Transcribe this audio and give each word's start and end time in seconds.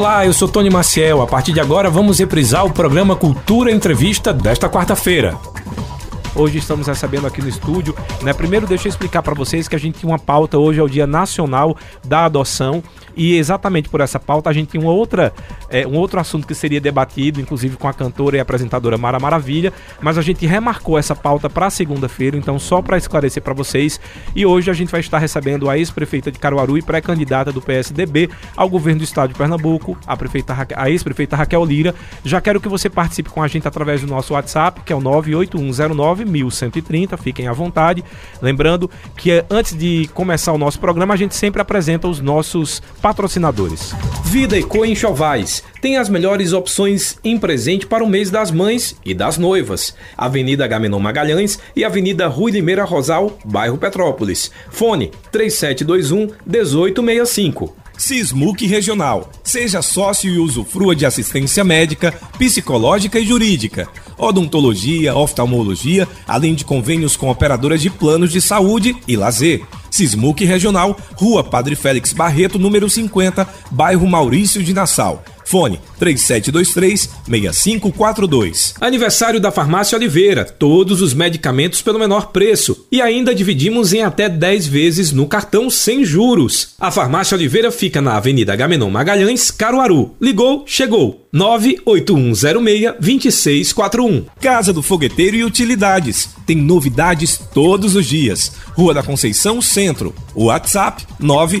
Olá, 0.00 0.24
eu 0.24 0.32
sou 0.32 0.48
Tony 0.48 0.70
Maciel. 0.70 1.20
A 1.20 1.26
partir 1.26 1.52
de 1.52 1.60
agora 1.60 1.90
vamos 1.90 2.18
reprisar 2.20 2.64
o 2.64 2.72
programa 2.72 3.14
Cultura 3.14 3.70
Entrevista 3.70 4.32
desta 4.32 4.66
quarta-feira. 4.66 5.36
Hoje 6.34 6.56
estamos 6.56 6.86
recebendo 6.86 7.26
aqui 7.26 7.42
no 7.42 7.50
estúdio. 7.50 7.94
Né? 8.22 8.32
Primeiro, 8.32 8.66
deixa 8.66 8.88
eu 8.88 8.88
explicar 8.88 9.22
para 9.22 9.34
vocês 9.34 9.68
que 9.68 9.76
a 9.76 9.78
gente 9.78 9.98
tinha 9.98 10.10
uma 10.10 10.18
pauta. 10.18 10.56
Hoje 10.56 10.80
é 10.80 10.82
o 10.82 10.88
Dia 10.88 11.06
Nacional 11.06 11.76
da 12.02 12.24
Adoção. 12.24 12.82
E 13.20 13.36
exatamente 13.36 13.86
por 13.86 14.00
essa 14.00 14.18
pauta 14.18 14.48
a 14.48 14.52
gente 14.54 14.70
tem 14.70 14.80
uma 14.80 14.92
outra, 14.92 15.30
é, 15.68 15.86
um 15.86 15.98
outro 15.98 16.18
assunto 16.18 16.46
que 16.46 16.54
seria 16.54 16.80
debatido, 16.80 17.38
inclusive 17.38 17.76
com 17.76 17.86
a 17.86 17.92
cantora 17.92 18.38
e 18.38 18.40
apresentadora 18.40 18.96
Mara 18.96 19.20
Maravilha, 19.20 19.74
mas 20.00 20.16
a 20.16 20.22
gente 20.22 20.46
remarcou 20.46 20.96
essa 20.96 21.14
pauta 21.14 21.50
para 21.50 21.68
segunda-feira, 21.68 22.38
então 22.38 22.58
só 22.58 22.80
para 22.80 22.96
esclarecer 22.96 23.42
para 23.42 23.52
vocês. 23.52 24.00
E 24.34 24.46
hoje 24.46 24.70
a 24.70 24.72
gente 24.72 24.90
vai 24.90 25.00
estar 25.00 25.18
recebendo 25.18 25.68
a 25.68 25.76
ex-prefeita 25.76 26.32
de 26.32 26.38
Caruaru 26.38 26.78
e 26.78 26.82
pré-candidata 26.82 27.52
do 27.52 27.60
PSDB 27.60 28.30
ao 28.56 28.70
governo 28.70 29.00
do 29.00 29.04
estado 29.04 29.34
de 29.34 29.34
Pernambuco, 29.34 29.98
a 30.06 30.16
prefeita 30.16 30.56
a 30.74 30.88
ex-prefeita 30.88 31.36
Raquel 31.36 31.62
Lira. 31.62 31.94
Já 32.24 32.40
quero 32.40 32.58
que 32.58 32.70
você 32.70 32.88
participe 32.88 33.28
com 33.28 33.42
a 33.42 33.48
gente 33.48 33.68
através 33.68 34.00
do 34.00 34.06
nosso 34.06 34.32
WhatsApp, 34.32 34.80
que 34.80 34.94
é 34.94 34.96
o 34.96 35.00
98109 35.02 36.24
1130, 36.24 37.18
fiquem 37.18 37.48
à 37.48 37.52
vontade. 37.52 38.02
Lembrando 38.40 38.90
que 39.14 39.44
antes 39.50 39.76
de 39.76 40.08
começar 40.14 40.54
o 40.54 40.58
nosso 40.58 40.80
programa, 40.80 41.12
a 41.12 41.18
gente 41.18 41.34
sempre 41.34 41.60
apresenta 41.60 42.08
os 42.08 42.18
nossos 42.18 42.82
patrocinadores. 43.10 43.92
Vida 44.26 44.56
Eco 44.56 44.84
Enxovais 44.84 45.64
tem 45.80 45.96
as 45.96 46.08
melhores 46.08 46.52
opções 46.52 47.18
em 47.24 47.36
presente 47.36 47.84
para 47.84 48.04
o 48.04 48.08
mês 48.08 48.30
das 48.30 48.52
mães 48.52 48.94
e 49.04 49.12
das 49.12 49.36
noivas. 49.36 49.92
Avenida 50.16 50.64
Gamenon 50.68 51.00
Magalhães 51.00 51.58
e 51.74 51.84
Avenida 51.84 52.28
Rui 52.28 52.52
Limeira 52.52 52.84
Rosal, 52.84 53.36
bairro 53.44 53.76
Petrópolis. 53.78 54.52
Fone 54.70 55.10
3721 55.32 56.28
1865. 56.46 57.74
Sismuc 57.98 58.64
Regional. 58.64 59.28
Seja 59.42 59.82
sócio 59.82 60.32
e 60.32 60.38
usufrua 60.38 60.94
de 60.94 61.04
assistência 61.04 61.64
médica, 61.64 62.14
psicológica 62.38 63.18
e 63.18 63.26
jurídica, 63.26 63.88
odontologia, 64.16 65.16
oftalmologia, 65.16 66.06
além 66.28 66.54
de 66.54 66.64
convênios 66.64 67.16
com 67.16 67.28
operadoras 67.28 67.82
de 67.82 67.90
planos 67.90 68.30
de 68.30 68.40
saúde 68.40 68.96
e 69.08 69.16
lazer. 69.16 69.62
Sismuc 69.90 70.40
Regional, 70.40 70.96
Rua 71.16 71.42
Padre 71.42 71.74
Félix 71.74 72.12
Barreto, 72.12 72.58
número 72.58 72.88
50, 72.88 73.46
bairro 73.70 74.06
Maurício 74.06 74.62
de 74.62 74.72
Nassau. 74.72 75.22
Fone 75.50 75.78
3723-6542. 76.00 78.74
Aniversário 78.80 79.40
da 79.40 79.50
Farmácia 79.50 79.98
Oliveira. 79.98 80.44
Todos 80.44 81.02
os 81.02 81.12
medicamentos 81.12 81.82
pelo 81.82 81.98
menor 81.98 82.28
preço. 82.28 82.86
E 82.92 83.02
ainda 83.02 83.34
dividimos 83.34 83.92
em 83.92 84.04
até 84.04 84.28
10 84.28 84.68
vezes 84.68 85.10
no 85.10 85.26
cartão 85.26 85.68
sem 85.68 86.04
juros. 86.04 86.76
A 86.78 86.92
Farmácia 86.92 87.34
Oliveira 87.34 87.72
fica 87.72 88.00
na 88.00 88.16
Avenida 88.16 88.54
Gamenon 88.54 88.90
Magalhães, 88.90 89.50
Caruaru. 89.50 90.14
Ligou, 90.20 90.62
chegou. 90.68 91.26
98106-2641. 91.34 94.26
Casa 94.40 94.72
do 94.72 94.82
Fogueteiro 94.82 95.36
e 95.36 95.42
Utilidades. 95.42 96.28
Tem 96.46 96.54
novidades 96.56 97.40
todos 97.52 97.96
os 97.96 98.06
dias. 98.06 98.52
Rua 98.76 98.94
da 98.94 99.02
Conceição 99.02 99.60
Centro. 99.60 100.14
WhatsApp 100.34 101.04
9 101.18 101.60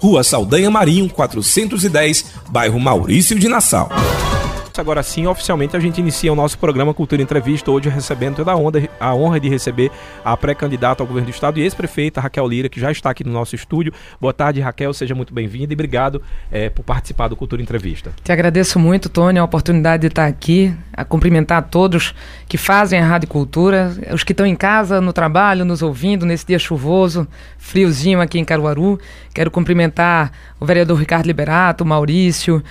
Rua 0.00 0.24
Saldanha 0.24 0.70
Marinho, 0.70 1.08
410, 1.08 2.24
bairro 2.48 2.80
Maurício 2.80 3.38
de 3.38 3.48
Nassau. 3.48 3.88
Agora 4.78 5.02
sim, 5.02 5.26
oficialmente 5.26 5.76
a 5.76 5.80
gente 5.80 6.00
inicia 6.00 6.32
o 6.32 6.36
nosso 6.36 6.58
programa 6.58 6.94
Cultura 6.94 7.20
Entrevista, 7.20 7.70
hoje 7.70 7.88
recebendo 7.88 8.36
toda 8.36 8.52
a, 8.52 8.56
onda, 8.56 8.88
a 8.98 9.14
honra 9.14 9.38
de 9.38 9.48
receber 9.48 9.90
a 10.24 10.36
pré-candidata 10.36 11.02
ao 11.02 11.06
governo 11.06 11.26
do 11.26 11.34
estado 11.34 11.58
e 11.58 11.62
ex-prefeita 11.62 12.20
Raquel 12.20 12.46
Lira, 12.46 12.68
que 12.68 12.80
já 12.80 12.90
está 12.90 13.10
aqui 13.10 13.24
no 13.24 13.32
nosso 13.32 13.54
estúdio. 13.54 13.92
Boa 14.20 14.32
tarde, 14.32 14.60
Raquel, 14.60 14.94
seja 14.94 15.14
muito 15.14 15.34
bem-vinda 15.34 15.72
e 15.72 15.74
obrigado 15.74 16.22
é, 16.50 16.70
por 16.70 16.82
participar 16.82 17.28
do 17.28 17.36
Cultura 17.36 17.60
Entrevista. 17.60 18.12
Te 18.22 18.32
agradeço 18.32 18.78
muito, 18.78 19.08
Tony, 19.08 19.38
a 19.38 19.44
oportunidade 19.44 20.02
de 20.02 20.06
estar 20.06 20.26
aqui, 20.26 20.74
a 20.92 21.04
cumprimentar 21.04 21.58
a 21.58 21.62
todos 21.62 22.14
que 22.48 22.56
fazem 22.56 23.00
a 23.00 23.06
Rádio 23.06 23.28
Cultura, 23.28 23.92
os 24.12 24.24
que 24.24 24.32
estão 24.32 24.46
em 24.46 24.56
casa, 24.56 25.00
no 25.00 25.12
trabalho, 25.12 25.64
nos 25.64 25.82
ouvindo 25.82 26.24
nesse 26.24 26.46
dia 26.46 26.58
chuvoso, 26.58 27.28
friozinho 27.58 28.20
aqui 28.20 28.38
em 28.38 28.44
Caruaru. 28.44 28.98
Quero 29.34 29.50
cumprimentar 29.50 30.32
o 30.58 30.64
vereador 30.64 30.98
Ricardo 30.98 31.26
Liberato, 31.26 31.84
Maurício, 31.84 32.62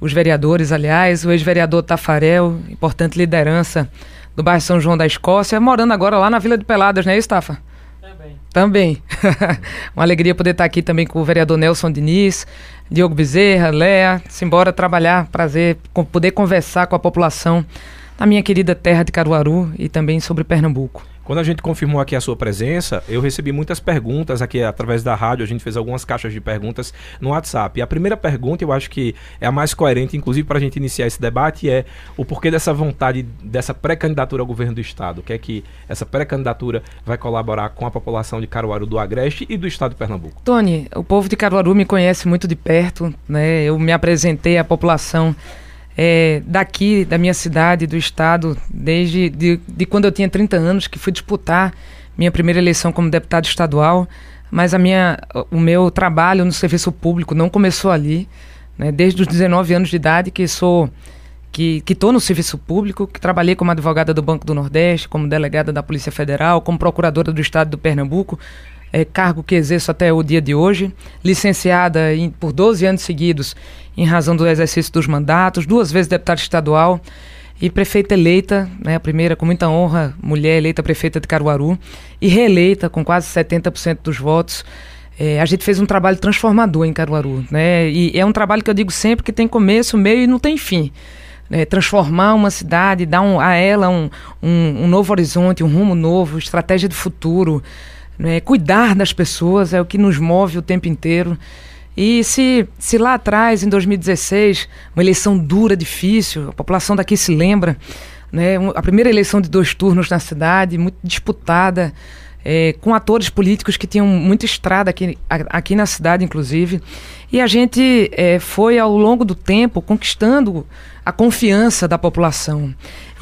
os 0.00 0.12
vereadores, 0.12 0.72
aliás, 0.72 1.24
o 1.24 1.30
ex-vereador 1.30 1.82
Tafarel, 1.82 2.60
importante 2.70 3.18
liderança 3.18 3.88
do 4.36 4.42
bairro 4.42 4.60
São 4.60 4.80
João 4.80 4.96
da 4.96 5.06
Escócia, 5.06 5.60
morando 5.60 5.92
agora 5.92 6.18
lá 6.18 6.30
na 6.30 6.38
Vila 6.38 6.56
de 6.56 6.64
Peladas, 6.64 7.04
não 7.04 7.12
é 7.12 7.18
isso, 7.18 7.28
Tafa? 7.28 7.58
Também. 8.00 8.36
Também. 8.52 9.02
Uma 9.96 10.04
alegria 10.04 10.34
poder 10.34 10.50
estar 10.50 10.64
aqui 10.64 10.82
também 10.82 11.06
com 11.06 11.20
o 11.20 11.24
vereador 11.24 11.56
Nelson 11.56 11.90
Diniz, 11.90 12.46
Diogo 12.90 13.14
Bezerra, 13.14 13.70
Léa, 13.70 14.22
simbora 14.28 14.72
trabalhar, 14.72 15.26
prazer 15.26 15.76
poder 16.12 16.30
conversar 16.30 16.86
com 16.86 16.94
a 16.94 16.98
população 16.98 17.64
na 18.18 18.26
minha 18.26 18.42
querida 18.42 18.74
terra 18.74 19.02
de 19.02 19.12
Caruaru 19.12 19.72
e 19.78 19.88
também 19.88 20.20
sobre 20.20 20.44
Pernambuco. 20.44 21.04
Quando 21.28 21.40
a 21.40 21.42
gente 21.42 21.60
confirmou 21.60 22.00
aqui 22.00 22.16
a 22.16 22.22
sua 22.22 22.34
presença, 22.34 23.04
eu 23.06 23.20
recebi 23.20 23.52
muitas 23.52 23.78
perguntas 23.78 24.40
aqui 24.40 24.62
através 24.62 25.02
da 25.02 25.14
rádio. 25.14 25.44
A 25.44 25.46
gente 25.46 25.62
fez 25.62 25.76
algumas 25.76 26.02
caixas 26.02 26.32
de 26.32 26.40
perguntas 26.40 26.94
no 27.20 27.28
WhatsApp. 27.28 27.78
E 27.78 27.82
a 27.82 27.86
primeira 27.86 28.16
pergunta, 28.16 28.64
eu 28.64 28.72
acho 28.72 28.88
que 28.88 29.14
é 29.38 29.46
a 29.46 29.52
mais 29.52 29.74
coerente, 29.74 30.16
inclusive 30.16 30.48
para 30.48 30.56
a 30.56 30.60
gente 30.60 30.76
iniciar 30.76 31.06
esse 31.06 31.20
debate, 31.20 31.68
é 31.68 31.84
o 32.16 32.24
porquê 32.24 32.50
dessa 32.50 32.72
vontade, 32.72 33.26
dessa 33.44 33.74
pré-candidatura 33.74 34.42
ao 34.42 34.46
governo 34.46 34.76
do 34.76 34.80
Estado. 34.80 35.18
O 35.18 35.22
que 35.22 35.34
é 35.34 35.36
que 35.36 35.62
essa 35.86 36.06
pré-candidatura 36.06 36.82
vai 37.04 37.18
colaborar 37.18 37.68
com 37.68 37.84
a 37.84 37.90
população 37.90 38.40
de 38.40 38.46
Caruaru 38.46 38.86
do 38.86 38.98
Agreste 38.98 39.44
e 39.50 39.58
do 39.58 39.66
Estado 39.66 39.90
de 39.90 39.96
Pernambuco? 39.96 40.40
Tony, 40.42 40.88
o 40.96 41.04
povo 41.04 41.28
de 41.28 41.36
Caruaru 41.36 41.74
me 41.74 41.84
conhece 41.84 42.26
muito 42.26 42.48
de 42.48 42.56
perto. 42.56 43.12
Né? 43.28 43.64
Eu 43.64 43.78
me 43.78 43.92
apresentei 43.92 44.56
à 44.56 44.64
população 44.64 45.36
é, 46.00 46.40
daqui, 46.46 47.04
da 47.04 47.18
minha 47.18 47.34
cidade, 47.34 47.84
do 47.84 47.96
estado, 47.96 48.56
desde 48.72 49.28
de, 49.28 49.60
de 49.66 49.84
quando 49.84 50.04
eu 50.04 50.12
tinha 50.12 50.28
30 50.28 50.56
anos, 50.56 50.86
que 50.86 50.96
fui 50.96 51.12
disputar 51.12 51.74
minha 52.16 52.30
primeira 52.30 52.60
eleição 52.60 52.92
como 52.92 53.10
deputado 53.10 53.46
estadual, 53.46 54.08
mas 54.48 54.72
a 54.74 54.78
minha, 54.78 55.18
o 55.50 55.58
meu 55.58 55.90
trabalho 55.90 56.44
no 56.44 56.52
serviço 56.52 56.92
público 56.92 57.34
não 57.34 57.50
começou 57.50 57.90
ali, 57.90 58.28
né? 58.78 58.92
desde 58.92 59.22
os 59.22 59.26
19 59.26 59.74
anos 59.74 59.88
de 59.88 59.96
idade 59.96 60.30
que 60.30 60.46
sou 60.46 60.88
que 61.50 61.82
estou 61.88 62.12
no 62.12 62.20
serviço 62.20 62.56
público, 62.56 63.04
que 63.04 63.18
trabalhei 63.18 63.56
como 63.56 63.72
advogada 63.72 64.14
do 64.14 64.22
Banco 64.22 64.46
do 64.46 64.54
Nordeste, 64.54 65.08
como 65.08 65.26
delegada 65.26 65.72
da 65.72 65.82
Polícia 65.82 66.12
Federal, 66.12 66.60
como 66.60 66.78
procuradora 66.78 67.32
do 67.32 67.40
Estado 67.40 67.70
do 67.70 67.78
Pernambuco, 67.78 68.38
é, 68.92 69.04
cargo 69.04 69.42
que 69.42 69.56
exerço 69.56 69.90
até 69.90 70.12
o 70.12 70.22
dia 70.22 70.40
de 70.40 70.54
hoje, 70.54 70.94
licenciada 71.24 72.14
em, 72.14 72.30
por 72.30 72.52
12 72.52 72.86
anos 72.86 73.02
seguidos 73.02 73.56
em 73.98 74.04
razão 74.04 74.36
do 74.36 74.46
exercício 74.46 74.92
dos 74.92 75.08
mandatos, 75.08 75.66
duas 75.66 75.90
vezes 75.90 76.06
deputada 76.06 76.40
estadual 76.40 77.00
e 77.60 77.68
prefeita 77.68 78.14
eleita, 78.14 78.70
né, 78.82 78.94
a 78.94 79.00
primeira 79.00 79.34
com 79.34 79.44
muita 79.44 79.68
honra, 79.68 80.14
mulher 80.22 80.56
eleita 80.56 80.84
prefeita 80.84 81.18
de 81.18 81.26
Caruaru, 81.26 81.76
e 82.20 82.28
reeleita 82.28 82.88
com 82.88 83.04
quase 83.04 83.26
70% 83.26 83.98
dos 84.04 84.16
votos. 84.16 84.64
É, 85.18 85.40
a 85.40 85.44
gente 85.44 85.64
fez 85.64 85.80
um 85.80 85.86
trabalho 85.86 86.16
transformador 86.16 86.84
em 86.84 86.92
Caruaru, 86.92 87.44
né? 87.50 87.90
E 87.90 88.16
é 88.16 88.24
um 88.24 88.30
trabalho 88.30 88.62
que 88.62 88.70
eu 88.70 88.74
digo 88.74 88.92
sempre 88.92 89.24
que 89.24 89.32
tem 89.32 89.48
começo, 89.48 89.98
meio 89.98 90.22
e 90.22 90.26
não 90.28 90.38
tem 90.38 90.56
fim. 90.56 90.92
É, 91.50 91.64
transformar 91.64 92.34
uma 92.34 92.52
cidade, 92.52 93.04
dar 93.04 93.22
um, 93.22 93.40
a 93.40 93.54
ela 93.54 93.88
um, 93.88 94.08
um, 94.40 94.84
um 94.84 94.86
novo 94.86 95.12
horizonte, 95.12 95.64
um 95.64 95.74
rumo 95.74 95.96
novo, 95.96 96.38
estratégia 96.38 96.88
de 96.88 96.94
futuro. 96.94 97.60
Né? 98.16 98.38
Cuidar 98.38 98.94
das 98.94 99.12
pessoas 99.12 99.74
é 99.74 99.80
o 99.80 99.84
que 99.84 99.98
nos 99.98 100.18
move 100.18 100.58
o 100.58 100.62
tempo 100.62 100.86
inteiro. 100.86 101.36
E 102.00 102.22
se, 102.22 102.64
se 102.78 102.96
lá 102.96 103.14
atrás, 103.14 103.64
em 103.64 103.68
2016, 103.68 104.68
uma 104.94 105.02
eleição 105.02 105.36
dura, 105.36 105.76
difícil, 105.76 106.50
a 106.50 106.52
população 106.52 106.94
daqui 106.94 107.16
se 107.16 107.34
lembra, 107.34 107.76
né? 108.30 108.54
a 108.76 108.80
primeira 108.80 109.10
eleição 109.10 109.40
de 109.40 109.48
dois 109.48 109.74
turnos 109.74 110.08
na 110.08 110.20
cidade, 110.20 110.78
muito 110.78 110.96
disputada, 111.02 111.92
é, 112.44 112.72
com 112.80 112.94
atores 112.94 113.28
políticos 113.28 113.76
que 113.76 113.84
tinham 113.84 114.06
muita 114.06 114.46
estrada 114.46 114.90
aqui, 114.90 115.18
aqui 115.28 115.74
na 115.74 115.86
cidade, 115.86 116.24
inclusive. 116.24 116.80
E 117.32 117.40
a 117.40 117.48
gente 117.48 118.08
é, 118.12 118.38
foi, 118.38 118.78
ao 118.78 118.96
longo 118.96 119.24
do 119.24 119.34
tempo, 119.34 119.82
conquistando 119.82 120.64
a 121.04 121.10
confiança 121.10 121.88
da 121.88 121.98
população. 121.98 122.72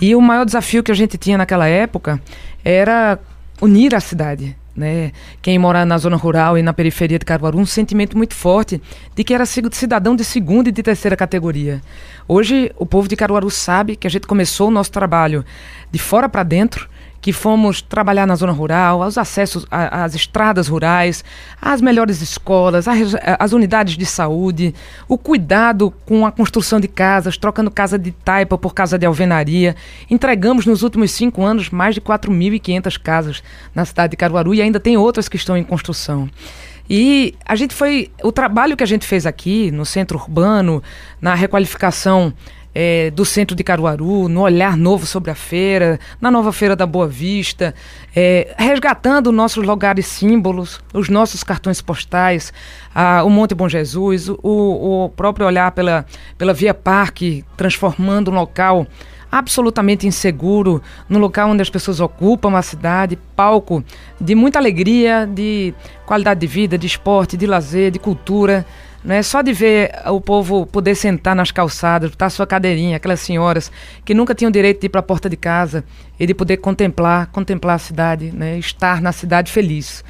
E 0.03 0.15
o 0.15 0.21
maior 0.21 0.45
desafio 0.45 0.83
que 0.83 0.93
a 0.93 0.95
gente 0.95 1.17
tinha 1.17 1.39
naquela 1.39 1.67
época 1.67 2.21
era 2.63 3.19
unir 3.59 3.95
a 3.95 4.01
cidade 4.01 4.55
né, 4.77 5.13
quem 5.41 5.59
mora 5.59 5.85
na 5.87 5.97
zona 5.97 6.17
rural 6.17 6.59
e 6.59 6.63
na 6.63 6.73
periferia 6.73 7.19
de 7.19 7.25
Caruaru, 7.25 7.59
um 7.59 7.67
sentimento 7.67 8.17
muito 8.17 8.35
forte 8.35 8.81
de 9.15 9.25
que 9.25 9.33
era 9.33 9.47
cidadão 9.47 10.15
de 10.15 10.25
segunda 10.25 10.69
e 10.69 10.73
de 10.73 10.83
terceira 10.83 11.17
categoria. 11.17 11.81
Hoje, 12.29 12.71
o 12.77 12.85
povo 12.85 13.09
de 13.09 13.17
Caruaru 13.17 13.51
sabe 13.51 13.97
que 13.97 14.07
a 14.07 14.11
gente 14.11 14.27
começou 14.27 14.69
o 14.69 14.71
nosso 14.71 14.93
trabalho 14.93 15.45
de 15.91 15.99
fora 15.99 16.29
para 16.29 16.43
dentro, 16.43 16.89
que 17.27 17.33
fomos 17.33 17.83
trabalhar 17.83 18.25
na 18.25 18.37
zona 18.37 18.53
rural, 18.53 19.03
aos 19.03 19.19
acessos 19.19 19.67
às 19.69 20.15
estradas 20.15 20.69
rurais, 20.69 21.25
às 21.61 21.81
melhores 21.81 22.23
escolas, 22.23 22.87
às, 22.87 23.17
às, 23.37 23.53
unidades 23.53 23.97
de 23.97 24.07
saúde, 24.07 24.73
o 25.09 25.19
cuidado 25.19 25.93
com 26.05 26.25
a 26.25 26.31
construção 26.31 26.79
de 26.79 26.87
casas, 26.87 27.37
trocando 27.37 27.69
casa 27.69 27.99
de 27.99 28.13
taipa 28.13 28.57
por 28.57 28.73
casa 28.73 28.97
de 28.97 29.05
alvenaria. 29.05 29.75
Entregamos 30.09 30.67
nos 30.67 30.85
últimos 30.85 31.11
cinco 31.11 31.43
anos 31.43 31.69
mais 31.69 31.97
de 31.97 32.01
4.500 32.01 32.97
casas 32.97 33.43
na 33.75 33.85
cidade 33.85 34.13
de 34.13 34.17
Caruaru 34.17 34.55
e 34.55 34.63
ainda 34.63 34.79
tem 34.79 34.97
outras 34.97 35.29
que 35.29 35.35
estão 35.35 35.57
em 35.57 35.65
construção. 35.65 36.31
E 36.89 37.35
a 37.45 37.57
gente 37.57 37.75
foi. 37.75 38.13
O 38.23 38.31
trabalho 38.31 38.77
que 38.77 38.85
a 38.85 38.87
gente 38.87 39.05
fez 39.05 39.27
aqui 39.27 39.73
no 39.73 39.85
centro 39.85 40.17
urbano, 40.17 40.81
na 41.21 41.35
requalificação 41.35 42.33
é, 42.79 43.11
do 43.11 43.25
centro 43.25 43.57
de 43.57 43.65
Caruaru, 43.65 44.29
no 44.29 44.43
olhar 44.43 44.77
novo 44.77 45.07
sobre 45.07 45.31
a 45.31 45.35
feira, 45.35 45.99
na 46.21 46.31
nova 46.31 46.53
feira 46.53 46.77
da 46.77 46.85
Boa 46.85 47.09
Vista, 47.09 47.75
é, 48.15 48.55
resgatando 48.59 49.33
nossos 49.33 49.65
lugares 49.65 50.05
símbolos, 50.05 50.79
os 50.93 51.09
nossos 51.09 51.43
cartões 51.43 51.81
postais, 51.81 52.53
a, 52.95 53.25
o 53.25 53.31
Monte 53.31 53.55
Bom 53.55 53.67
Jesus, 53.67 54.29
o, 54.29 54.37
o 54.43 55.09
próprio 55.09 55.47
olhar 55.47 55.73
pela, 55.73 56.05
pela 56.37 56.53
Via 56.53 56.75
Parque, 56.75 57.47
transformando 57.57 58.31
um 58.31 58.35
local 58.35 58.87
absolutamente 59.33 60.07
inseguro, 60.07 60.83
no 61.09 61.19
local 61.19 61.49
onde 61.49 61.63
as 61.63 61.71
pessoas 61.71 61.99
ocupam 61.99 62.59
a 62.59 62.63
cidade, 62.63 63.19
palco 63.35 63.83
de 64.21 64.35
muita 64.35 64.59
alegria, 64.59 65.27
de 65.27 65.73
qualidade 66.05 66.41
de 66.41 66.47
vida, 66.47 66.77
de 66.77 66.87
esporte, 66.87 67.39
de 67.39 67.47
lazer, 67.47 67.91
de 67.91 67.99
cultura. 67.99 68.67
Né? 69.07 69.23
Só 69.23 69.41
de 69.41 69.53
ver 69.53 69.93
o 70.07 70.21
povo 70.21 70.67
poder 70.67 70.97
sentar 70.97 71.37
nas 71.37 71.53
calçadas, 71.53 72.11
botar 72.11 72.29
sua 72.29 72.45
cadeirinha, 72.45 72.97
aquelas 72.97 73.21
senhoras 73.21 73.71
que 74.05 74.13
nunca 74.13 74.35
tinham 74.35 74.51
direito 74.51 74.81
de 74.81 74.87
ir 74.87 74.89
para 74.89 74.99
a 74.99 75.03
porta 75.03 75.31
de 75.31 75.37
casa 75.37 75.85
e 76.19 76.27
de 76.27 76.35
poder 76.35 76.57
contemplar, 76.57 77.29
contemplar 77.29 77.77
a 77.77 77.79
cidade, 77.79 78.33
né? 78.33 78.59
estar 78.59 79.01
na 79.01 79.13
cidade 79.13 79.53
feliz. 79.53 80.03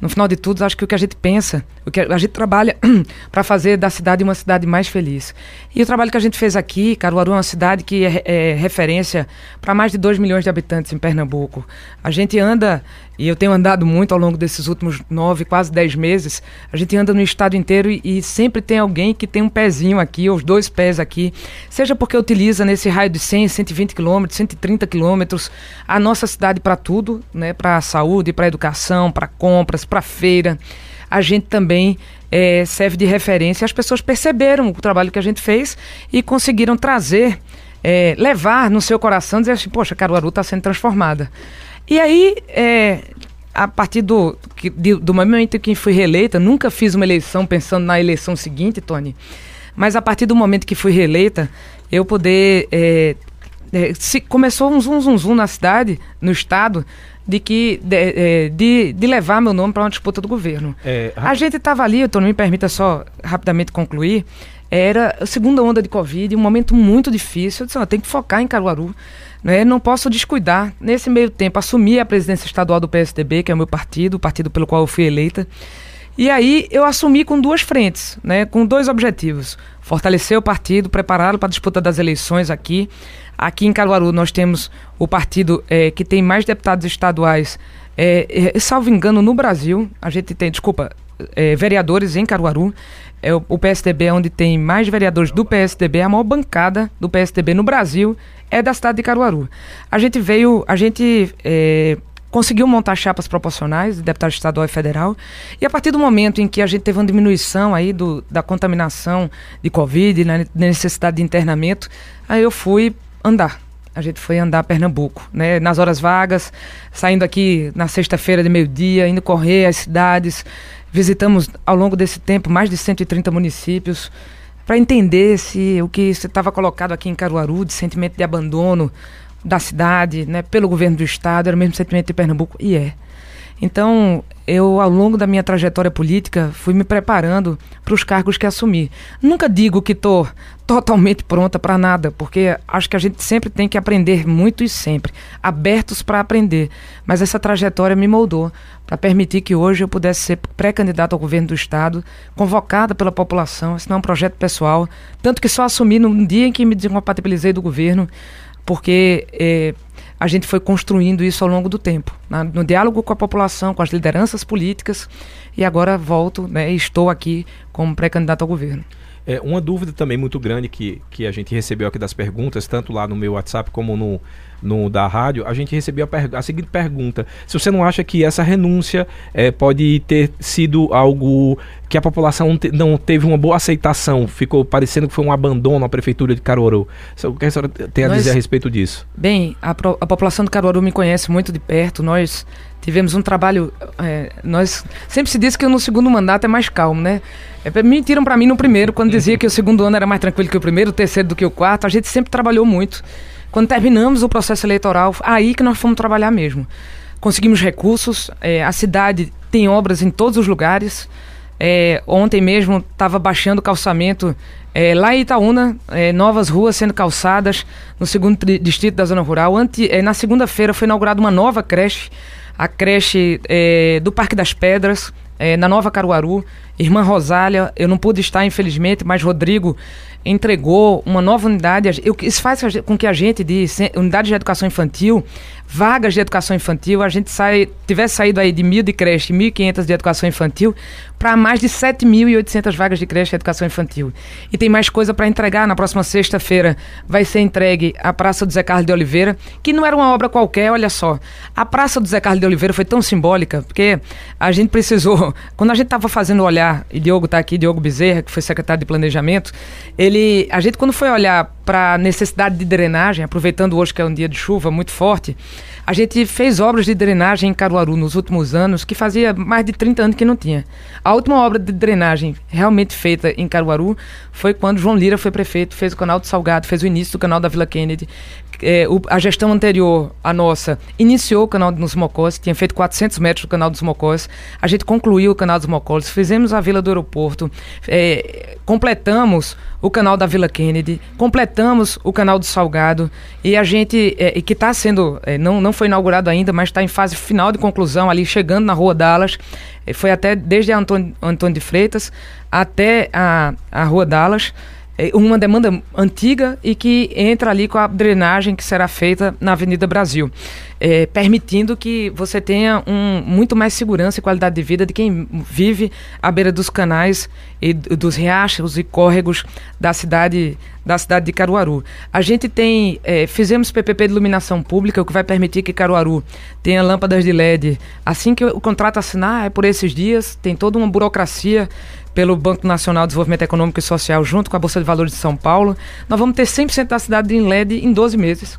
No 0.00 0.08
final 0.08 0.26
de 0.26 0.34
tudo, 0.34 0.64
acho 0.64 0.76
que 0.76 0.82
o 0.82 0.88
que 0.88 0.96
a 0.96 0.98
gente 0.98 1.14
pensa, 1.14 1.64
o 1.86 1.90
que 1.90 2.00
a 2.00 2.18
gente 2.18 2.32
trabalha 2.32 2.76
para 3.30 3.44
fazer 3.44 3.76
da 3.76 3.88
cidade 3.88 4.24
uma 4.24 4.34
cidade 4.34 4.66
mais 4.66 4.88
feliz. 4.88 5.32
E 5.72 5.80
o 5.80 5.86
trabalho 5.86 6.10
que 6.10 6.16
a 6.16 6.20
gente 6.20 6.36
fez 6.36 6.56
aqui, 6.56 6.96
Caruaru 6.96 7.30
é 7.30 7.36
uma 7.36 7.42
cidade 7.44 7.84
que 7.84 8.04
é, 8.04 8.22
é 8.24 8.54
referência 8.54 9.28
para 9.60 9.72
mais 9.72 9.92
de 9.92 9.98
2 9.98 10.18
milhões 10.18 10.42
de 10.42 10.50
habitantes 10.50 10.92
em 10.92 10.98
Pernambuco. 10.98 11.64
A 12.02 12.10
gente 12.10 12.36
anda 12.40 12.82
e 13.18 13.28
eu 13.28 13.36
tenho 13.36 13.52
andado 13.52 13.84
muito 13.84 14.12
ao 14.12 14.18
longo 14.18 14.38
desses 14.38 14.66
últimos 14.66 15.00
nove, 15.10 15.44
quase 15.44 15.70
dez 15.70 15.94
meses. 15.94 16.42
A 16.72 16.76
gente 16.76 16.96
anda 16.96 17.12
no 17.12 17.20
estado 17.20 17.56
inteiro 17.56 17.90
e, 17.90 18.00
e, 18.02 18.22
sempre 18.22 18.62
tem 18.62 18.78
alguém 18.78 19.14
que 19.14 19.26
tem 19.26 19.42
um 19.42 19.48
pezinho 19.48 19.98
aqui, 19.98 20.30
ou 20.30 20.36
os 20.36 20.42
dois 20.42 20.68
pés 20.68 20.98
aqui. 20.98 21.32
Seja 21.68 21.94
porque 21.94 22.16
utiliza 22.16 22.64
nesse 22.64 22.88
raio 22.88 23.10
de 23.10 23.18
100, 23.18 23.48
120 23.48 23.94
quilômetros, 23.94 24.36
130 24.36 24.86
quilômetros, 24.86 25.50
a 25.86 26.00
nossa 26.00 26.26
cidade 26.26 26.58
para 26.60 26.74
tudo, 26.74 27.22
né? 27.34 27.52
para 27.52 27.76
a 27.76 27.80
saúde, 27.80 28.32
para 28.32 28.46
a 28.46 28.48
educação, 28.48 29.12
para 29.12 29.26
compras, 29.26 29.84
para 29.84 30.00
feira. 30.00 30.58
A 31.10 31.20
gente 31.20 31.46
também 31.46 31.98
é, 32.30 32.64
serve 32.64 32.96
de 32.96 33.04
referência. 33.04 33.66
As 33.66 33.72
pessoas 33.72 34.00
perceberam 34.00 34.70
o 34.70 34.72
trabalho 34.72 35.12
que 35.12 35.18
a 35.18 35.22
gente 35.22 35.40
fez 35.40 35.76
e 36.10 36.22
conseguiram 36.22 36.78
trazer, 36.78 37.38
é, 37.84 38.14
levar 38.16 38.70
no 38.70 38.80
seu 38.80 38.98
coração, 38.98 39.40
dizer 39.40 39.52
assim, 39.52 39.68
poxa, 39.68 39.94
Caruaru 39.94 40.30
está 40.30 40.42
sendo 40.42 40.62
transformada. 40.62 41.30
E 41.88 42.00
aí, 42.00 42.36
é, 42.48 43.00
a 43.54 43.68
partir 43.68 44.02
do, 44.02 44.36
do 45.00 45.14
momento 45.14 45.56
em 45.56 45.60
que 45.60 45.74
fui 45.74 45.92
reeleita, 45.92 46.38
nunca 46.38 46.70
fiz 46.70 46.94
uma 46.94 47.04
eleição 47.04 47.44
pensando 47.44 47.84
na 47.84 48.00
eleição 48.00 48.34
seguinte, 48.34 48.80
Tony, 48.80 49.14
mas 49.74 49.96
a 49.96 50.02
partir 50.02 50.26
do 50.26 50.34
momento 50.34 50.66
que 50.66 50.74
fui 50.74 50.92
reeleita, 50.92 51.50
eu 51.90 52.04
poder. 52.04 52.68
É, 52.70 53.16
é, 53.72 53.92
se, 53.94 54.20
começou 54.20 54.70
um 54.70 54.80
zum, 54.80 55.00
zum, 55.00 55.16
zum 55.16 55.34
na 55.34 55.46
cidade, 55.46 55.98
no 56.20 56.30
estado, 56.30 56.84
de 57.26 57.38
que 57.38 57.80
de, 57.82 57.96
é, 57.96 58.48
de, 58.50 58.92
de 58.92 59.06
levar 59.06 59.40
meu 59.40 59.54
nome 59.54 59.72
para 59.72 59.82
uma 59.82 59.90
disputa 59.90 60.20
do 60.20 60.28
governo. 60.28 60.74
É, 60.84 61.12
a 61.16 61.34
gente 61.34 61.56
estava 61.56 61.82
ali, 61.82 62.06
Tony, 62.08 62.26
me 62.26 62.34
permita 62.34 62.68
só 62.68 63.04
rapidamente 63.24 63.72
concluir, 63.72 64.26
era 64.70 65.16
a 65.20 65.26
segunda 65.26 65.62
onda 65.62 65.82
de 65.82 65.88
Covid, 65.88 66.34
um 66.34 66.40
momento 66.40 66.74
muito 66.74 67.10
difícil. 67.10 67.64
Eu 67.64 67.66
disse, 67.66 67.86
tem 67.86 68.00
que 68.00 68.06
focar 68.06 68.40
em 68.40 68.46
Caruaru. 68.46 68.94
Né? 69.42 69.64
Não 69.64 69.80
posso 69.80 70.08
descuidar. 70.08 70.72
Nesse 70.80 71.10
meio 71.10 71.30
tempo, 71.30 71.58
assumi 71.58 71.98
a 71.98 72.04
presidência 72.04 72.46
estadual 72.46 72.78
do 72.78 72.88
PSDB, 72.88 73.42
que 73.42 73.50
é 73.50 73.54
o 73.54 73.58
meu 73.58 73.66
partido, 73.66 74.14
o 74.14 74.18
partido 74.20 74.50
pelo 74.50 74.66
qual 74.66 74.82
eu 74.82 74.86
fui 74.86 75.04
eleita. 75.04 75.46
E 76.16 76.28
aí 76.28 76.68
eu 76.70 76.84
assumi 76.84 77.24
com 77.24 77.40
duas 77.40 77.62
frentes, 77.62 78.18
né? 78.22 78.44
com 78.44 78.66
dois 78.66 78.86
objetivos. 78.88 79.56
Fortalecer 79.80 80.36
o 80.36 80.42
partido, 80.42 80.90
prepará-lo 80.90 81.38
para 81.38 81.46
a 81.46 81.50
disputa 81.50 81.80
das 81.80 81.98
eleições 81.98 82.50
aqui. 82.50 82.88
Aqui 83.36 83.66
em 83.66 83.72
Caruaru 83.72 84.12
nós 84.12 84.30
temos 84.30 84.70
o 84.98 85.08
partido 85.08 85.64
é, 85.68 85.90
que 85.90 86.04
tem 86.04 86.22
mais 86.22 86.44
deputados 86.44 86.84
estaduais, 86.84 87.58
é, 87.96 88.52
é, 88.54 88.60
salvo 88.60 88.90
engano, 88.90 89.22
no 89.22 89.34
Brasil. 89.34 89.90
A 90.00 90.10
gente 90.10 90.34
tem, 90.34 90.50
desculpa, 90.50 90.90
é, 91.34 91.56
vereadores 91.56 92.16
em 92.16 92.26
Caruaru. 92.26 92.74
É 93.22 93.34
o, 93.34 93.44
o 93.48 93.58
PSDB 93.58 94.06
é 94.06 94.12
onde 94.12 94.28
tem 94.28 94.58
mais 94.58 94.88
vereadores 94.88 95.30
do 95.30 95.44
PSDB, 95.44 96.00
a 96.00 96.08
maior 96.08 96.24
bancada 96.24 96.90
do 97.00 97.08
PSDB 97.08 97.54
no 97.54 97.62
Brasil 97.62 98.16
é 98.50 98.60
da 98.60 98.74
cidade 98.74 98.96
de 98.96 99.02
Caruaru. 99.02 99.48
A 99.90 99.98
gente 99.98 100.20
veio, 100.20 100.64
a 100.68 100.76
gente 100.76 101.34
é, 101.42 101.96
conseguiu 102.30 102.66
montar 102.66 102.96
chapas 102.96 103.28
proporcionais 103.28 103.96
de 103.96 104.02
deputado 104.02 104.30
estadual 104.30 104.64
e 104.64 104.68
federal. 104.68 105.16
E 105.60 105.66
a 105.66 105.70
partir 105.70 105.90
do 105.90 105.98
momento 105.98 106.40
em 106.40 106.48
que 106.48 106.62
a 106.62 106.66
gente 106.66 106.80
teve 106.82 106.98
uma 106.98 107.04
diminuição 107.04 107.74
aí 107.74 107.92
do, 107.92 108.24
da 108.30 108.42
contaminação 108.42 109.30
de 109.62 109.70
Covid, 109.70 110.24
na 110.24 110.46
necessidade 110.54 111.16
de 111.16 111.22
internamento, 111.22 111.88
aí 112.28 112.42
eu 112.42 112.50
fui 112.50 112.94
andar. 113.22 113.60
A 113.94 114.00
gente 114.00 114.18
foi 114.18 114.38
andar 114.38 114.64
Pernambuco, 114.64 115.28
né? 115.30 115.60
Nas 115.60 115.78
horas 115.78 116.00
vagas, 116.00 116.50
saindo 116.90 117.22
aqui 117.22 117.70
na 117.74 117.86
sexta-feira 117.86 118.42
de 118.42 118.48
meio-dia, 118.48 119.06
indo 119.06 119.20
correr 119.20 119.66
as 119.66 119.76
cidades. 119.76 120.44
Visitamos 120.92 121.48
ao 121.64 121.74
longo 121.74 121.96
desse 121.96 122.20
tempo 122.20 122.50
mais 122.50 122.68
de 122.68 122.76
130 122.76 123.30
municípios 123.30 124.12
para 124.66 124.76
entender 124.76 125.38
se 125.38 125.80
o 125.80 125.88
que 125.88 126.02
estava 126.02 126.52
colocado 126.52 126.92
aqui 126.92 127.08
em 127.08 127.14
Caruaru, 127.14 127.64
de 127.64 127.72
sentimento 127.72 128.14
de 128.16 128.22
abandono 128.22 128.92
da 129.42 129.58
cidade, 129.58 130.26
né, 130.26 130.42
pelo 130.42 130.68
governo 130.68 130.98
do 130.98 131.02
estado, 131.02 131.48
era 131.48 131.56
o 131.56 131.58
mesmo 131.58 131.74
sentimento 131.74 132.08
de 132.08 132.12
Pernambuco, 132.12 132.56
e 132.60 132.76
é. 132.76 132.92
Então, 133.62 134.24
eu, 134.44 134.80
ao 134.80 134.90
longo 134.90 135.16
da 135.16 135.24
minha 135.24 135.42
trajetória 135.44 135.90
política, 135.90 136.50
fui 136.52 136.74
me 136.74 136.82
preparando 136.82 137.56
para 137.84 137.94
os 137.94 138.02
cargos 138.02 138.36
que 138.36 138.44
assumi. 138.44 138.90
Nunca 139.22 139.48
digo 139.48 139.80
que 139.80 139.92
estou 139.92 140.26
totalmente 140.66 141.22
pronta 141.22 141.60
para 141.60 141.78
nada, 141.78 142.10
porque 142.10 142.58
acho 142.66 142.90
que 142.90 142.96
a 142.96 142.98
gente 142.98 143.22
sempre 143.22 143.48
tem 143.48 143.68
que 143.68 143.78
aprender 143.78 144.26
muito 144.26 144.64
e 144.64 144.68
sempre, 144.68 145.12
abertos 145.40 146.02
para 146.02 146.18
aprender. 146.18 146.70
Mas 147.06 147.22
essa 147.22 147.38
trajetória 147.38 147.94
me 147.94 148.08
moldou 148.08 148.50
para 148.84 148.98
permitir 148.98 149.42
que 149.42 149.54
hoje 149.54 149.84
eu 149.84 149.88
pudesse 149.88 150.22
ser 150.22 150.38
pré-candidato 150.56 151.12
ao 151.12 151.18
governo 151.20 151.46
do 151.46 151.54
Estado, 151.54 152.04
convocada 152.34 152.96
pela 152.96 153.12
população. 153.12 153.76
Esse 153.76 153.88
não 153.88 153.94
é 153.94 153.98
um 153.98 154.02
projeto 154.02 154.34
pessoal, 154.34 154.88
tanto 155.22 155.40
que 155.40 155.48
só 155.48 155.62
assumi 155.62 156.00
no 156.00 156.26
dia 156.26 156.48
em 156.48 156.52
que 156.52 156.64
me 156.64 156.74
descompatibilizei 156.74 157.52
do 157.52 157.62
governo, 157.62 158.08
porque. 158.66 159.24
Eh, 159.32 159.72
a 160.22 160.28
gente 160.28 160.46
foi 160.46 160.60
construindo 160.60 161.24
isso 161.24 161.42
ao 161.42 161.50
longo 161.50 161.68
do 161.68 161.76
tempo, 161.76 162.16
né? 162.30 162.48
no 162.54 162.62
diálogo 162.62 163.02
com 163.02 163.12
a 163.12 163.16
população, 163.16 163.74
com 163.74 163.82
as 163.82 163.90
lideranças 163.90 164.44
políticas, 164.44 165.08
e 165.56 165.64
agora 165.64 165.98
volto, 165.98 166.46
né, 166.46 166.70
estou 166.70 167.10
aqui 167.10 167.44
como 167.72 167.96
pré-candidato 167.96 168.42
ao 168.42 168.46
governo. 168.46 168.84
É, 169.26 169.40
uma 169.40 169.60
dúvida 169.60 169.92
também 169.92 170.16
muito 170.16 170.38
grande 170.40 170.68
que, 170.68 171.00
que 171.10 171.26
a 171.26 171.32
gente 171.32 171.54
recebeu 171.54 171.86
aqui 171.86 171.98
das 171.98 172.12
perguntas, 172.12 172.66
tanto 172.66 172.92
lá 172.92 173.06
no 173.06 173.14
meu 173.14 173.34
WhatsApp 173.34 173.70
como 173.70 173.96
no, 173.96 174.20
no 174.62 174.88
da 174.88 175.06
rádio, 175.06 175.46
a 175.46 175.54
gente 175.54 175.74
recebeu 175.74 176.08
a, 176.10 176.38
a 176.38 176.42
seguinte 176.42 176.68
pergunta: 176.70 177.26
se 177.46 177.58
você 177.58 177.70
não 177.70 177.84
acha 177.84 178.02
que 178.02 178.24
essa 178.24 178.42
renúncia 178.42 179.06
é, 179.34 179.50
pode 179.50 180.00
ter 180.06 180.30
sido 180.40 180.92
algo 180.92 181.58
que 181.88 181.98
a 181.98 182.00
população 182.00 182.56
te, 182.56 182.70
não 182.72 182.96
teve 182.96 183.26
uma 183.26 183.36
boa 183.36 183.56
aceitação, 183.56 184.26
ficou 184.26 184.64
parecendo 184.64 185.08
que 185.08 185.14
foi 185.14 185.24
um 185.24 185.32
abandono 185.32 185.84
à 185.84 185.88
prefeitura 185.88 186.34
de 186.34 186.40
Caruaru. 186.40 186.88
O 187.24 187.34
que 187.34 187.46
a 187.46 187.50
senhora 187.50 187.68
tem 187.68 188.04
a 188.04 188.08
Nós, 188.08 188.18
dizer 188.18 188.30
a 188.30 188.34
respeito 188.34 188.70
disso? 188.70 189.06
Bem, 189.16 189.56
a, 189.60 189.70
a 189.70 190.06
população 190.06 190.44
de 190.44 190.50
Caruaru 190.50 190.82
me 190.82 190.90
conhece 190.90 191.30
muito 191.30 191.52
de 191.52 191.58
perto. 191.58 192.02
Nós 192.02 192.46
tivemos 192.82 193.14
um 193.14 193.22
trabalho. 193.22 193.72
É, 193.98 194.30
nós 194.44 194.84
sempre 195.08 195.30
se 195.30 195.38
diz 195.38 195.56
que 195.56 195.66
no 195.66 195.80
segundo 195.80 196.10
mandato 196.10 196.44
é 196.44 196.48
mais 196.48 196.68
calmo, 196.68 197.00
né? 197.00 197.22
É, 197.64 197.82
mentiram 197.82 198.24
para 198.24 198.36
mim 198.36 198.46
no 198.46 198.56
primeiro, 198.56 198.92
quando 198.92 199.10
dizia 199.10 199.38
que 199.38 199.46
o 199.46 199.50
segundo 199.50 199.84
ano 199.84 199.96
era 199.96 200.06
mais 200.06 200.20
tranquilo 200.20 200.50
que 200.50 200.56
o 200.56 200.60
primeiro, 200.60 200.90
o 200.90 200.92
terceiro 200.92 201.30
do 201.30 201.36
que 201.36 201.46
o 201.46 201.50
quarto. 201.50 201.86
A 201.86 201.88
gente 201.88 202.08
sempre 202.08 202.30
trabalhou 202.30 202.66
muito. 202.66 203.02
Quando 203.50 203.68
terminamos 203.68 204.22
o 204.22 204.28
processo 204.28 204.66
eleitoral, 204.66 205.14
aí 205.22 205.54
que 205.54 205.62
nós 205.62 205.78
fomos 205.78 205.96
trabalhar 205.96 206.30
mesmo. 206.30 206.66
Conseguimos 207.20 207.60
recursos, 207.60 208.30
é, 208.40 208.64
a 208.64 208.72
cidade 208.72 209.32
tem 209.50 209.68
obras 209.68 210.02
em 210.02 210.10
todos 210.10 210.36
os 210.36 210.48
lugares. 210.48 211.08
É, 211.60 212.02
ontem 212.06 212.40
mesmo 212.40 212.78
estava 212.78 213.20
baixando 213.20 213.60
o 213.60 213.62
calçamento 213.62 214.34
é, 214.74 214.94
lá 214.94 215.14
em 215.14 215.20
Itaúna, 215.20 215.76
é, 215.88 216.12
novas 216.12 216.48
ruas 216.48 216.74
sendo 216.74 216.92
calçadas 216.94 217.64
no 218.00 218.06
segundo 218.06 218.44
distrito 218.58 218.94
da 218.96 219.04
zona 219.04 219.20
rural. 219.20 219.56
Ante, 219.56 219.88
é, 219.88 220.02
na 220.02 220.14
segunda-feira 220.14 220.74
foi 220.74 220.86
inaugurada 220.86 221.20
uma 221.20 221.30
nova 221.30 221.62
creche 221.62 222.10
a 222.62 222.68
creche 222.68 223.40
é, 223.48 223.98
do 224.04 224.12
Parque 224.12 224.36
das 224.36 224.52
Pedras, 224.52 225.12
é, 225.36 225.56
na 225.56 225.68
Nova 225.68 225.90
Caruaru. 225.90 226.44
Irmã 226.78 227.02
Rosália, 227.02 227.72
eu 227.76 227.86
não 227.86 227.98
pude 227.98 228.20
estar, 228.20 228.44
infelizmente, 228.44 229.04
mas 229.04 229.22
Rodrigo 229.22 229.76
entregou 230.24 231.02
uma 231.04 231.20
nova 231.20 231.46
unidade. 231.48 232.00
Eu, 232.04 232.16
isso 232.22 232.40
faz 232.40 232.62
com 232.84 232.96
que 232.96 233.06
a 233.06 233.12
gente, 233.12 233.42
de 233.42 233.66
unidade 233.96 234.28
de 234.28 234.34
educação 234.34 234.66
infantil, 234.66 235.24
vagas 235.66 236.14
de 236.14 236.20
educação 236.20 236.54
infantil, 236.54 237.02
a 237.02 237.08
gente 237.08 237.30
sai, 237.30 237.68
tivesse 237.86 238.16
saído 238.16 238.38
aí 238.38 238.52
de 238.52 238.62
mil 238.62 238.82
de 238.82 238.92
creche, 238.92 239.32
1.500 239.32 239.84
de 239.84 239.92
educação 239.92 240.28
infantil, 240.28 240.74
para 241.18 241.36
mais 241.36 241.60
de 241.60 241.68
7.800 241.68 242.76
vagas 242.76 242.98
de 242.98 243.06
creche 243.06 243.30
de 243.30 243.36
educação 243.36 243.66
infantil. 243.66 244.12
E 244.52 244.58
tem 244.58 244.68
mais 244.68 244.88
coisa 244.88 245.14
para 245.14 245.26
entregar. 245.26 245.66
Na 245.66 245.74
próxima 245.74 246.02
sexta-feira 246.02 246.76
vai 247.08 247.24
ser 247.24 247.40
entregue 247.40 247.94
a 247.98 248.12
Praça 248.12 248.44
do 248.44 248.52
Zé 248.52 248.62
Carlos 248.62 248.84
de 248.84 248.92
Oliveira, 248.92 249.36
que 249.62 249.72
não 249.72 249.86
era 249.86 249.96
uma 249.96 250.12
obra 250.12 250.28
qualquer, 250.28 250.70
olha 250.70 250.90
só. 250.90 251.18
A 251.56 251.64
Praça 251.64 252.00
do 252.00 252.06
Zé 252.06 252.20
Carlos 252.20 252.40
de 252.40 252.46
Oliveira 252.46 252.74
foi 252.74 252.84
tão 252.84 253.00
simbólica, 253.00 253.62
porque 253.62 253.98
a 254.38 254.52
gente 254.52 254.68
precisou, 254.68 255.34
quando 255.56 255.70
a 255.70 255.74
gente 255.74 255.86
estava 255.86 256.08
fazendo 256.08 256.40
o 256.40 256.44
olhar, 256.44 256.61
e 256.90 257.00
Diogo 257.00 257.26
está 257.26 257.38
aqui, 257.38 257.58
Diogo 257.58 257.80
Bezerra, 257.80 258.22
que 258.22 258.30
foi 258.30 258.42
secretário 258.42 258.80
de 258.80 258.86
Planejamento, 258.86 259.52
ele, 259.96 260.48
a 260.50 260.60
gente 260.60 260.78
quando 260.78 260.92
foi 260.92 261.10
olhar 261.10 261.54
para 261.64 261.94
a 261.94 261.98
necessidade 261.98 262.56
de 262.56 262.64
drenagem, 262.64 263.24
aproveitando 263.24 263.76
hoje 263.76 263.94
que 263.94 264.02
é 264.02 264.04
um 264.04 264.12
dia 264.12 264.28
de 264.28 264.36
chuva 264.36 264.70
muito 264.70 264.90
forte, 264.90 265.36
a 265.86 265.92
gente 265.92 266.24
fez 266.26 266.60
obras 266.60 266.86
de 266.86 266.94
drenagem 266.94 267.50
em 267.50 267.54
Caruaru 267.54 267.96
nos 267.96 268.14
últimos 268.14 268.54
anos, 268.54 268.84
que 268.84 268.94
fazia 268.94 269.32
mais 269.34 269.64
de 269.64 269.72
30 269.72 270.02
anos 270.02 270.16
que 270.16 270.24
não 270.24 270.36
tinha. 270.36 270.64
A 271.04 271.12
última 271.12 271.44
obra 271.44 271.58
de 271.58 271.72
drenagem 271.72 272.36
realmente 272.48 272.94
feita 272.94 273.30
em 273.36 273.48
Caruaru 273.48 273.96
foi 274.30 274.54
quando 274.54 274.78
João 274.78 274.96
Lira 274.96 275.18
foi 275.18 275.30
prefeito, 275.30 275.74
fez 275.74 275.92
o 275.92 275.96
canal 275.96 276.20
do 276.20 276.26
Salgado, 276.26 276.66
fez 276.66 276.82
o 276.82 276.86
início 276.86 277.12
do 277.12 277.18
canal 277.18 277.40
da 277.40 277.48
Vila 277.48 277.66
Kennedy. 277.66 278.08
É, 278.62 278.86
o, 278.88 279.00
a 279.08 279.18
gestão 279.18 279.50
anterior, 279.50 280.12
a 280.22 280.32
nossa, 280.32 280.78
iniciou 280.98 281.44
o 281.44 281.48
canal 281.48 281.72
dos 281.72 281.94
Mocós, 281.96 282.38
tinha 282.38 282.54
feito 282.54 282.74
400 282.74 283.18
metros 283.18 283.44
do 283.44 283.48
canal 283.48 283.68
dos 283.68 283.82
Mocós. 283.82 284.28
A 284.60 284.66
gente 284.66 284.84
concluiu 284.84 285.32
o 285.32 285.34
canal 285.34 285.58
dos 285.58 285.66
Mocós, 285.66 286.08
fizemos 286.08 286.52
a 286.52 286.60
Vila 286.60 286.80
do 286.80 286.88
Aeroporto, 286.88 287.50
é, 287.88 288.56
completamos 288.64 289.56
o 289.80 289.90
canal 289.90 290.16
da 290.16 290.26
Vila 290.26 290.48
Kennedy, 290.48 291.00
completamos 291.18 291.98
o 292.04 292.12
canal 292.12 292.38
do 292.38 292.44
Salgado. 292.44 293.10
E 293.42 293.56
a 293.56 293.64
gente, 293.64 294.14
é, 294.16 294.40
que 294.40 294.52
está 294.52 294.72
sendo, 294.72 295.20
é, 295.24 295.36
não, 295.36 295.60
não 295.60 295.72
foi 295.72 295.88
inaugurado 295.88 296.30
ainda, 296.30 296.52
mas 296.52 296.68
está 296.68 296.82
em 296.82 296.88
fase 296.88 297.16
final 297.16 297.50
de 297.50 297.58
conclusão, 297.58 298.08
ali 298.08 298.24
chegando 298.24 298.64
na 298.64 298.72
Rua 298.72 298.94
Dallas, 298.94 299.36
é, 299.84 299.92
foi 299.92 300.12
até 300.12 300.36
desde 300.36 300.70
Antônio, 300.70 301.12
Antônio 301.20 301.54
de 301.54 301.60
Freitas 301.60 302.12
até 302.50 303.08
a, 303.12 303.54
a 303.70 303.84
Rua 303.84 304.06
Dallas, 304.06 304.54
uma 305.14 305.38
demanda 305.38 305.82
antiga 305.96 306.58
e 306.62 306.74
que 306.74 307.10
entra 307.14 307.50
ali 307.50 307.66
com 307.66 307.78
a 307.78 307.86
drenagem 307.86 308.54
que 308.54 308.62
será 308.62 308.86
feita 308.86 309.34
na 309.40 309.52
Avenida 309.52 309.86
Brasil 309.86 310.30
é, 310.84 311.06
permitindo 311.06 311.76
que 311.76 312.10
você 312.10 312.40
tenha 312.40 312.82
um, 312.88 313.22
muito 313.24 313.54
mais 313.54 313.72
segurança 313.72 314.18
e 314.18 314.22
qualidade 314.22 314.56
de 314.56 314.62
vida 314.64 314.84
de 314.84 314.92
quem 314.92 315.28
vive 315.48 315.92
à 316.20 316.28
beira 316.28 316.50
dos 316.50 316.68
canais 316.68 317.30
e 317.60 317.72
dos 317.72 318.16
riachos 318.16 318.76
e 318.76 318.82
córregos 318.82 319.44
da 319.80 319.92
cidade 319.92 320.58
da 320.84 320.98
cidade 320.98 321.26
de 321.26 321.32
Caruaru. 321.32 321.84
A 322.12 322.20
gente 322.20 322.48
tem, 322.48 322.98
é, 323.04 323.28
fizemos 323.28 323.70
PPP 323.70 324.08
de 324.08 324.12
iluminação 324.12 324.60
pública, 324.60 325.00
o 325.00 325.04
que 325.04 325.12
vai 325.12 325.22
permitir 325.22 325.62
que 325.62 325.72
Caruaru 325.72 326.24
tenha 326.60 326.82
lâmpadas 326.82 327.22
de 327.22 327.30
LED. 327.30 327.78
Assim 328.04 328.34
que 328.34 328.44
o 328.44 328.60
contrato 328.60 328.98
assinar, 328.98 329.46
é 329.46 329.48
por 329.48 329.64
esses 329.64 329.94
dias, 329.94 330.36
tem 330.42 330.56
toda 330.56 330.76
uma 330.76 330.88
burocracia 330.88 331.68
pelo 332.14 332.36
Banco 332.36 332.66
Nacional 332.66 333.06
de 333.06 333.10
Desenvolvimento 333.10 333.42
Econômico 333.42 333.78
e 333.78 333.82
Social, 333.82 334.24
junto 334.24 334.50
com 334.50 334.56
a 334.56 334.58
Bolsa 334.58 334.80
de 334.80 334.86
Valores 334.86 335.12
de 335.12 335.18
São 335.18 335.36
Paulo. 335.36 335.76
Nós 336.08 336.18
vamos 336.18 336.36
ter 336.36 336.44
100% 336.44 336.88
da 336.88 336.98
cidade 336.98 337.34
em 337.34 337.46
LED 337.46 337.84
em 337.84 337.92
12 337.92 338.16
meses. 338.16 338.58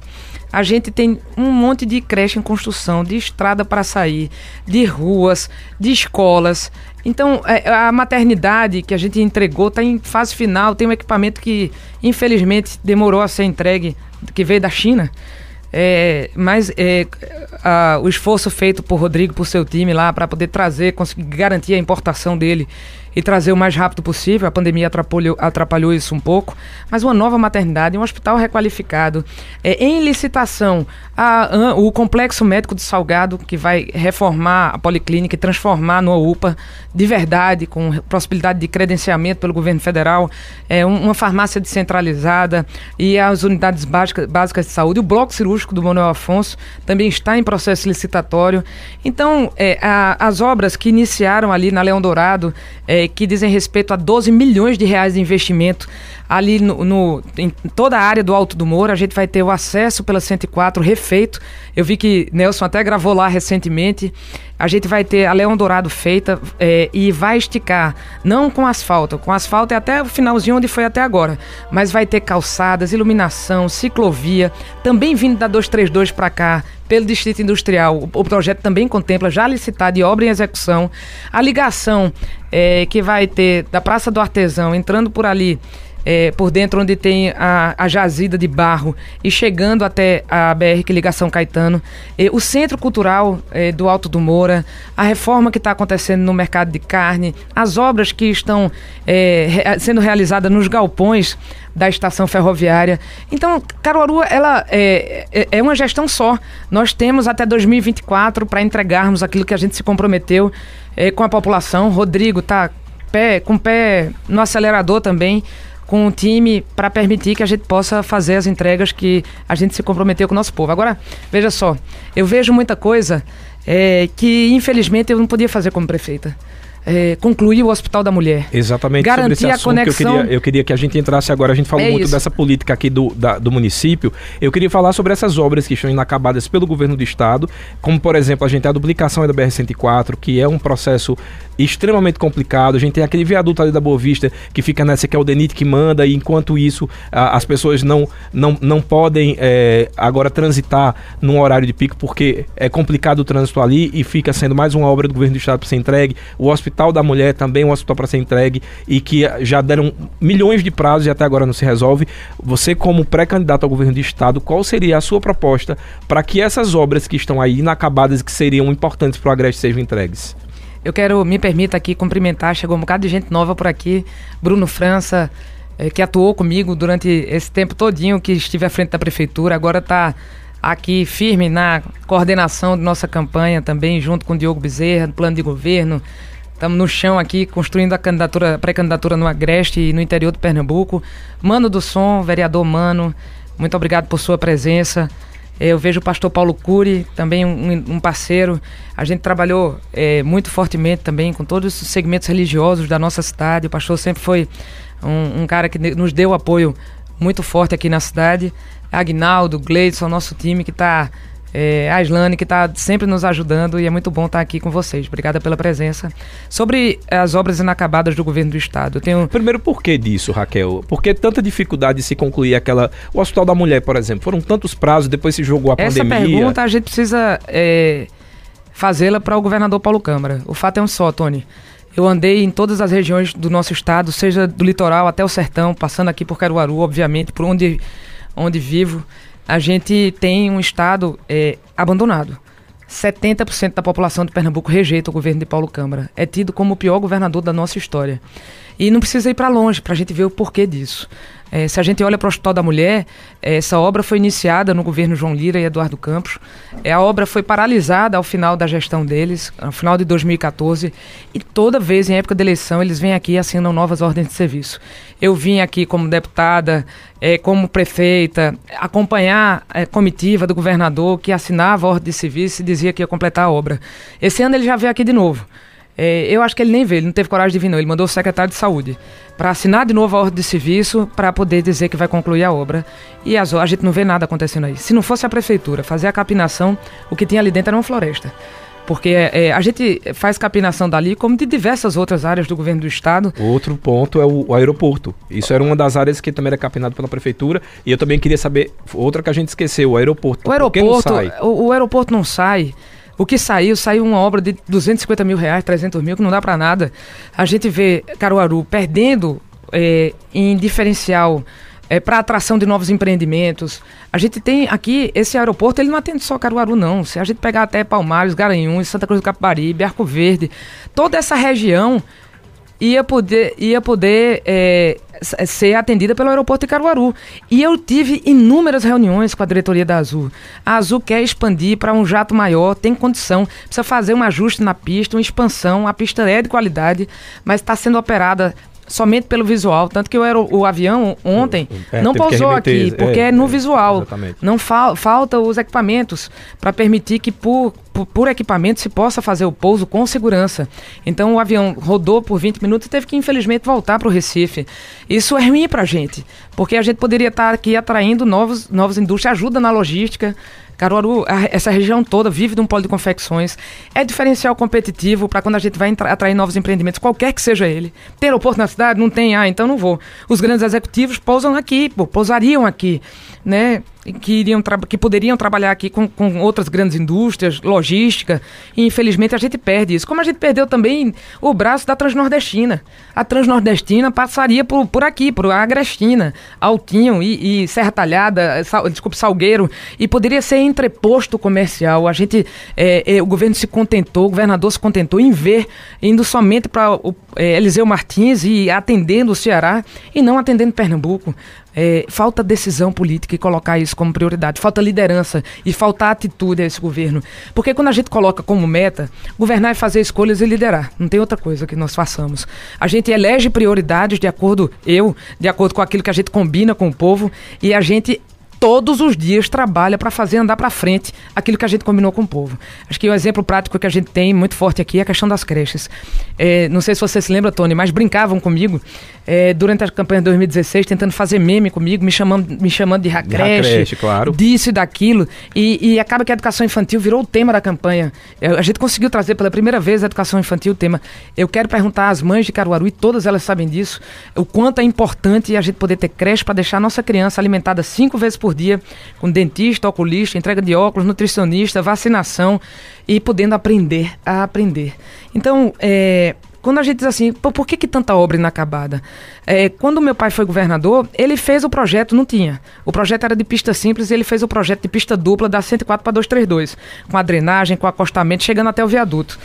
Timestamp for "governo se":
393.25-393.67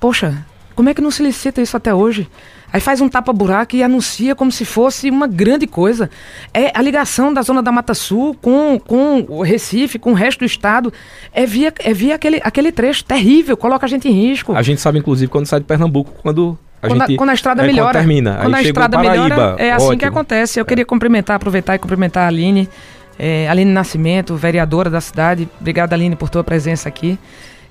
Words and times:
Poxa, 0.00 0.46
como 0.74 0.88
é 0.88 0.94
que 0.94 1.02
não 1.02 1.10
se 1.10 1.22
licita 1.22 1.60
isso 1.60 1.76
até 1.76 1.94
hoje? 1.94 2.26
Aí 2.72 2.80
faz 2.80 3.00
um 3.00 3.08
tapa-buraco 3.08 3.76
e 3.76 3.82
anuncia 3.82 4.34
como 4.34 4.50
se 4.50 4.64
fosse 4.64 5.10
uma 5.10 5.26
grande 5.26 5.66
coisa. 5.66 6.08
É 6.54 6.70
a 6.74 6.80
ligação 6.80 7.32
da 7.32 7.42
zona 7.42 7.62
da 7.62 7.70
Mata 7.70 7.92
Sul 7.92 8.34
com, 8.40 8.80
com 8.80 9.26
o 9.28 9.42
Recife, 9.42 9.98
com 9.98 10.12
o 10.12 10.14
resto 10.14 10.40
do 10.40 10.46
estado, 10.46 10.92
é 11.34 11.44
via, 11.44 11.72
é 11.80 11.92
via 11.92 12.14
aquele, 12.14 12.40
aquele 12.42 12.72
trecho 12.72 13.04
terrível, 13.04 13.56
coloca 13.56 13.84
a 13.84 13.88
gente 13.88 14.08
em 14.08 14.12
risco. 14.12 14.54
A 14.54 14.62
gente 14.62 14.80
sabe, 14.80 14.98
inclusive, 14.98 15.30
quando 15.30 15.46
sai 15.46 15.60
de 15.60 15.66
Pernambuco, 15.66 16.12
quando 16.22 16.58
a 16.82 16.88
quando, 16.88 17.00
gente, 17.00 17.14
a, 17.14 17.18
quando 17.18 17.30
a 17.30 17.34
estrada 17.34 17.62
é, 17.62 17.66
melhora. 17.66 17.92
Quando 17.92 18.06
termina. 18.06 18.38
Quando 18.40 18.54
a 18.54 18.62
estrada 18.62 18.96
Paraíba, 18.96 19.22
melhora, 19.22 19.56
é 19.58 19.72
assim 19.72 19.86
ótimo. 19.86 19.98
que 19.98 20.04
acontece. 20.04 20.60
Eu 20.60 20.64
queria 20.64 20.84
cumprimentar, 20.84 21.36
aproveitar 21.36 21.76
e 21.76 21.78
cumprimentar 21.78 22.24
a 22.24 22.26
Aline, 22.26 22.68
é, 23.18 23.48
Aline 23.48 23.70
Nascimento, 23.70 24.34
vereadora 24.34 24.90
da 24.90 25.00
cidade. 25.00 25.48
Obrigada, 25.60 25.94
Aline, 25.94 26.16
por 26.16 26.28
tua 26.28 26.42
presença 26.42 26.88
aqui. 26.88 27.18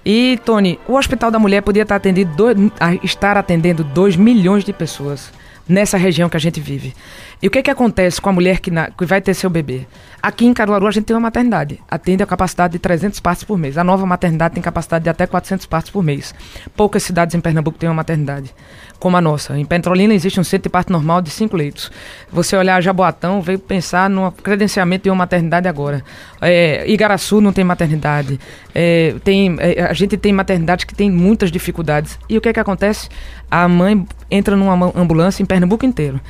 E, 0.06 0.40
Tony, 0.44 0.80
o 0.88 0.96
Hospital 0.96 1.30
da 1.30 1.40
Mulher 1.40 1.62
podia 1.62 1.84
estar, 1.84 1.96
atendido 1.96 2.36
dois, 2.36 2.58
estar 3.04 3.38
atendendo 3.38 3.84
2 3.84 4.16
milhões 4.16 4.64
de 4.64 4.74
pessoas 4.74 5.32
nessa 5.68 5.98
região 5.98 6.30
que 6.30 6.38
a 6.38 6.40
gente 6.40 6.60
vive. 6.60 6.94
E 7.42 7.48
o 7.48 7.50
que, 7.52 7.64
que 7.64 7.72
acontece 7.72 8.22
com 8.22 8.30
a 8.30 8.34
mulher 8.34 8.60
que, 8.60 8.70
na, 8.70 8.92
que 8.92 9.04
vai 9.04 9.20
ter 9.20 9.34
seu 9.34 9.50
bebê? 9.50 9.88
Aqui 10.22 10.46
em 10.46 10.54
Caruaru 10.54 10.86
a 10.86 10.92
gente 10.92 11.06
tem 11.06 11.16
uma 11.16 11.22
maternidade, 11.22 11.80
atende 11.90 12.22
a 12.22 12.26
capacidade 12.28 12.74
de 12.74 12.80
300 12.80 13.20
partos 13.20 13.44
por 13.44 13.58
mês. 13.58 13.80
A 13.80 13.84
nova 13.84 14.06
maternidade 14.06 14.54
tem 14.54 14.62
capacidade 14.62 15.04
de 15.04 15.10
até 15.10 15.26
400 15.26 15.66
partos 15.66 15.90
por 15.90 16.04
mês. 16.04 16.36
Poucas 16.76 17.02
cidades 17.02 17.34
em 17.34 17.40
Pernambuco 17.40 17.80
têm 17.80 17.90
uma 17.90 17.96
maternidade 17.96 18.54
como 19.00 19.18
a 19.18 19.22
nossa. 19.22 19.58
Em 19.58 19.66
Petrolina 19.66 20.14
existe 20.14 20.40
um 20.40 20.44
centro 20.44 20.66
de 20.66 20.70
parto 20.70 20.94
normal 20.94 21.24
de 21.24 21.32
5 21.32 21.58
leitos. 21.58 21.92
Você 22.32 22.56
olhar 22.56 22.80
Jaboatão, 22.80 23.42
veio 23.42 23.58
pensar 23.58 24.08
no 24.08 24.32
credenciamento 24.32 25.06
de 25.06 25.10
uma 25.10 25.16
maternidade 25.16 25.68
agora. 25.68 26.04
É, 26.40 26.88
Igaraçu 26.88 27.42
não 27.42 27.52
tem 27.52 27.64
maternidade. 27.64 28.40
É, 28.76 29.16
tem, 29.24 29.56
é, 29.58 29.82
a 29.82 29.94
gente 29.94 30.16
tem 30.16 30.32
maternidades 30.32 30.86
que 30.86 30.94
tem 30.94 31.10
muitas 31.10 31.52
dificuldades. 31.52 32.20
E 32.30 32.38
o 32.38 32.42
que, 32.42 32.50
é 32.50 32.54
que 32.54 32.60
acontece? 32.60 33.10
A 33.50 33.68
mãe 33.68 34.06
entra 34.30 34.56
numa 34.56 34.92
ambulância 34.96 35.42
em 35.42 35.48
Pernambuco 35.48 35.84
inteiro 35.84 36.22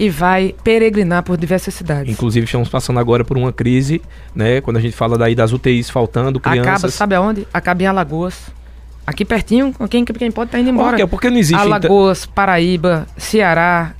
e 0.00 0.08
vai 0.08 0.54
peregrinar 0.64 1.22
por 1.22 1.36
diversas 1.36 1.74
cidades. 1.74 2.10
Inclusive, 2.10 2.46
estamos 2.46 2.70
passando 2.70 2.98
agora 2.98 3.22
por 3.22 3.36
uma 3.36 3.52
crise, 3.52 4.00
né? 4.34 4.62
Quando 4.62 4.78
a 4.78 4.80
gente 4.80 4.96
fala 4.96 5.18
daí 5.18 5.34
das 5.34 5.52
UTIs 5.52 5.90
faltando, 5.90 6.40
crianças... 6.40 6.68
Acaba, 6.68 6.88
sabe 6.90 7.14
aonde? 7.16 7.46
Acaba 7.52 7.82
em 7.82 7.86
Alagoas. 7.86 8.46
Aqui 9.06 9.26
pertinho, 9.26 9.74
quem, 9.90 10.02
quem 10.06 10.30
pode 10.30 10.48
estar 10.48 10.56
tá 10.56 10.58
indo 10.58 10.70
embora. 10.70 10.92
Por 10.92 10.96
quê? 10.96 11.06
Porque 11.06 11.28
não 11.28 11.36
existe... 11.36 11.60
Alagoas, 11.60 12.24
Paraíba, 12.24 13.06
Ceará, 13.18 13.92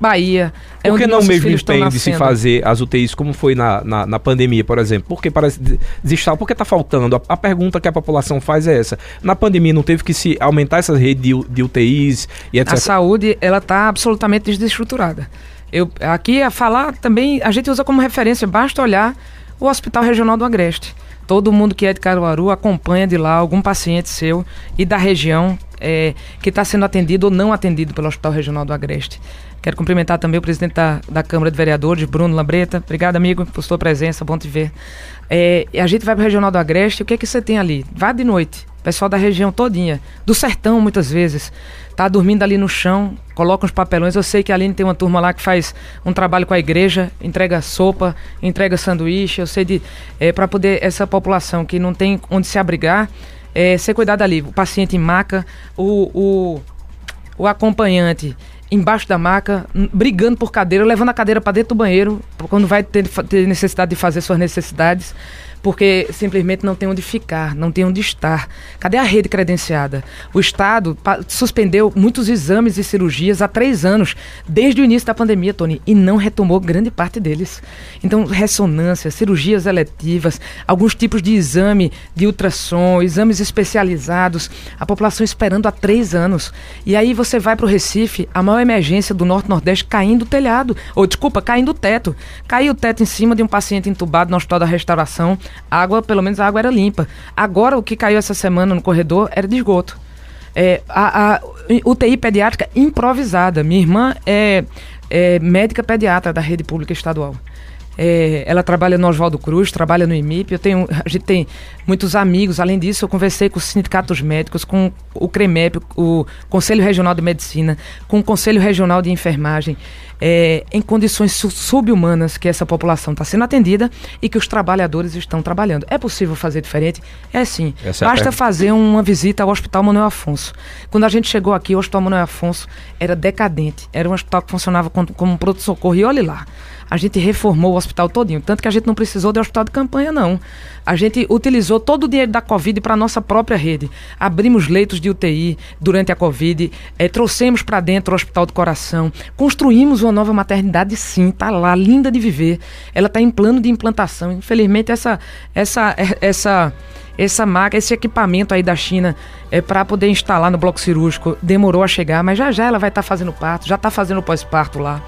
Bahia. 0.00 0.52
É 0.82 0.90
por 0.90 0.98
que 0.98 1.06
não 1.06 1.22
mesmo 1.22 1.50
empenho 1.50 1.88
de 1.88 1.98
se 1.98 2.12
fazer 2.12 2.66
as 2.66 2.80
UTIs 2.80 3.14
como 3.14 3.32
foi 3.32 3.54
na, 3.54 3.82
na, 3.84 4.06
na 4.06 4.18
pandemia, 4.18 4.64
por 4.64 4.78
exemplo? 4.78 5.08
Por 5.08 5.22
que 5.22 5.30
parece 5.30 5.60
desistar? 6.02 6.36
Por 6.36 6.46
que 6.46 6.52
está 6.52 6.64
faltando? 6.64 7.16
A, 7.16 7.22
a, 7.28 7.36
pergunta 7.36 7.80
que 7.80 7.88
a 7.88 7.92
população 7.92 8.40
faz 8.40 8.66
é 8.66 8.78
essa. 8.78 8.98
Na 9.22 9.34
pandemia 9.34 9.72
não 9.72 9.82
teve 9.82 10.04
que 10.04 10.14
se 10.14 10.36
aumentar 10.40 10.78
essa 10.78 10.96
rede 10.96 11.20
de, 11.20 11.48
de 11.48 11.62
UTIs 11.62 12.28
e 12.52 12.60
etc? 12.60 12.74
A 12.74 12.76
saúde, 12.76 13.36
ela 13.40 13.58
está 13.58 13.88
absolutamente 13.88 14.50
desestruturada. 14.50 15.28
Eu, 15.72 15.90
aqui 16.00 16.42
a 16.42 16.50
falar 16.50 16.96
também, 16.96 17.40
a 17.42 17.50
gente 17.50 17.70
usa 17.70 17.84
como 17.84 18.00
referência, 18.00 18.46
basta 18.46 18.82
olhar 18.82 19.14
o 19.58 19.66
Hospital 19.66 20.02
Regional 20.02 20.36
do 20.36 20.44
Agreste. 20.44 20.94
Todo 21.26 21.52
mundo 21.52 21.76
que 21.76 21.86
é 21.86 21.92
de 21.92 22.00
Caruaru 22.00 22.50
acompanha 22.50 23.06
de 23.06 23.16
lá 23.16 23.34
algum 23.34 23.62
paciente 23.62 24.08
seu 24.08 24.44
e 24.76 24.84
da 24.84 24.96
região 24.96 25.56
é, 25.80 26.14
que 26.42 26.48
está 26.48 26.64
sendo 26.64 26.84
atendido 26.84 27.28
ou 27.28 27.30
não 27.30 27.52
atendido 27.52 27.94
pelo 27.94 28.08
Hospital 28.08 28.32
Regional 28.32 28.64
do 28.64 28.72
Agreste. 28.72 29.20
Quero 29.62 29.76
cumprimentar 29.76 30.18
também 30.18 30.38
o 30.38 30.42
presidente 30.42 30.74
da, 30.74 31.00
da 31.08 31.22
Câmara 31.22 31.50
de 31.50 31.56
Vereadores, 31.56 32.04
Bruno 32.04 32.34
Lambreta. 32.34 32.78
Obrigado, 32.78 33.16
amigo, 33.16 33.44
por 33.44 33.62
sua 33.62 33.76
presença, 33.76 34.24
bom 34.24 34.38
te 34.38 34.48
ver. 34.48 34.72
É, 35.28 35.66
a 35.78 35.86
gente 35.86 36.04
vai 36.04 36.14
para 36.14 36.22
o 36.22 36.24
Regional 36.24 36.50
do 36.50 36.56
Agreste, 36.56 37.02
o 37.02 37.06
que 37.06 37.14
é 37.14 37.16
que 37.18 37.26
você 37.26 37.42
tem 37.42 37.58
ali? 37.58 37.84
Vá 37.94 38.10
de 38.10 38.24
noite, 38.24 38.66
pessoal 38.82 39.08
da 39.08 39.18
região 39.18 39.52
todinha, 39.52 40.00
do 40.24 40.34
sertão 40.34 40.80
muitas 40.80 41.10
vezes, 41.10 41.52
tá 41.94 42.08
dormindo 42.08 42.42
ali 42.42 42.56
no 42.56 42.68
chão, 42.70 43.14
coloca 43.34 43.66
uns 43.66 43.70
papelões. 43.70 44.16
Eu 44.16 44.22
sei 44.22 44.42
que 44.42 44.50
a 44.50 44.54
Aline 44.54 44.72
tem 44.72 44.84
uma 44.84 44.94
turma 44.94 45.20
lá 45.20 45.34
que 45.34 45.42
faz 45.42 45.74
um 46.06 46.12
trabalho 46.14 46.46
com 46.46 46.54
a 46.54 46.58
igreja, 46.58 47.12
entrega 47.20 47.60
sopa, 47.60 48.16
entrega 48.42 48.78
sanduíche. 48.78 49.42
Eu 49.42 49.46
sei 49.46 49.66
de 49.66 49.82
é, 50.18 50.32
para 50.32 50.48
poder 50.48 50.82
essa 50.82 51.06
população 51.06 51.66
que 51.66 51.78
não 51.78 51.92
tem 51.92 52.18
onde 52.30 52.46
se 52.46 52.58
abrigar, 52.58 53.10
é, 53.54 53.76
ser 53.76 53.92
cuidado 53.92 54.22
ali. 54.22 54.40
O 54.40 54.52
paciente 54.52 54.96
em 54.96 54.98
maca, 54.98 55.44
o, 55.76 56.10
o, 56.14 56.62
o 57.36 57.46
acompanhante 57.46 58.34
embaixo 58.70 59.08
da 59.08 59.18
maca, 59.18 59.66
brigando 59.92 60.36
por 60.36 60.52
cadeira, 60.52 60.84
levando 60.84 61.08
a 61.08 61.14
cadeira 61.14 61.40
para 61.40 61.52
dentro 61.52 61.70
do 61.70 61.78
banheiro, 61.78 62.20
quando 62.48 62.66
vai 62.66 62.82
ter, 62.82 63.08
ter 63.28 63.46
necessidade 63.46 63.90
de 63.90 63.96
fazer 63.96 64.20
suas 64.20 64.38
necessidades 64.38 65.14
porque 65.62 66.08
simplesmente 66.12 66.64
não 66.64 66.74
tem 66.74 66.88
onde 66.88 67.02
ficar, 67.02 67.54
não 67.54 67.70
tem 67.70 67.84
onde 67.84 68.00
estar. 68.00 68.48
Cadê 68.78 68.96
a 68.96 69.02
rede 69.02 69.28
credenciada? 69.28 70.02
O 70.32 70.40
Estado 70.40 70.96
suspendeu 71.28 71.92
muitos 71.94 72.28
exames 72.28 72.78
e 72.78 72.84
cirurgias 72.84 73.42
há 73.42 73.48
três 73.48 73.84
anos, 73.84 74.14
desde 74.48 74.80
o 74.80 74.84
início 74.84 75.06
da 75.06 75.14
pandemia, 75.14 75.52
Tony, 75.52 75.80
e 75.86 75.94
não 75.94 76.16
retomou 76.16 76.58
grande 76.60 76.90
parte 76.90 77.20
deles. 77.20 77.62
Então, 78.02 78.24
ressonância, 78.24 79.10
cirurgias 79.10 79.66
eletivas, 79.66 80.40
alguns 80.66 80.94
tipos 80.94 81.22
de 81.22 81.34
exame 81.34 81.92
de 82.14 82.26
ultrassom, 82.26 83.02
exames 83.02 83.40
especializados, 83.40 84.50
a 84.78 84.86
população 84.86 85.24
esperando 85.24 85.66
há 85.66 85.72
três 85.72 86.14
anos. 86.14 86.52
E 86.86 86.96
aí 86.96 87.12
você 87.12 87.38
vai 87.38 87.56
para 87.56 87.66
o 87.66 87.68
Recife, 87.68 88.28
a 88.32 88.42
maior 88.42 88.60
emergência 88.60 89.14
do 89.14 89.24
Norte-Nordeste 89.24 89.84
caindo 89.84 90.22
o 90.22 90.26
telhado, 90.26 90.76
ou 90.94 91.06
desculpa, 91.06 91.42
caindo 91.42 91.70
o 91.70 91.74
teto. 91.74 92.14
Caiu 92.48 92.72
o 92.72 92.76
teto 92.76 93.02
em 93.02 93.06
cima 93.06 93.36
de 93.36 93.42
um 93.42 93.48
paciente 93.48 93.88
entubado 93.88 94.30
no 94.30 94.36
Hospital 94.36 94.60
da 94.60 94.66
Restauração 94.66 95.38
água, 95.70 96.02
pelo 96.02 96.22
menos 96.22 96.40
a 96.40 96.46
água 96.46 96.60
era 96.60 96.70
limpa. 96.70 97.06
Agora, 97.36 97.78
o 97.78 97.82
que 97.82 97.96
caiu 97.96 98.18
essa 98.18 98.34
semana 98.34 98.74
no 98.74 98.82
corredor 98.82 99.28
era 99.32 99.46
de 99.46 99.56
esgoto. 99.56 99.98
É, 100.54 100.82
a, 100.88 101.34
a 101.34 101.40
UTI 101.84 102.16
pediátrica 102.16 102.68
improvisada. 102.74 103.62
Minha 103.62 103.80
irmã 103.80 104.14
é, 104.26 104.64
é 105.08 105.38
médica 105.38 105.82
pediatra 105.82 106.32
da 106.32 106.40
rede 106.40 106.64
pública 106.64 106.92
estadual. 106.92 107.34
É, 107.98 108.44
ela 108.46 108.62
trabalha 108.62 108.96
no 108.96 109.08
Oswaldo 109.08 109.38
Cruz, 109.38 109.70
trabalha 109.70 110.06
no 110.06 110.14
IMIP. 110.14 110.52
Eu 110.52 110.58
tenho, 110.58 110.88
a 111.04 111.08
gente 111.08 111.24
tem 111.24 111.46
muitos 111.86 112.16
amigos. 112.16 112.60
Além 112.60 112.78
disso, 112.78 113.04
eu 113.04 113.08
conversei 113.08 113.48
com 113.48 113.58
os 113.58 113.64
sindicatos 113.64 114.22
médicos, 114.22 114.64
com 114.64 114.92
o 115.14 115.28
CREMEP, 115.28 115.80
o 115.96 116.24
Conselho 116.48 116.82
Regional 116.82 117.14
de 117.14 117.22
Medicina, 117.22 117.76
com 118.08 118.20
o 118.20 118.22
Conselho 118.22 118.60
Regional 118.60 119.02
de 119.02 119.10
Enfermagem, 119.10 119.76
é, 120.20 120.64
em 120.72 120.80
condições 120.80 121.32
subhumanas 121.32 122.36
que 122.36 122.48
essa 122.48 122.64
população 122.66 123.12
está 123.12 123.24
sendo 123.24 123.44
atendida 123.44 123.90
e 124.20 124.28
que 124.28 124.38
os 124.38 124.46
trabalhadores 124.46 125.14
estão 125.14 125.42
trabalhando. 125.42 125.86
É 125.88 125.98
possível 125.98 126.36
fazer 126.36 126.60
diferente? 126.60 127.02
É 127.32 127.44
sim. 127.44 127.74
Essa 127.84 128.04
é 128.04 128.08
Basta 128.08 128.28
é 128.28 128.32
fazer 128.32 128.72
uma 128.72 129.02
visita 129.02 129.42
ao 129.42 129.48
Hospital 129.48 129.82
Manuel 129.82 130.04
Afonso. 130.06 130.52
Quando 130.90 131.04
a 131.04 131.08
gente 131.08 131.28
chegou 131.28 131.52
aqui, 131.52 131.74
o 131.74 131.78
Hospital 131.78 132.02
Manuel 132.02 132.22
Afonso 132.22 132.68
era 132.98 133.16
decadente. 133.16 133.88
Era 133.92 134.08
um 134.08 134.12
hospital 134.12 134.42
que 134.42 134.50
funcionava 134.50 134.90
como, 134.90 135.12
como 135.12 135.32
um 135.32 135.36
pronto-socorro. 135.36 135.94
E 135.94 136.04
olhe 136.04 136.22
lá 136.22 136.46
a 136.90 136.96
gente 136.96 137.20
reformou 137.20 137.74
o 137.74 137.76
hospital 137.76 138.08
todinho. 138.08 138.40
Tanto 138.40 138.60
que 138.60 138.66
a 138.66 138.70
gente 138.70 138.86
não 138.86 138.94
precisou 138.94 139.32
de 139.32 139.38
hospital 139.38 139.62
de 139.62 139.70
campanha, 139.70 140.10
não. 140.10 140.40
A 140.84 140.96
gente 140.96 141.24
utilizou 141.30 141.78
todo 141.78 142.04
o 142.04 142.08
dinheiro 142.08 142.32
da 142.32 142.40
Covid 142.40 142.80
para 142.80 142.94
a 142.94 142.96
nossa 142.96 143.22
própria 143.22 143.56
rede. 143.56 143.88
Abrimos 144.18 144.66
leitos 144.66 145.00
de 145.00 145.08
UTI 145.08 145.56
durante 145.80 146.10
a 146.10 146.16
Covid, 146.16 146.72
é, 146.98 147.08
trouxemos 147.08 147.62
para 147.62 147.78
dentro 147.80 148.12
o 148.12 148.16
Hospital 148.16 148.44
do 148.44 148.52
Coração, 148.52 149.12
construímos 149.36 150.02
uma 150.02 150.10
nova 150.10 150.32
maternidade, 150.32 150.96
sim, 150.96 151.28
está 151.28 151.48
lá, 151.48 151.76
linda 151.76 152.10
de 152.10 152.18
viver. 152.18 152.58
Ela 152.92 153.06
está 153.06 153.20
em 153.20 153.30
plano 153.30 153.60
de 153.60 153.68
implantação. 153.68 154.32
Infelizmente, 154.32 154.90
essa, 154.90 155.20
essa, 155.54 155.94
essa, 156.20 156.72
essa 157.16 157.46
máquina, 157.46 157.78
esse 157.78 157.94
equipamento 157.94 158.52
aí 158.52 158.64
da 158.64 158.74
China 158.74 159.14
é, 159.50 159.60
para 159.60 159.84
poder 159.84 160.08
instalar 160.08 160.50
no 160.50 160.58
bloco 160.58 160.80
cirúrgico 160.80 161.38
demorou 161.40 161.84
a 161.84 161.88
chegar, 161.88 162.24
mas 162.24 162.36
já 162.36 162.50
já 162.50 162.66
ela 162.66 162.78
vai 162.78 162.88
estar 162.88 163.02
tá 163.02 163.06
fazendo 163.06 163.32
parto, 163.32 163.68
já 163.68 163.76
está 163.76 163.90
fazendo 163.90 164.20
pós-parto 164.22 164.80
lá. 164.80 165.00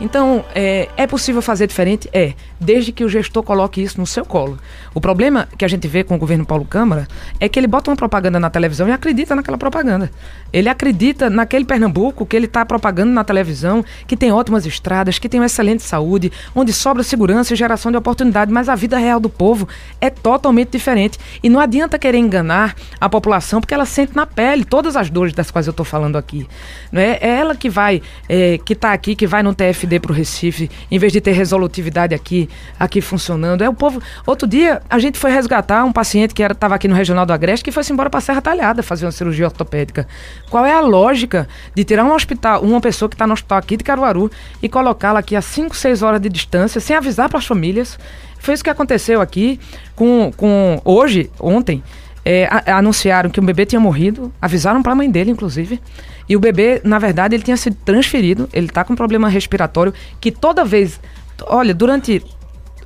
Então, 0.00 0.44
é, 0.54 0.88
é 0.96 1.06
possível 1.06 1.42
fazer 1.42 1.66
diferente? 1.66 2.08
É, 2.12 2.32
desde 2.58 2.90
que 2.90 3.04
o 3.04 3.08
gestor 3.08 3.42
coloque 3.42 3.82
isso 3.82 4.00
no 4.00 4.06
seu 4.06 4.24
colo. 4.24 4.58
O 4.94 5.00
problema 5.00 5.46
que 5.58 5.64
a 5.64 5.68
gente 5.68 5.86
vê 5.86 6.02
com 6.02 6.14
o 6.14 6.18
governo 6.18 6.46
Paulo 6.46 6.64
Câmara 6.64 7.06
é 7.38 7.48
que 7.48 7.58
ele 7.58 7.66
bota 7.66 7.90
uma 7.90 7.96
propaganda 7.96 8.40
na 8.40 8.48
televisão 8.48 8.88
e 8.88 8.92
acredita 8.92 9.34
naquela 9.34 9.58
propaganda. 9.58 10.10
Ele 10.52 10.68
acredita 10.68 11.28
naquele 11.28 11.64
Pernambuco 11.64 12.24
que 12.24 12.34
ele 12.34 12.46
está 12.46 12.64
propagando 12.64 13.12
na 13.12 13.22
televisão, 13.22 13.84
que 14.06 14.16
tem 14.16 14.32
ótimas 14.32 14.64
estradas, 14.64 15.18
que 15.18 15.28
tem 15.28 15.38
uma 15.38 15.46
excelente 15.46 15.82
saúde, 15.82 16.32
onde 16.54 16.72
sobra 16.72 17.02
segurança 17.02 17.52
e 17.52 17.56
geração 17.56 17.92
de 17.92 17.98
oportunidade, 17.98 18.50
mas 18.50 18.68
a 18.68 18.74
vida 18.74 18.98
real 18.98 19.20
do 19.20 19.28
povo 19.28 19.68
é 20.00 20.08
totalmente 20.08 20.70
diferente. 20.70 21.18
E 21.42 21.48
não 21.48 21.60
adianta 21.60 21.98
querer 21.98 22.18
enganar 22.18 22.74
a 22.98 23.08
população, 23.08 23.60
porque 23.60 23.74
ela 23.74 23.84
sente 23.84 24.16
na 24.16 24.26
pele 24.26 24.64
todas 24.64 24.96
as 24.96 25.10
dores 25.10 25.34
das 25.34 25.50
quais 25.50 25.66
eu 25.66 25.72
estou 25.72 25.84
falando 25.84 26.16
aqui. 26.16 26.48
Não 26.90 27.00
é? 27.00 27.18
é 27.20 27.28
ela 27.28 27.54
que 27.54 27.68
vai, 27.68 28.02
é, 28.28 28.58
que 28.58 28.72
está 28.72 28.92
aqui, 28.92 29.14
que 29.14 29.26
vai 29.26 29.42
no 29.42 29.54
TFD 29.54 29.89
para 29.98 30.12
o 30.12 30.14
Recife, 30.14 30.70
em 30.90 30.98
vez 30.98 31.12
de 31.12 31.20
ter 31.20 31.32
resolutividade 31.32 32.14
aqui, 32.14 32.48
aqui 32.78 33.00
funcionando. 33.00 33.62
É 33.62 33.68
o 33.68 33.74
povo. 33.74 34.00
Outro 34.26 34.46
dia, 34.46 34.82
a 34.88 34.98
gente 34.98 35.18
foi 35.18 35.30
resgatar 35.30 35.84
um 35.84 35.92
paciente 35.92 36.34
que 36.34 36.42
estava 36.42 36.74
aqui 36.74 36.86
no 36.86 36.94
Regional 36.94 37.26
do 37.26 37.32
Agreste 37.32 37.64
que 37.64 37.72
foi-se 37.72 37.92
embora 37.92 38.10
para 38.10 38.20
Serra 38.20 38.40
Talhada 38.40 38.82
fazer 38.82 39.06
uma 39.06 39.12
cirurgia 39.12 39.46
ortopédica. 39.46 40.06
Qual 40.50 40.64
é 40.64 40.72
a 40.72 40.80
lógica 40.80 41.48
de 41.74 41.84
tirar 41.84 42.04
um 42.04 42.12
hospital, 42.12 42.62
uma 42.62 42.80
pessoa 42.80 43.08
que 43.08 43.14
está 43.14 43.26
no 43.26 43.32
hospital 43.32 43.58
aqui 43.58 43.76
de 43.76 43.84
Caruaru 43.84 44.30
e 44.62 44.68
colocá-la 44.68 45.20
aqui 45.20 45.34
a 45.34 45.42
5, 45.42 45.76
6 45.76 46.02
horas 46.02 46.20
de 46.20 46.28
distância, 46.28 46.80
sem 46.80 46.94
avisar 46.94 47.28
para 47.28 47.38
as 47.38 47.46
famílias? 47.46 47.98
Foi 48.38 48.54
isso 48.54 48.64
que 48.64 48.70
aconteceu 48.70 49.20
aqui 49.20 49.60
com, 49.94 50.32
com 50.36 50.80
hoje, 50.84 51.30
ontem. 51.38 51.82
É, 52.24 52.48
anunciaram 52.70 53.30
que 53.30 53.40
o 53.40 53.42
bebê 53.42 53.64
tinha 53.64 53.80
morrido, 53.80 54.32
avisaram 54.40 54.82
para 54.82 54.92
a 54.92 54.94
mãe 54.94 55.10
dele, 55.10 55.30
inclusive. 55.30 55.80
E 56.28 56.36
o 56.36 56.40
bebê, 56.40 56.80
na 56.84 56.98
verdade, 56.98 57.34
ele 57.34 57.42
tinha 57.42 57.56
sido 57.56 57.76
transferido, 57.84 58.48
ele 58.52 58.66
está 58.66 58.84
com 58.84 58.92
um 58.92 58.96
problema 58.96 59.28
respiratório 59.28 59.92
que 60.20 60.30
toda 60.30 60.64
vez. 60.64 61.00
Olha, 61.46 61.74
durante 61.74 62.22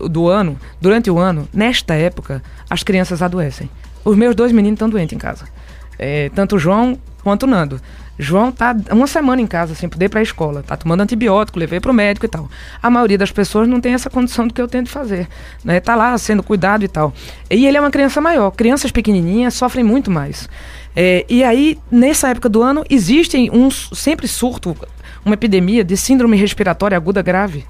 do 0.01 0.29
ano, 0.29 0.59
durante 0.81 1.11
o 1.11 1.19
ano, 1.19 1.49
nesta 1.53 1.95
época, 1.95 2.43
as 2.69 2.83
crianças 2.83 3.23
adoecem. 3.23 3.69
Os 4.05 4.17
meus 4.17 4.35
dois 4.35 4.53
meninos 4.53 4.77
estão 4.77 4.89
doentes 4.89 5.15
em 5.15 5.19
casa. 5.19 5.47
É, 5.99 6.31
tanto 6.35 6.57
o 6.57 6.59
João 6.59 6.99
quanto 7.23 7.45
o 7.45 7.47
Nando. 7.47 7.81
João 8.19 8.53
tá 8.53 8.75
uma 8.91 9.07
semana 9.07 9.43
em 9.43 9.47
casa 9.47 9.75
sem 9.75 9.89
poder 9.89 10.09
para 10.09 10.21
a 10.21 10.23
escola, 10.23 10.63
tá 10.63 10.77
tomando 10.77 11.03
antibiótico, 11.03 11.59
levei 11.59 11.81
para 11.81 11.91
o 11.91 11.95
médico 11.95 12.27
e 12.27 12.29
tal. 12.29 12.49
A 12.83 12.89
maioria 12.89 13.19
das 13.19 13.31
pessoas 13.31 13.69
não 13.69 13.81
tem 13.81 13.95
essa 13.95 14.09
condição 14.09 14.47
do 14.47 14.55
que 14.55 14.63
eu 14.63 14.69
tento 14.69 14.89
fazer, 14.89 15.29
né? 15.65 15.81
Tá 15.81 15.95
lá 15.97 16.17
sendo 16.17 16.43
cuidado 16.43 16.85
e 16.85 16.89
tal. 16.89 17.13
E 17.51 17.67
ele 17.67 17.77
é 17.77 17.81
uma 17.81 17.91
criança 17.91 18.21
maior. 18.21 18.51
Crianças 18.51 18.91
pequenininhas 18.91 19.55
sofrem 19.55 19.85
muito 19.85 20.11
mais. 20.11 20.49
É, 20.95 21.27
e 21.29 21.43
aí, 21.43 21.79
nessa 21.91 22.29
época 22.29 22.49
do 22.49 22.63
ano, 22.63 22.85
existem 22.89 23.51
um 23.51 23.71
sempre 23.71 24.29
surto, 24.29 24.77
uma 25.25 25.35
epidemia 25.35 25.83
de 25.83 25.97
síndrome 25.97 26.37
respiratória 26.37 26.97
aguda 26.97 27.21
grave. 27.21 27.65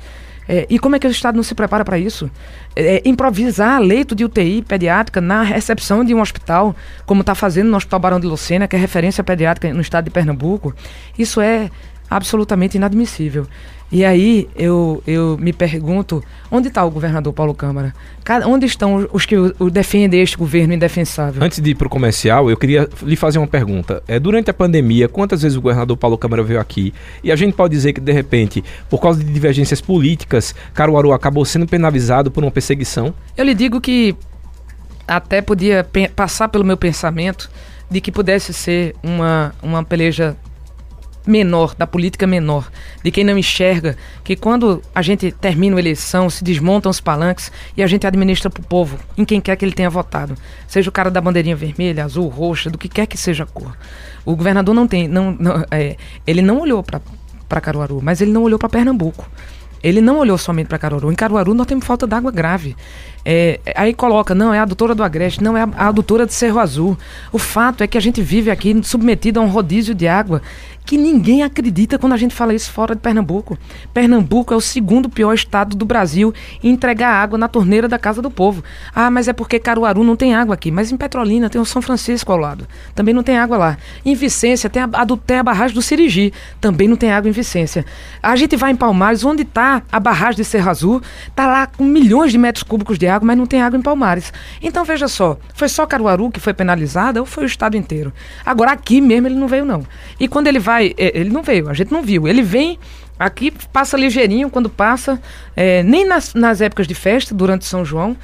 É, 0.48 0.66
e 0.68 0.78
como 0.78 0.96
é 0.96 0.98
que 0.98 1.06
o 1.06 1.10
Estado 1.10 1.36
não 1.36 1.42
se 1.42 1.54
prepara 1.54 1.84
para 1.84 1.98
isso? 1.98 2.30
É, 2.76 3.02
improvisar 3.04 3.80
leito 3.80 4.14
de 4.14 4.24
UTI 4.24 4.62
pediátrica 4.62 5.20
na 5.20 5.42
recepção 5.42 6.04
de 6.04 6.14
um 6.14 6.20
hospital, 6.20 6.76
como 7.06 7.22
está 7.22 7.34
fazendo 7.34 7.70
no 7.70 7.76
Hospital 7.76 8.00
Barão 8.00 8.20
de 8.20 8.26
Lucena, 8.26 8.68
que 8.68 8.76
é 8.76 8.78
referência 8.78 9.24
pediátrica 9.24 9.72
no 9.72 9.80
estado 9.80 10.04
de 10.04 10.10
Pernambuco, 10.10 10.74
isso 11.18 11.40
é 11.40 11.70
absolutamente 12.10 12.76
inadmissível. 12.76 13.46
E 13.94 14.04
aí 14.04 14.48
eu, 14.56 15.00
eu 15.06 15.38
me 15.38 15.52
pergunto, 15.52 16.20
onde 16.50 16.66
está 16.66 16.84
o 16.84 16.90
governador 16.90 17.32
Paulo 17.32 17.54
Câmara? 17.54 17.94
Cada, 18.24 18.44
onde 18.48 18.66
estão 18.66 19.08
os 19.12 19.24
que 19.24 19.36
o, 19.36 19.54
o 19.56 19.70
defendem 19.70 20.20
este 20.20 20.36
governo 20.36 20.74
indefensável? 20.74 21.40
Antes 21.40 21.60
de 21.60 21.70
ir 21.70 21.76
para 21.76 21.86
o 21.86 21.90
comercial, 21.90 22.50
eu 22.50 22.56
queria 22.56 22.88
lhe 23.04 23.14
fazer 23.14 23.38
uma 23.38 23.46
pergunta. 23.46 24.02
É, 24.08 24.18
durante 24.18 24.50
a 24.50 24.52
pandemia, 24.52 25.08
quantas 25.08 25.42
vezes 25.42 25.56
o 25.56 25.60
governador 25.60 25.96
Paulo 25.96 26.18
Câmara 26.18 26.42
veio 26.42 26.58
aqui? 26.58 26.92
E 27.22 27.30
a 27.30 27.36
gente 27.36 27.54
pode 27.54 27.70
dizer 27.70 27.92
que, 27.92 28.00
de 28.00 28.10
repente, 28.10 28.64
por 28.90 29.00
causa 29.00 29.22
de 29.22 29.32
divergências 29.32 29.80
políticas, 29.80 30.56
Caruaru 30.74 31.12
acabou 31.12 31.44
sendo 31.44 31.64
penalizado 31.64 32.32
por 32.32 32.42
uma 32.42 32.50
perseguição? 32.50 33.14
Eu 33.36 33.44
lhe 33.44 33.54
digo 33.54 33.80
que 33.80 34.16
até 35.06 35.40
podia 35.40 35.86
passar 36.16 36.48
pelo 36.48 36.64
meu 36.64 36.76
pensamento 36.76 37.48
de 37.88 38.00
que 38.00 38.10
pudesse 38.10 38.52
ser 38.52 38.96
uma, 39.04 39.54
uma 39.62 39.84
peleja 39.84 40.36
menor, 41.26 41.74
da 41.76 41.86
política 41.86 42.26
menor, 42.26 42.70
de 43.02 43.10
quem 43.10 43.24
não 43.24 43.38
enxerga 43.38 43.96
que 44.22 44.36
quando 44.36 44.82
a 44.94 45.02
gente 45.02 45.32
termina 45.32 45.74
uma 45.74 45.80
eleição, 45.80 46.28
se 46.28 46.44
desmontam 46.44 46.90
os 46.90 47.00
palanques 47.00 47.50
e 47.76 47.82
a 47.82 47.86
gente 47.86 48.06
administra 48.06 48.50
para 48.50 48.60
o 48.60 48.64
povo, 48.64 48.98
em 49.16 49.24
quem 49.24 49.40
quer 49.40 49.56
que 49.56 49.64
ele 49.64 49.72
tenha 49.72 49.90
votado. 49.90 50.34
Seja 50.66 50.88
o 50.88 50.92
cara 50.92 51.10
da 51.10 51.20
bandeirinha 51.20 51.56
vermelha, 51.56 52.04
azul, 52.04 52.28
roxa, 52.28 52.70
do 52.70 52.78
que 52.78 52.88
quer 52.88 53.06
que 53.06 53.16
seja 53.16 53.44
a 53.44 53.46
cor. 53.46 53.76
O 54.24 54.36
governador 54.36 54.74
não 54.74 54.86
tem. 54.86 55.06
Não, 55.08 55.36
não 55.38 55.64
é, 55.70 55.96
ele 56.26 56.42
não 56.42 56.60
olhou 56.60 56.82
para 56.82 57.60
Caruaru, 57.60 58.00
mas 58.02 58.20
ele 58.20 58.32
não 58.32 58.42
olhou 58.42 58.58
para 58.58 58.68
Pernambuco. 58.68 59.28
Ele 59.82 60.00
não 60.00 60.18
olhou 60.18 60.38
somente 60.38 60.66
para 60.66 60.78
Caruaru. 60.78 61.12
Em 61.12 61.14
Caruaru 61.14 61.52
nós 61.52 61.66
temos 61.66 61.84
falta 61.84 62.06
d'água 62.06 62.32
grave. 62.32 62.74
É, 63.22 63.60
aí 63.76 63.92
coloca, 63.92 64.34
não, 64.34 64.52
é 64.52 64.58
a 64.58 64.62
adutora 64.62 64.94
do 64.94 65.02
Agreste, 65.02 65.44
não, 65.44 65.54
é 65.58 65.62
a, 65.62 65.68
a 65.76 65.88
adutora 65.88 66.24
de 66.24 66.32
Cerro 66.32 66.58
Azul. 66.58 66.96
O 67.30 67.38
fato 67.38 67.84
é 67.84 67.86
que 67.86 67.98
a 67.98 68.00
gente 68.00 68.22
vive 68.22 68.50
aqui 68.50 68.74
submetido 68.82 69.40
a 69.40 69.42
um 69.42 69.48
rodízio 69.48 69.94
de 69.94 70.08
água 70.08 70.40
que 70.84 70.98
ninguém 70.98 71.42
acredita 71.42 71.98
quando 71.98 72.12
a 72.12 72.16
gente 72.16 72.34
fala 72.34 72.52
isso 72.54 72.70
fora 72.70 72.94
de 72.94 73.00
Pernambuco. 73.00 73.58
Pernambuco 73.92 74.52
é 74.52 74.56
o 74.56 74.60
segundo 74.60 75.08
pior 75.08 75.32
estado 75.32 75.76
do 75.76 75.84
Brasil 75.84 76.34
em 76.62 76.70
entregar 76.70 77.10
água 77.10 77.38
na 77.38 77.48
torneira 77.48 77.88
da 77.88 77.98
casa 77.98 78.20
do 78.20 78.30
povo. 78.30 78.62
Ah, 78.94 79.10
mas 79.10 79.26
é 79.26 79.32
porque 79.32 79.58
Caruaru 79.58 80.04
não 80.04 80.14
tem 80.14 80.34
água 80.34 80.54
aqui. 80.54 80.70
Mas 80.70 80.92
em 80.92 80.96
Petrolina 80.96 81.48
tem 81.48 81.60
o 81.60 81.64
São 81.64 81.80
Francisco 81.80 82.30
ao 82.30 82.38
lado. 82.38 82.68
Também 82.94 83.14
não 83.14 83.22
tem 83.22 83.38
água 83.38 83.56
lá. 83.56 83.78
Em 84.04 84.14
Vicência 84.14 84.68
tem 84.68 84.82
a, 84.82 84.88
a, 84.92 85.04
do, 85.04 85.16
tem 85.16 85.38
a 85.38 85.42
barragem 85.42 85.74
do 85.74 85.80
Sirigi. 85.80 86.32
Também 86.60 86.86
não 86.86 86.96
tem 86.96 87.10
água 87.10 87.28
em 87.28 87.32
Vicência. 87.32 87.86
A 88.22 88.36
gente 88.36 88.54
vai 88.56 88.72
em 88.72 88.76
Palmares, 88.76 89.24
onde 89.24 89.42
está 89.42 89.82
a 89.90 89.98
barragem 89.98 90.36
de 90.36 90.44
Serra 90.44 90.70
Azul, 90.70 91.00
está 91.28 91.46
lá 91.46 91.66
com 91.66 91.84
milhões 91.84 92.30
de 92.30 92.38
metros 92.38 92.62
cúbicos 92.62 92.98
de 92.98 93.06
água, 93.06 93.26
mas 93.26 93.38
não 93.38 93.46
tem 93.46 93.62
água 93.62 93.78
em 93.78 93.82
Palmares. 93.82 94.32
Então 94.60 94.84
veja 94.84 95.08
só, 95.08 95.38
foi 95.54 95.68
só 95.68 95.86
Caruaru 95.86 96.30
que 96.30 96.40
foi 96.40 96.52
penalizada 96.52 97.20
ou 97.20 97.26
foi 97.26 97.44
o 97.44 97.46
estado 97.46 97.76
inteiro? 97.76 98.12
Agora 98.44 98.72
aqui 98.72 99.00
mesmo 99.00 99.28
ele 99.28 99.36
não 99.36 99.48
veio 99.48 99.64
não. 99.64 99.82
E 100.18 100.28
quando 100.28 100.46
ele 100.46 100.58
vai 100.58 100.73
vai. 100.74 100.94
É, 100.98 101.18
ele 101.18 101.30
não 101.30 101.42
veio, 101.42 101.68
a 101.68 101.74
gente 101.74 101.92
não 101.92 102.02
viu. 102.02 102.26
Ele 102.26 102.42
vem 102.42 102.78
aqui, 103.18 103.52
passa 103.72 103.96
ligeirinho 103.96 104.50
quando 104.50 104.68
passa, 104.68 105.20
é, 105.54 105.82
nem 105.82 106.04
nas, 106.04 106.34
nas 106.34 106.60
épocas 106.60 106.86
de 106.86 106.94
festa, 106.94 107.34
durante 107.34 107.64
São 107.64 107.84
João. 107.84 108.16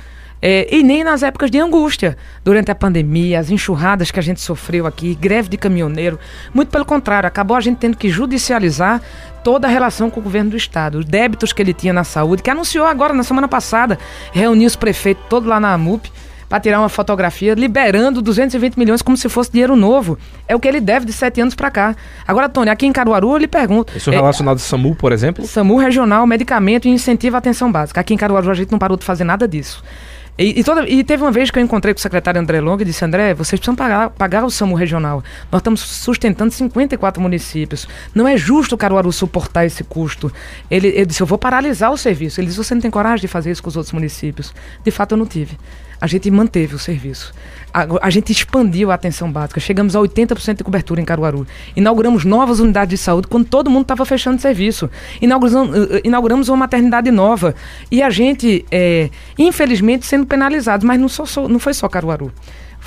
É, 0.42 0.74
e 0.74 0.82
nem 0.82 1.04
nas 1.04 1.22
épocas 1.22 1.50
de 1.50 1.58
angústia, 1.58 2.16
durante 2.42 2.70
a 2.70 2.74
pandemia, 2.74 3.38
as 3.38 3.50
enxurradas 3.50 4.10
que 4.10 4.18
a 4.18 4.22
gente 4.22 4.40
sofreu 4.40 4.86
aqui, 4.86 5.14
greve 5.14 5.50
de 5.50 5.58
caminhoneiro. 5.58 6.18
Muito 6.54 6.70
pelo 6.70 6.84
contrário, 6.86 7.26
acabou 7.26 7.58
a 7.58 7.60
gente 7.60 7.76
tendo 7.76 7.94
que 7.94 8.08
judicializar 8.08 9.02
toda 9.44 9.68
a 9.68 9.70
relação 9.70 10.08
com 10.08 10.18
o 10.18 10.22
governo 10.22 10.52
do 10.52 10.56
estado, 10.56 10.98
os 10.98 11.04
débitos 11.04 11.52
que 11.52 11.60
ele 11.60 11.74
tinha 11.74 11.92
na 11.92 12.04
saúde, 12.04 12.42
que 12.42 12.48
anunciou 12.48 12.86
agora 12.86 13.12
na 13.12 13.22
semana 13.22 13.48
passada, 13.48 13.98
reuniu 14.32 14.66
os 14.66 14.76
prefeitos 14.76 15.24
todos 15.28 15.46
lá 15.46 15.60
na 15.60 15.74
AMUP 15.74 16.10
para 16.50 16.58
tirar 16.58 16.80
uma 16.80 16.88
fotografia, 16.88 17.54
liberando 17.54 18.20
220 18.20 18.76
milhões 18.76 19.00
como 19.00 19.16
se 19.16 19.28
fosse 19.28 19.52
dinheiro 19.52 19.76
novo. 19.76 20.18
É 20.48 20.56
o 20.56 20.58
que 20.58 20.66
ele 20.66 20.80
deve 20.80 21.06
de 21.06 21.12
sete 21.12 21.40
anos 21.40 21.54
para 21.54 21.70
cá. 21.70 21.94
Agora, 22.26 22.48
Tony, 22.48 22.68
aqui 22.68 22.86
em 22.86 22.92
Caruaru, 22.92 23.30
eu 23.30 23.36
lhe 23.36 23.46
pergunto. 23.46 23.96
Isso 23.96 24.10
é, 24.10 24.16
relacionado 24.16 24.54
ao 24.54 24.58
SAMU, 24.58 24.96
por 24.96 25.12
exemplo? 25.12 25.46
SAMU 25.46 25.76
regional, 25.76 26.26
medicamento 26.26 26.88
e 26.88 26.90
incentivo 26.90 27.36
à 27.36 27.38
atenção 27.38 27.70
básica. 27.70 28.00
Aqui 28.00 28.14
em 28.14 28.16
Caruaru 28.16 28.50
a 28.50 28.54
gente 28.54 28.72
não 28.72 28.80
parou 28.80 28.96
de 28.96 29.04
fazer 29.04 29.22
nada 29.22 29.46
disso. 29.46 29.80
E, 30.36 30.58
e, 30.58 30.64
toda, 30.64 30.88
e, 30.88 31.04
teve 31.04 31.22
uma 31.22 31.30
vez 31.30 31.52
que 31.52 31.58
eu 31.58 31.62
encontrei 31.62 31.94
com 31.94 31.98
o 31.98 32.02
secretário 32.02 32.40
André 32.40 32.60
Long 32.60 32.78
e 32.80 32.84
disse: 32.84 33.04
André, 33.04 33.32
vocês 33.32 33.60
precisam 33.60 33.76
pagar, 33.76 34.10
pagar 34.10 34.44
o 34.44 34.50
SAMU 34.50 34.74
regional. 34.74 35.22
Nós 35.52 35.60
estamos 35.60 35.80
sustentando 35.80 36.52
54 36.52 37.22
municípios. 37.22 37.86
Não 38.12 38.26
é 38.26 38.36
justo 38.36 38.74
o 38.74 38.78
Caruaru 38.78 39.12
suportar 39.12 39.66
esse 39.66 39.84
custo. 39.84 40.32
Ele, 40.68 40.88
ele 40.88 41.06
disse: 41.06 41.22
Eu 41.22 41.26
vou 41.26 41.38
paralisar 41.38 41.92
o 41.92 41.96
serviço. 41.96 42.40
Ele 42.40 42.48
disse: 42.48 42.58
Você 42.58 42.74
não 42.74 42.80
tem 42.80 42.90
coragem 42.90 43.20
de 43.20 43.28
fazer 43.28 43.52
isso 43.52 43.62
com 43.62 43.68
os 43.68 43.76
outros 43.76 43.92
municípios? 43.92 44.52
De 44.82 44.90
fato, 44.90 45.12
eu 45.12 45.18
não 45.18 45.26
tive 45.26 45.56
a 46.00 46.06
gente 46.06 46.30
manteve 46.30 46.74
o 46.74 46.78
serviço. 46.78 47.32
A, 47.72 47.86
a 48.02 48.10
gente 48.10 48.32
expandiu 48.32 48.90
a 48.90 48.94
atenção 48.94 49.30
básica, 49.30 49.60
chegamos 49.60 49.94
a 49.94 50.00
80% 50.00 50.56
de 50.56 50.64
cobertura 50.64 51.00
em 51.00 51.04
Caruaru. 51.04 51.46
Inauguramos 51.76 52.24
novas 52.24 52.58
unidades 52.58 52.98
de 52.98 52.98
saúde 52.98 53.28
quando 53.28 53.46
todo 53.46 53.70
mundo 53.70 53.82
estava 53.82 54.04
fechando 54.04 54.40
serviço. 54.40 54.90
Inauguramos, 55.20 55.76
eh, 55.76 55.96
eh, 55.96 56.00
inauguramos 56.04 56.48
uma 56.48 56.56
maternidade 56.56 57.10
nova. 57.10 57.54
E 57.90 58.02
a 58.02 58.10
gente, 58.10 58.64
é, 58.70 59.10
infelizmente, 59.38 60.06
sendo 60.06 60.26
penalizado, 60.26 60.86
mas 60.86 60.98
não, 60.98 61.08
só, 61.08 61.48
não 61.48 61.58
foi 61.58 61.74
só 61.74 61.88
Caruaru 61.88 62.32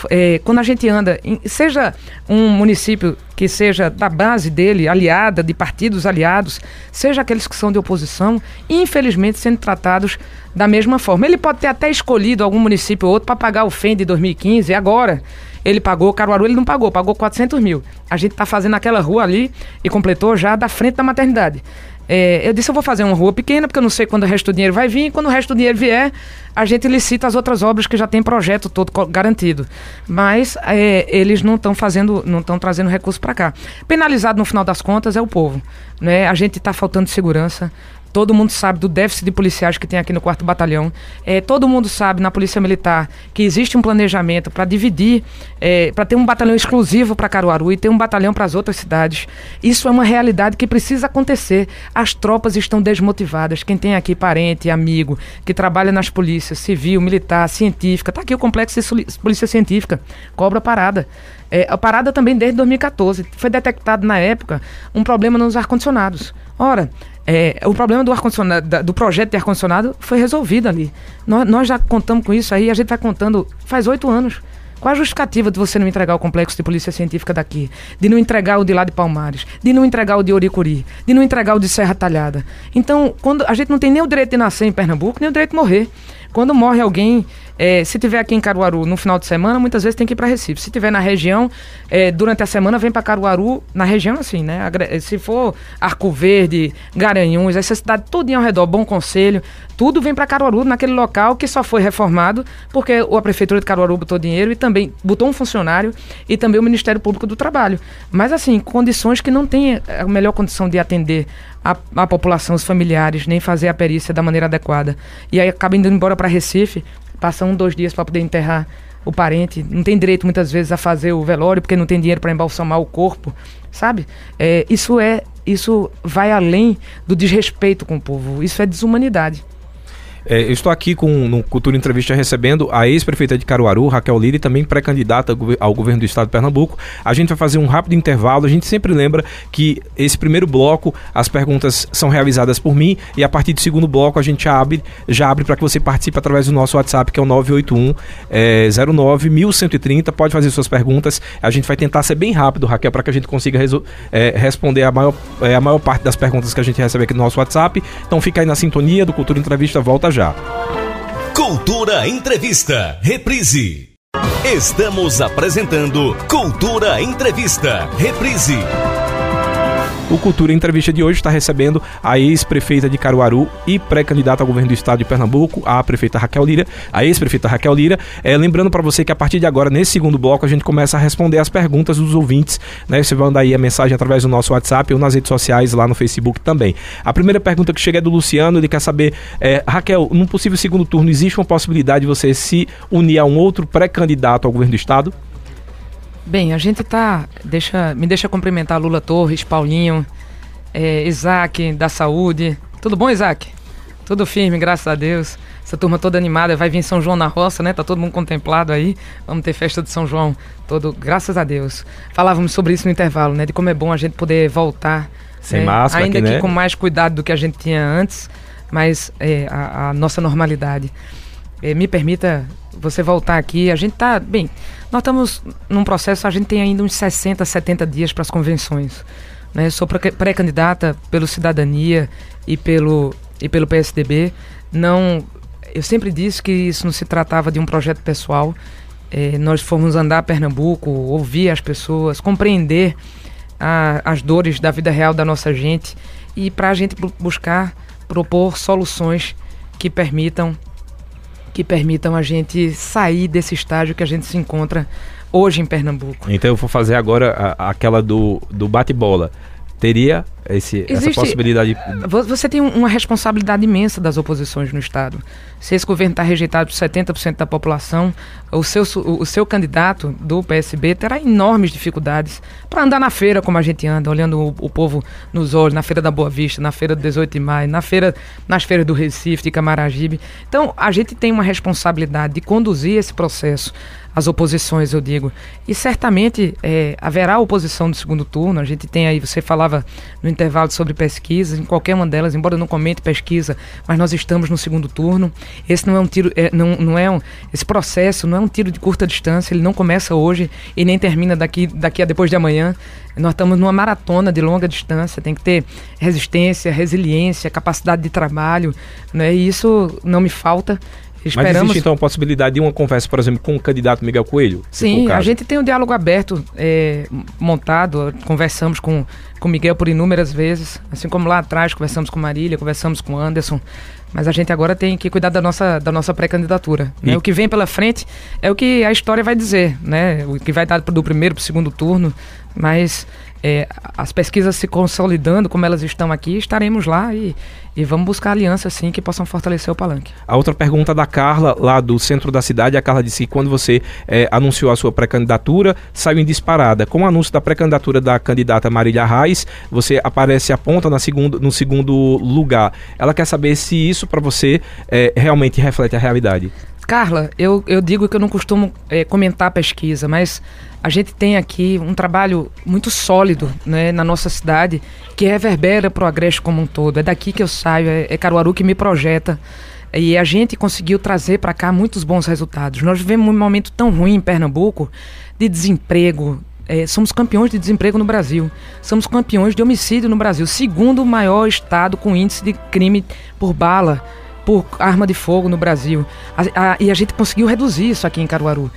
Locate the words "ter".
11.60-11.67, 46.05-46.15, 47.77-47.89, 209.43-209.53, 305.41-305.63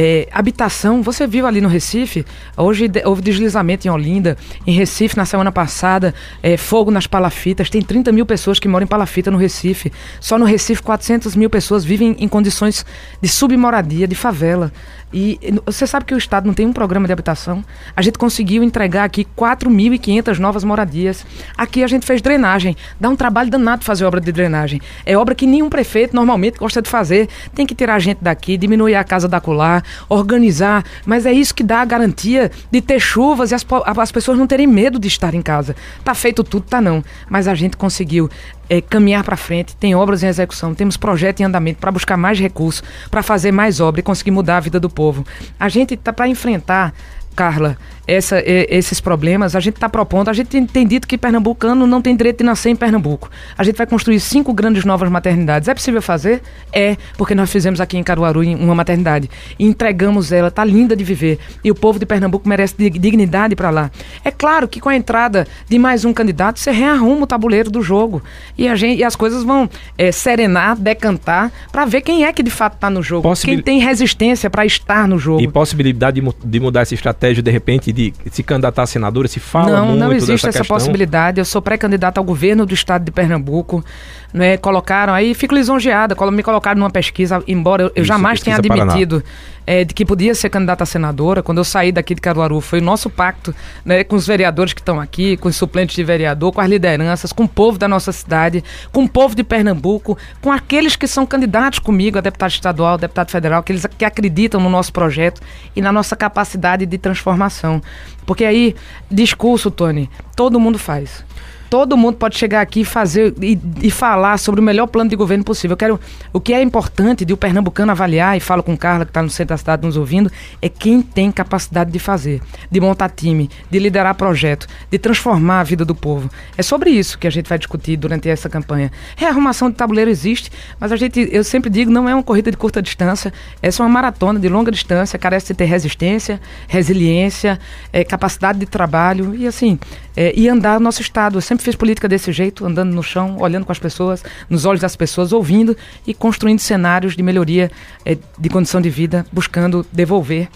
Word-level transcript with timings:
É, 0.00 0.28
habitação, 0.30 1.02
você 1.02 1.26
viu 1.26 1.44
ali 1.44 1.60
no 1.60 1.66
Recife, 1.66 2.24
hoje 2.56 2.88
houve 3.04 3.20
deslizamento 3.20 3.88
em 3.88 3.90
Olinda, 3.90 4.36
em 4.64 4.70
Recife 4.70 5.16
na 5.16 5.24
semana 5.24 5.50
passada, 5.50 6.14
é, 6.40 6.56
fogo 6.56 6.88
nas 6.88 7.08
palafitas, 7.08 7.68
tem 7.68 7.82
30 7.82 8.12
mil 8.12 8.24
pessoas 8.24 8.60
que 8.60 8.68
moram 8.68 8.84
em 8.84 8.86
palafita 8.86 9.28
no 9.28 9.36
Recife, 9.36 9.92
só 10.20 10.38
no 10.38 10.44
Recife 10.44 10.84
400 10.84 11.34
mil 11.34 11.50
pessoas 11.50 11.84
vivem 11.84 12.14
em 12.20 12.28
condições 12.28 12.86
de 13.20 13.28
submoradia, 13.28 14.06
de 14.06 14.14
favela. 14.14 14.72
E 15.12 15.38
você 15.64 15.86
sabe 15.86 16.04
que 16.04 16.14
o 16.14 16.18
Estado 16.18 16.46
não 16.46 16.52
tem 16.52 16.66
um 16.66 16.72
programa 16.72 17.06
de 17.06 17.12
habitação. 17.12 17.64
A 17.96 18.02
gente 18.02 18.18
conseguiu 18.18 18.62
entregar 18.62 19.04
aqui 19.04 19.26
4.500 19.36 20.38
novas 20.38 20.64
moradias. 20.64 21.24
Aqui 21.56 21.82
a 21.82 21.86
gente 21.86 22.04
fez 22.04 22.20
drenagem. 22.20 22.76
Dá 23.00 23.08
um 23.08 23.16
trabalho 23.16 23.50
danado 23.50 23.84
fazer 23.84 24.04
obra 24.04 24.20
de 24.20 24.30
drenagem. 24.30 24.80
É 25.06 25.16
obra 25.16 25.34
que 25.34 25.46
nenhum 25.46 25.70
prefeito 25.70 26.14
normalmente 26.14 26.58
gosta 26.58 26.82
de 26.82 26.90
fazer. 26.90 27.28
Tem 27.54 27.66
que 27.66 27.74
tirar 27.74 27.94
a 27.94 27.98
gente 27.98 28.18
daqui, 28.20 28.56
diminuir 28.56 28.96
a 28.96 29.04
casa 29.04 29.26
da 29.26 29.40
colar, 29.40 29.82
organizar. 30.08 30.84
Mas 31.06 31.24
é 31.24 31.32
isso 31.32 31.54
que 31.54 31.62
dá 31.62 31.80
a 31.80 31.84
garantia 31.84 32.50
de 32.70 32.80
ter 32.80 33.00
chuvas 33.00 33.50
e 33.50 33.54
as, 33.54 33.64
as 33.96 34.12
pessoas 34.12 34.36
não 34.36 34.46
terem 34.46 34.66
medo 34.66 34.98
de 34.98 35.08
estar 35.08 35.34
em 35.34 35.42
casa. 35.42 35.74
Tá 36.04 36.14
feito 36.14 36.44
tudo, 36.44 36.66
tá 36.66 36.80
não. 36.80 37.02
Mas 37.30 37.48
a 37.48 37.54
gente 37.54 37.76
conseguiu 37.76 38.28
é, 38.68 38.80
caminhar 38.80 39.24
para 39.24 39.36
frente, 39.36 39.76
tem 39.76 39.94
obras 39.94 40.22
em 40.22 40.26
execução, 40.26 40.74
temos 40.74 40.96
projeto 40.96 41.40
em 41.40 41.44
andamento 41.44 41.80
para 41.80 41.90
buscar 41.90 42.16
mais 42.16 42.38
recursos, 42.38 42.82
para 43.10 43.22
fazer 43.22 43.52
mais 43.52 43.80
obra 43.80 44.00
e 44.00 44.02
conseguir 44.02 44.30
mudar 44.30 44.58
a 44.58 44.60
vida 44.60 44.78
do 44.78 44.90
povo. 44.90 45.26
A 45.58 45.68
gente 45.68 45.94
está 45.94 46.12
para 46.12 46.28
enfrentar 46.28 46.94
Carla, 47.38 47.78
essa, 48.04 48.42
esses 48.44 49.00
problemas, 49.00 49.54
a 49.54 49.60
gente 49.60 49.76
está 49.76 49.88
propondo, 49.88 50.28
a 50.28 50.32
gente 50.32 50.48
tem, 50.48 50.66
tem, 50.66 50.84
dito 50.84 51.06
que 51.06 51.16
pernambucano 51.16 51.86
não 51.86 52.02
tem 52.02 52.16
direito 52.16 52.38
de 52.38 52.44
nascer 52.44 52.70
em 52.70 52.74
Pernambuco. 52.74 53.30
A 53.56 53.62
gente 53.62 53.76
vai 53.76 53.86
construir 53.86 54.18
cinco 54.18 54.52
grandes 54.52 54.84
novas 54.84 55.08
maternidades. 55.08 55.68
É 55.68 55.74
possível 55.74 56.02
fazer? 56.02 56.42
É, 56.72 56.96
porque 57.16 57.36
nós 57.36 57.48
fizemos 57.48 57.80
aqui 57.80 57.96
em 57.96 58.02
Caruaru 58.02 58.40
uma 58.40 58.74
maternidade. 58.74 59.30
E 59.56 59.64
entregamos 59.64 60.32
ela, 60.32 60.50
tá 60.50 60.64
linda 60.64 60.96
de 60.96 61.04
viver. 61.04 61.38
E 61.62 61.70
o 61.70 61.76
povo 61.76 62.00
de 62.00 62.06
Pernambuco 62.06 62.48
merece 62.48 62.74
dignidade 62.90 63.54
para 63.54 63.70
lá. 63.70 63.88
É 64.24 64.32
claro 64.32 64.66
que 64.66 64.80
com 64.80 64.88
a 64.88 64.96
entrada 64.96 65.46
de 65.68 65.78
mais 65.78 66.04
um 66.04 66.12
candidato, 66.12 66.58
você 66.58 66.72
rearruma 66.72 67.22
o 67.22 67.26
tabuleiro 67.26 67.70
do 67.70 67.82
jogo. 67.82 68.20
E, 68.56 68.66
a 68.66 68.74
gente, 68.74 68.98
e 68.98 69.04
as 69.04 69.14
coisas 69.14 69.44
vão 69.44 69.70
é, 69.96 70.10
serenar, 70.10 70.76
decantar, 70.76 71.52
para 71.70 71.84
ver 71.84 72.00
quem 72.00 72.24
é 72.24 72.32
que 72.32 72.42
de 72.42 72.50
fato 72.50 72.74
está 72.74 72.90
no 72.90 73.00
jogo. 73.00 73.22
Possibil... 73.22 73.54
Quem 73.54 73.62
tem 73.62 73.78
resistência 73.78 74.50
para 74.50 74.66
estar 74.66 75.06
no 75.06 75.20
jogo. 75.20 75.40
E 75.40 75.46
possibilidade 75.46 76.20
de, 76.20 76.34
de 76.44 76.58
mudar 76.58 76.80
essa 76.80 76.94
estratégia 76.94 77.27
estratégia, 77.28 77.42
de 77.42 77.50
repente, 77.50 77.92
de 77.92 78.12
se 78.30 78.42
candidatar 78.42 78.82
a 78.82 78.86
senadora? 78.86 79.28
Se 79.28 79.40
fala 79.40 79.78
não, 79.78 79.86
muito 79.88 80.00
Não, 80.00 80.12
existe 80.12 80.46
essa 80.46 80.58
questão? 80.58 80.76
possibilidade. 80.76 81.40
Eu 81.40 81.44
sou 81.44 81.60
pré-candidata 81.60 82.20
ao 82.20 82.24
governo 82.24 82.64
do 82.64 82.74
estado 82.74 83.04
de 83.04 83.10
Pernambuco. 83.10 83.84
Né, 84.30 84.58
colocaram 84.58 85.14
aí, 85.14 85.32
fico 85.32 85.54
lisonjeada, 85.54 86.14
me 86.30 86.42
colocaram 86.42 86.78
numa 86.78 86.90
pesquisa, 86.90 87.42
embora 87.48 87.84
eu, 87.84 87.92
eu 87.94 88.02
Isso, 88.02 88.08
jamais 88.08 88.42
tenha 88.42 88.56
admitido 88.56 89.24
é, 89.68 89.84
de 89.84 89.92
que 89.92 90.02
podia 90.02 90.34
ser 90.34 90.48
candidata 90.48 90.82
a 90.82 90.86
senadora. 90.86 91.42
Quando 91.42 91.58
eu 91.58 91.64
saí 91.64 91.92
daqui 91.92 92.14
de 92.14 92.22
Caruaru, 92.22 92.58
foi 92.58 92.78
o 92.78 92.82
nosso 92.82 93.10
pacto 93.10 93.54
né, 93.84 94.02
com 94.02 94.16
os 94.16 94.26
vereadores 94.26 94.72
que 94.72 94.80
estão 94.80 94.98
aqui, 94.98 95.36
com 95.36 95.46
os 95.46 95.56
suplentes 95.56 95.94
de 95.94 96.02
vereador, 96.02 96.52
com 96.52 96.62
as 96.62 96.70
lideranças, 96.70 97.34
com 97.34 97.44
o 97.44 97.48
povo 97.48 97.78
da 97.78 97.86
nossa 97.86 98.10
cidade, 98.10 98.64
com 98.90 99.04
o 99.04 99.08
povo 99.08 99.34
de 99.34 99.44
Pernambuco, 99.44 100.16
com 100.40 100.50
aqueles 100.50 100.96
que 100.96 101.06
são 101.06 101.26
candidatos 101.26 101.80
comigo 101.80 102.16
a 102.16 102.22
deputado 102.22 102.50
estadual, 102.50 102.96
deputado 102.96 103.30
federal, 103.30 103.60
aqueles 103.60 103.84
que 103.84 104.06
acreditam 104.06 104.58
no 104.58 104.70
nosso 104.70 104.90
projeto 104.90 105.42
e 105.76 105.82
na 105.82 105.92
nossa 105.92 106.16
capacidade 106.16 106.86
de 106.86 106.96
transformação. 106.96 107.82
Porque 108.24 108.46
aí, 108.46 108.74
discurso, 109.10 109.70
Tony, 109.70 110.08
todo 110.34 110.58
mundo 110.58 110.78
faz. 110.78 111.22
Todo 111.70 111.96
mundo 111.96 112.16
pode 112.16 112.38
chegar 112.38 112.62
aqui 112.62 112.84
fazer 112.84 113.34
e, 113.42 113.58
e, 113.82 113.90
falar 113.90 114.38
sobre 114.38 114.60
o 114.60 114.64
melhor 114.64 114.86
plano 114.86 115.10
de 115.10 115.16
governo 115.16 115.44
possível. 115.44 115.74
Eu 115.74 115.76
quero. 115.76 116.00
O 116.32 116.40
que 116.40 116.54
é 116.54 116.62
importante 116.62 117.24
de 117.24 117.32
o 117.32 117.36
pernambucano 117.36 117.92
avaliar, 117.92 118.36
e 118.36 118.40
falo 118.40 118.62
com 118.62 118.76
Carla, 118.76 119.04
que 119.04 119.10
está 119.10 119.22
no 119.22 119.28
centro 119.28 119.54
da 119.54 119.58
cidade 119.58 119.84
nos 119.84 119.96
ouvindo, 119.96 120.30
é 120.62 120.68
quem 120.68 121.02
tem 121.02 121.30
capacidade 121.30 121.90
de 121.90 121.98
fazer, 121.98 122.40
de 122.70 122.80
montar 122.80 123.10
time, 123.10 123.50
de 123.70 123.78
liderar 123.78 124.14
projeto, 124.14 124.66
de 124.90 124.98
transformar 124.98 125.60
a 125.60 125.64
vida 125.64 125.84
do 125.84 125.94
povo. 125.94 126.30
É 126.56 126.62
sobre 126.62 126.90
isso 126.90 127.18
que 127.18 127.26
a 127.26 127.30
gente 127.30 127.48
vai 127.48 127.58
discutir 127.58 127.96
durante 127.96 128.28
essa 128.28 128.48
campanha. 128.48 128.90
Rearrumação 129.16 129.70
de 129.70 129.76
tabuleiro 129.76 130.10
existe, 130.10 130.50
mas 130.80 130.90
a 130.90 130.96
gente, 130.96 131.28
eu 131.30 131.44
sempre 131.44 131.68
digo, 131.68 131.90
não 131.90 132.08
é 132.08 132.14
uma 132.14 132.22
corrida 132.22 132.50
de 132.50 132.56
curta 132.56 132.80
distância, 132.80 133.32
essa 133.60 133.82
é 133.82 133.86
uma 133.86 133.92
maratona 133.92 134.40
de 134.40 134.48
longa 134.48 134.70
distância, 134.70 135.18
carece 135.18 135.48
de 135.48 135.54
ter 135.54 135.66
resistência, 135.66 136.40
resiliência, 136.66 137.58
é, 137.92 138.04
capacidade 138.04 138.58
de 138.58 138.66
trabalho 138.66 139.34
e 139.34 139.46
assim, 139.46 139.78
é, 140.16 140.32
e 140.36 140.48
andar 140.48 140.78
no 140.78 140.84
nosso 140.84 141.02
estado. 141.02 141.36
Eu 141.36 141.42
sempre 141.42 141.57
sempre 141.58 141.64
fiz 141.64 141.76
política 141.76 142.08
desse 142.08 142.32
jeito, 142.32 142.64
andando 142.64 142.94
no 142.94 143.02
chão, 143.02 143.36
olhando 143.40 143.66
com 143.66 143.72
as 143.72 143.78
pessoas, 143.78 144.24
nos 144.48 144.64
olhos 144.64 144.80
das 144.80 144.94
pessoas, 144.94 145.32
ouvindo 145.32 145.76
e 146.06 146.14
construindo 146.14 146.60
cenários 146.60 147.16
de 147.16 147.22
melhoria 147.22 147.70
é, 148.04 148.16
de 148.38 148.48
condição 148.48 148.80
de 148.80 148.88
vida, 148.88 149.26
buscando 149.32 149.84
devolver 149.92 150.48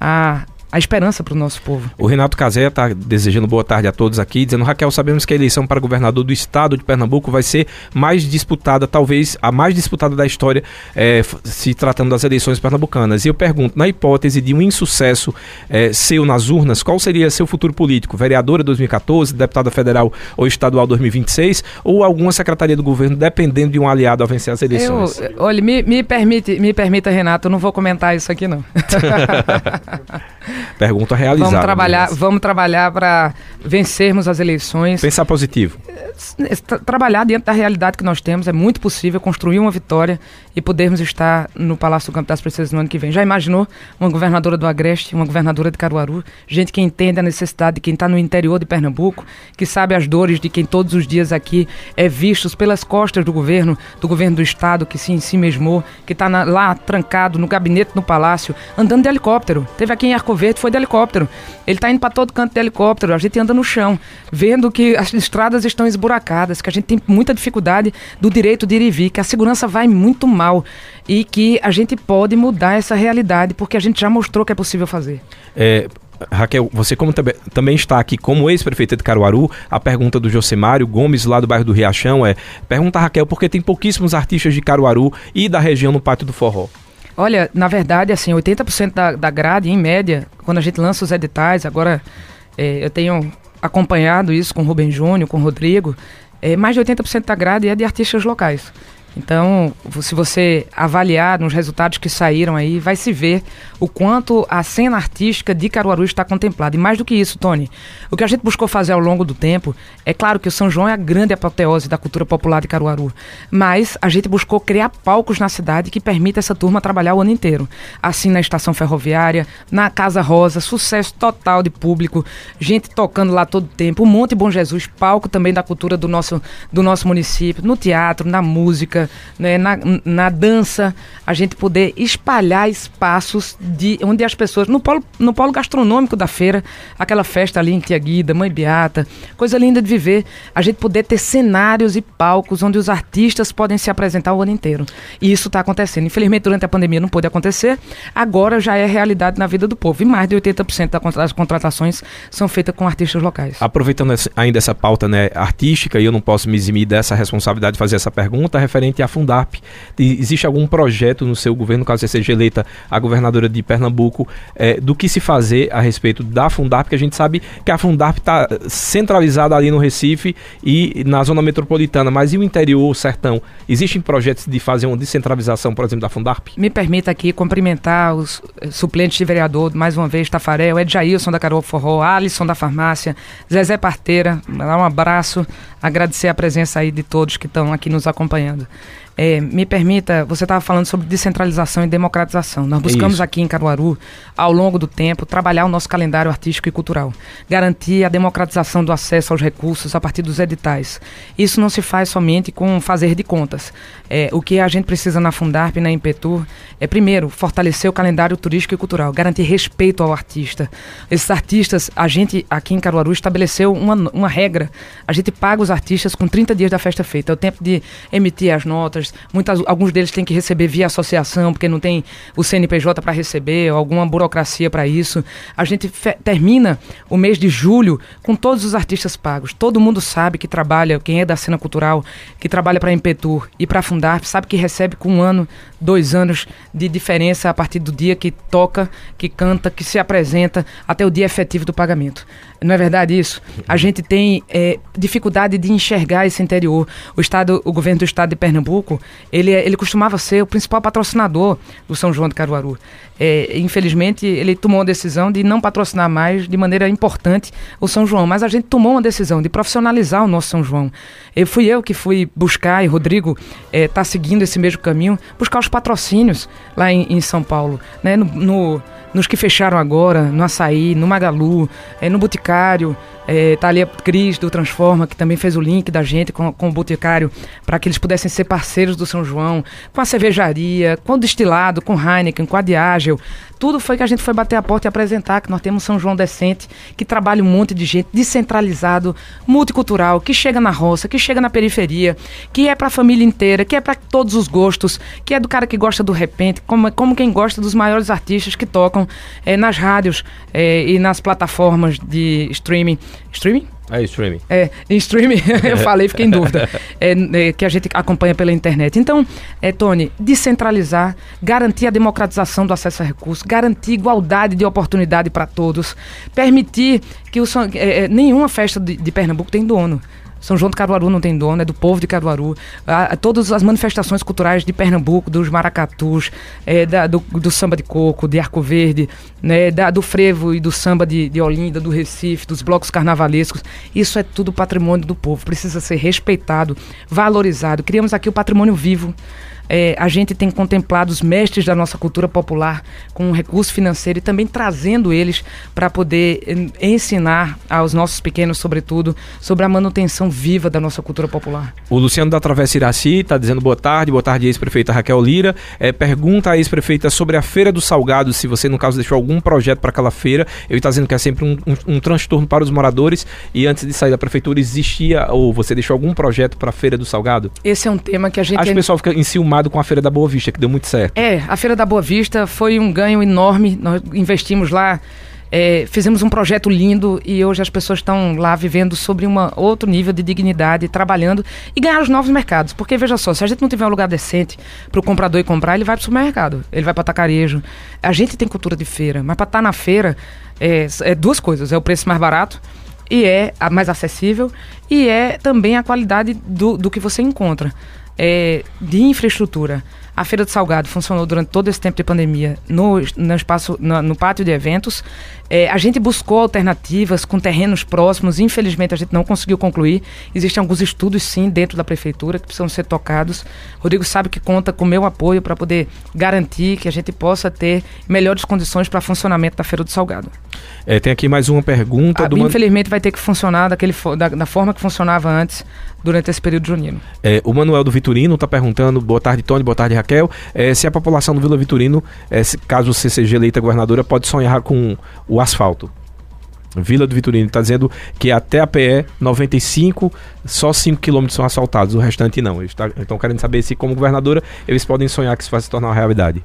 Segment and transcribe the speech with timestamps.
[0.00, 1.90] a, a esperança para o nosso povo.
[1.98, 5.36] O Renato Cazé está desejando boa tarde a todos aqui, dizendo, Raquel, sabemos que a
[5.36, 10.14] eleição para governador do estado de Pernambuco vai ser mais disputada, talvez a mais disputada
[10.14, 10.62] da história,
[10.94, 13.24] é, se tratando das eleições pernambucanas.
[13.24, 15.34] E eu pergunto, na hipótese de um insucesso
[15.68, 18.16] é, seu nas urnas, qual seria seu futuro político?
[18.16, 23.88] Vereadora 2014, deputada federal ou estadual 2026, ou alguma secretaria do governo, dependendo de um
[23.88, 25.20] aliado a vencer as eleições?
[25.20, 28.64] Eu, olha, me, me, permite, me permita, Renato, eu não vou comentar isso aqui não.
[30.78, 31.50] Pergunta realizada.
[31.50, 33.34] Vamos trabalhar, vamos trabalhar para
[33.64, 35.00] vencermos as eleições.
[35.00, 35.78] Pensar positivo.
[36.84, 40.20] Trabalhar dentro da realidade que nós temos é muito possível construir uma vitória
[40.54, 43.12] e podermos estar no Palácio do Campo das Princesas no ano que vem.
[43.12, 43.66] Já imaginou
[43.98, 47.94] uma governadora do Agreste, uma governadora de Caruaru, gente que entende a necessidade de quem
[47.94, 49.24] está no interior de Pernambuco,
[49.56, 53.32] que sabe as dores de quem todos os dias aqui é vistos pelas costas do
[53.32, 57.46] governo, do governo do estado, que se em si mesmou, que está lá trancado no
[57.46, 59.66] gabinete no palácio, andando de helicóptero.
[59.78, 61.28] Teve aqui em Arco Verde, foi de helicóptero.
[61.66, 63.98] Ele está indo para todo canto de helicóptero, a gente anda no chão,
[64.30, 68.76] vendo que as estradas estão esburacadas, que a gente tem muita dificuldade do direito de
[68.76, 70.64] ir e vir, que a segurança vai muito mal
[71.08, 74.54] e que a gente pode mudar essa realidade porque a gente já mostrou que é
[74.54, 75.20] possível fazer.
[75.56, 75.88] É,
[76.30, 77.12] Raquel, você como
[77.52, 81.64] também está aqui como ex-prefeita de Caruaru, a pergunta do Josemário Gomes, lá do bairro
[81.64, 82.36] do Riachão, é:
[82.68, 86.66] pergunta Raquel porque tem pouquíssimos artistas de Caruaru e da região no Pátio do Forró.
[87.20, 91.12] Olha, na verdade, assim, 80% da, da grade, em média, quando a gente lança os
[91.12, 92.00] editais, agora
[92.56, 95.94] é, eu tenho acompanhado isso com o Rubem Júnior, com o Rodrigo,
[96.40, 98.72] é, mais de 80% da grade é de artistas locais.
[99.16, 103.42] Então, se você avaliar nos resultados que saíram aí, vai se ver
[103.78, 106.76] o quanto a cena artística de Caruaru está contemplada.
[106.76, 107.70] E mais do que isso, Tony,
[108.10, 110.70] o que a gente buscou fazer ao longo do tempo, é claro que o São
[110.70, 113.12] João é a grande apoteose da cultura popular de Caruaru,
[113.50, 117.30] mas a gente buscou criar palcos na cidade que permita essa turma trabalhar o ano
[117.30, 117.68] inteiro.
[118.02, 122.24] Assim na estação ferroviária, na Casa Rosa, sucesso total de público,
[122.58, 126.06] gente tocando lá todo o tempo, o Monte Bom Jesus, palco também da cultura do
[126.06, 126.40] nosso,
[126.72, 130.94] do nosso município, no teatro, na música, música, né, na, na dança,
[131.26, 134.68] a gente poder espalhar espaços de onde as pessoas.
[134.68, 136.62] No polo, no polo gastronômico da feira,
[136.98, 140.24] aquela festa ali em Tia Guida, Mãe Beata, coisa linda de viver,
[140.54, 144.50] a gente poder ter cenários e palcos onde os artistas podem se apresentar o ano
[144.50, 144.84] inteiro.
[145.20, 146.06] E isso está acontecendo.
[146.06, 147.78] Infelizmente, durante a pandemia não pôde acontecer,
[148.14, 150.02] agora já é realidade na vida do povo.
[150.02, 153.56] E mais de 80% das contratações são feitas com artistas locais.
[153.60, 157.78] Aproveitando ainda essa pauta né, artística, e eu não posso me eximir dessa responsabilidade de
[157.78, 159.54] fazer essa pergunta referente à Fundarp.
[159.98, 164.80] Existe algum projeto no seu governo, caso você seja eleita a governadora de Pernambuco, é,
[164.80, 168.18] do que se fazer a respeito da Fundarp, que a gente sabe que a Fundarp
[168.18, 173.40] está centralizada ali no Recife e na zona metropolitana, mas e o interior, o sertão?
[173.68, 176.48] Existem projetos de fazer uma descentralização, por exemplo, da Fundarp?
[176.56, 181.30] Me permita aqui cumprimentar os eh, suplentes de vereador, mais uma vez, Tafarel, Ed Jailson
[181.30, 183.16] da Carol Forró, Alisson da Farmácia,
[183.52, 185.46] Zezé Parteira, um abraço,
[185.82, 188.66] agradecer a presença aí de todos que estão aqui nos acompanhando.
[189.16, 192.66] É, me permita, você estava falando sobre descentralização e democratização.
[192.66, 193.22] Nós buscamos Isso.
[193.22, 193.98] aqui em Caruaru,
[194.36, 197.12] ao longo do tempo, trabalhar o nosso calendário artístico e cultural,
[197.48, 201.00] garantir a democratização do acesso aos recursos a partir dos editais.
[201.36, 203.72] Isso não se faz somente com fazer de contas.
[204.08, 206.46] É, o que a gente precisa na Fundarp e na Impetur
[206.80, 210.70] é, primeiro, fortalecer o calendário turístico e cultural, garantir respeito ao artista.
[211.10, 214.70] Esses artistas, a gente aqui em Caruaru estabeleceu uma, uma regra.
[215.06, 217.32] A gente paga os artistas com 30 dias da festa feita.
[217.32, 221.52] É o tempo de emitir as notas, muitas, alguns deles têm que receber via associação,
[221.52, 222.04] porque não tem
[222.36, 225.24] o CNPJ para receber, alguma burocracia para isso.
[225.56, 225.90] A gente
[226.22, 229.52] termina o mês de julho com todos os artistas pagos.
[229.52, 232.04] Todo mundo sabe que trabalha, quem é da cena cultural,
[232.38, 235.46] que trabalha para a Impetur e para a Fundarp, sabe que recebe com um ano,
[235.80, 240.66] dois anos de diferença a partir do dia que toca, que canta, que se apresenta,
[240.86, 242.26] até o dia efetivo do pagamento.
[242.62, 243.40] Não é verdade isso?
[243.66, 246.86] A gente tem é, dificuldade de enxergar esse interior.
[247.16, 249.00] O estado, o governo do estado de Pernambuco,
[249.32, 251.56] ele, ele costumava ser o principal patrocinador
[251.88, 252.78] do São João de Caruaru.
[253.18, 258.06] É, infelizmente, ele tomou a decisão de não patrocinar mais de maneira importante o São
[258.06, 260.90] João, mas a gente tomou uma decisão de profissionalizar o nosso São João.
[261.34, 263.38] Eu fui eu que fui buscar, e Rodrigo
[263.72, 268.16] está é, seguindo esse mesmo caminho, buscar os patrocínios lá em, em São Paulo, né?
[268.16, 271.68] no, no nos que fecharam agora, no Açaí, no Magalu,
[272.00, 272.96] é, no Boticário.
[273.26, 276.68] É, tá a Cris do Transforma, que também fez o link da gente com, com
[276.68, 277.30] o Boticário,
[277.64, 281.80] para que eles pudessem ser parceiros do São João, com a cervejaria, com o destilado,
[281.80, 283.20] com Heineken, com a Diágel.
[283.60, 285.98] Tudo foi que a gente foi bater a porta e apresentar que nós temos São
[285.98, 286.66] João Decente,
[286.96, 289.14] que trabalha um monte de gente, descentralizado,
[289.46, 292.16] multicultural, que chega na roça, que chega na periferia,
[292.54, 295.46] que é para a família inteira, que é para todos os gostos, que é do
[295.46, 299.06] cara que gosta do repente, como, como quem gosta dos maiores artistas que tocam
[299.44, 302.98] é, nas rádios é, e nas plataformas de streaming.
[303.32, 303.66] Streaming?
[303.90, 304.40] É, streaming.
[304.48, 306.68] É, em streaming, eu falei, fiquei em dúvida.
[307.00, 308.98] É, é, que a gente acompanha pela internet.
[308.98, 309.26] Então,
[309.62, 315.46] é, Tony, descentralizar, garantir a democratização do acesso a recursos, garantir igualdade de oportunidade para
[315.46, 315.96] todos,
[316.34, 317.00] permitir
[317.32, 317.44] que o,
[317.74, 320.00] é, é, nenhuma festa de, de Pernambuco tem dono.
[320.40, 322.56] São João de Caruaru não tem dono, é do povo de Caruaru.
[322.86, 326.30] A, a, todas as manifestações culturais de Pernambuco, dos maracatus,
[326.64, 329.08] é, da, do, do, samba de coco, de Arco Verde,
[329.42, 333.62] né, da, do frevo e do samba de, de Olinda, do Recife, dos blocos carnavalescos,
[333.94, 336.76] isso é tudo patrimônio do povo, precisa ser respeitado,
[337.08, 337.82] valorizado.
[337.82, 339.14] Criamos aqui o patrimônio vivo
[339.70, 342.82] é, a gente tem contemplado os mestres da nossa cultura popular
[343.14, 349.14] com um recurso financeiro e também trazendo eles para poder ensinar aos nossos pequenos, sobretudo,
[349.40, 351.72] sobre a manutenção viva da nossa cultura popular.
[351.88, 355.54] O Luciano da Travessa Iraci está dizendo boa tarde, boa tarde, ex-prefeita Raquel Lira.
[355.78, 359.40] É, pergunta à ex-prefeita sobre a Feira do Salgado, se você, no caso, deixou algum
[359.40, 360.46] projeto para aquela feira.
[360.68, 363.86] Eu está dizendo que é sempre um, um, um transtorno para os moradores e antes
[363.86, 367.52] de sair da prefeitura existia ou você deixou algum projeto para a Feira do Salgado?
[367.62, 368.58] Esse é um tema que a gente.
[368.58, 370.86] Acho que o pessoal fica enciumado com a Feira da Boa Vista, que deu muito
[370.86, 371.18] certo.
[371.18, 373.78] É, a Feira da Boa Vista foi um ganho enorme.
[373.80, 375.00] Nós investimos lá,
[375.52, 379.90] é, fizemos um projeto lindo e hoje as pessoas estão lá vivendo sobre um outro
[379.90, 381.44] nível de dignidade, trabalhando
[381.74, 382.72] e ganhar os novos mercados.
[382.72, 384.58] Porque veja só, se a gente não tiver um lugar decente
[384.90, 387.62] para o comprador ir comprar, ele vai para o supermercado, ele vai para o atacarejo.
[388.02, 390.16] A gente tem cultura de feira, mas para estar tá na feira
[390.60, 392.60] é, é duas coisas: é o preço mais barato
[393.10, 394.52] e é mais acessível
[394.88, 397.74] e é também a qualidade do, do que você encontra
[398.22, 399.82] é, de infraestrutura.
[400.14, 404.02] A Feira do Salgado funcionou durante todo esse tempo de pandemia no, no espaço, no,
[404.02, 405.02] no pátio de eventos.
[405.48, 410.02] É, a gente buscou alternativas com terrenos próximos, infelizmente a gente não conseguiu concluir.
[410.34, 413.46] Existem alguns estudos, sim, dentro da prefeitura que precisam ser tocados.
[413.78, 417.82] Rodrigo sabe que conta com meu apoio para poder garantir que a gente possa ter
[418.06, 420.30] melhores condições para funcionamento da Feira do Salgado.
[420.86, 422.24] É, tem aqui mais uma pergunta.
[422.24, 425.64] Ah, do infelizmente vai ter que funcionar daquele, da, da forma que funcionava antes
[426.02, 427.00] durante esse período junino.
[427.22, 430.74] É, o Manuel do Vitor Vitorino está perguntando, boa tarde Tony, boa tarde Raquel, é,
[430.74, 434.60] se a população do Vila Vitorino, é, se, caso você seja eleita governadora, pode sonhar
[434.62, 434.96] com
[435.28, 435.90] o asfalto.
[436.76, 440.12] Vila do Vitorino está dizendo que até a PE 95
[440.44, 442.60] só 5 quilômetros são asfaltados, o restante não.
[442.60, 445.68] Eles tá, estão querendo saber se, como governadora, eles podem sonhar que isso vai se
[445.68, 446.42] tornar uma realidade.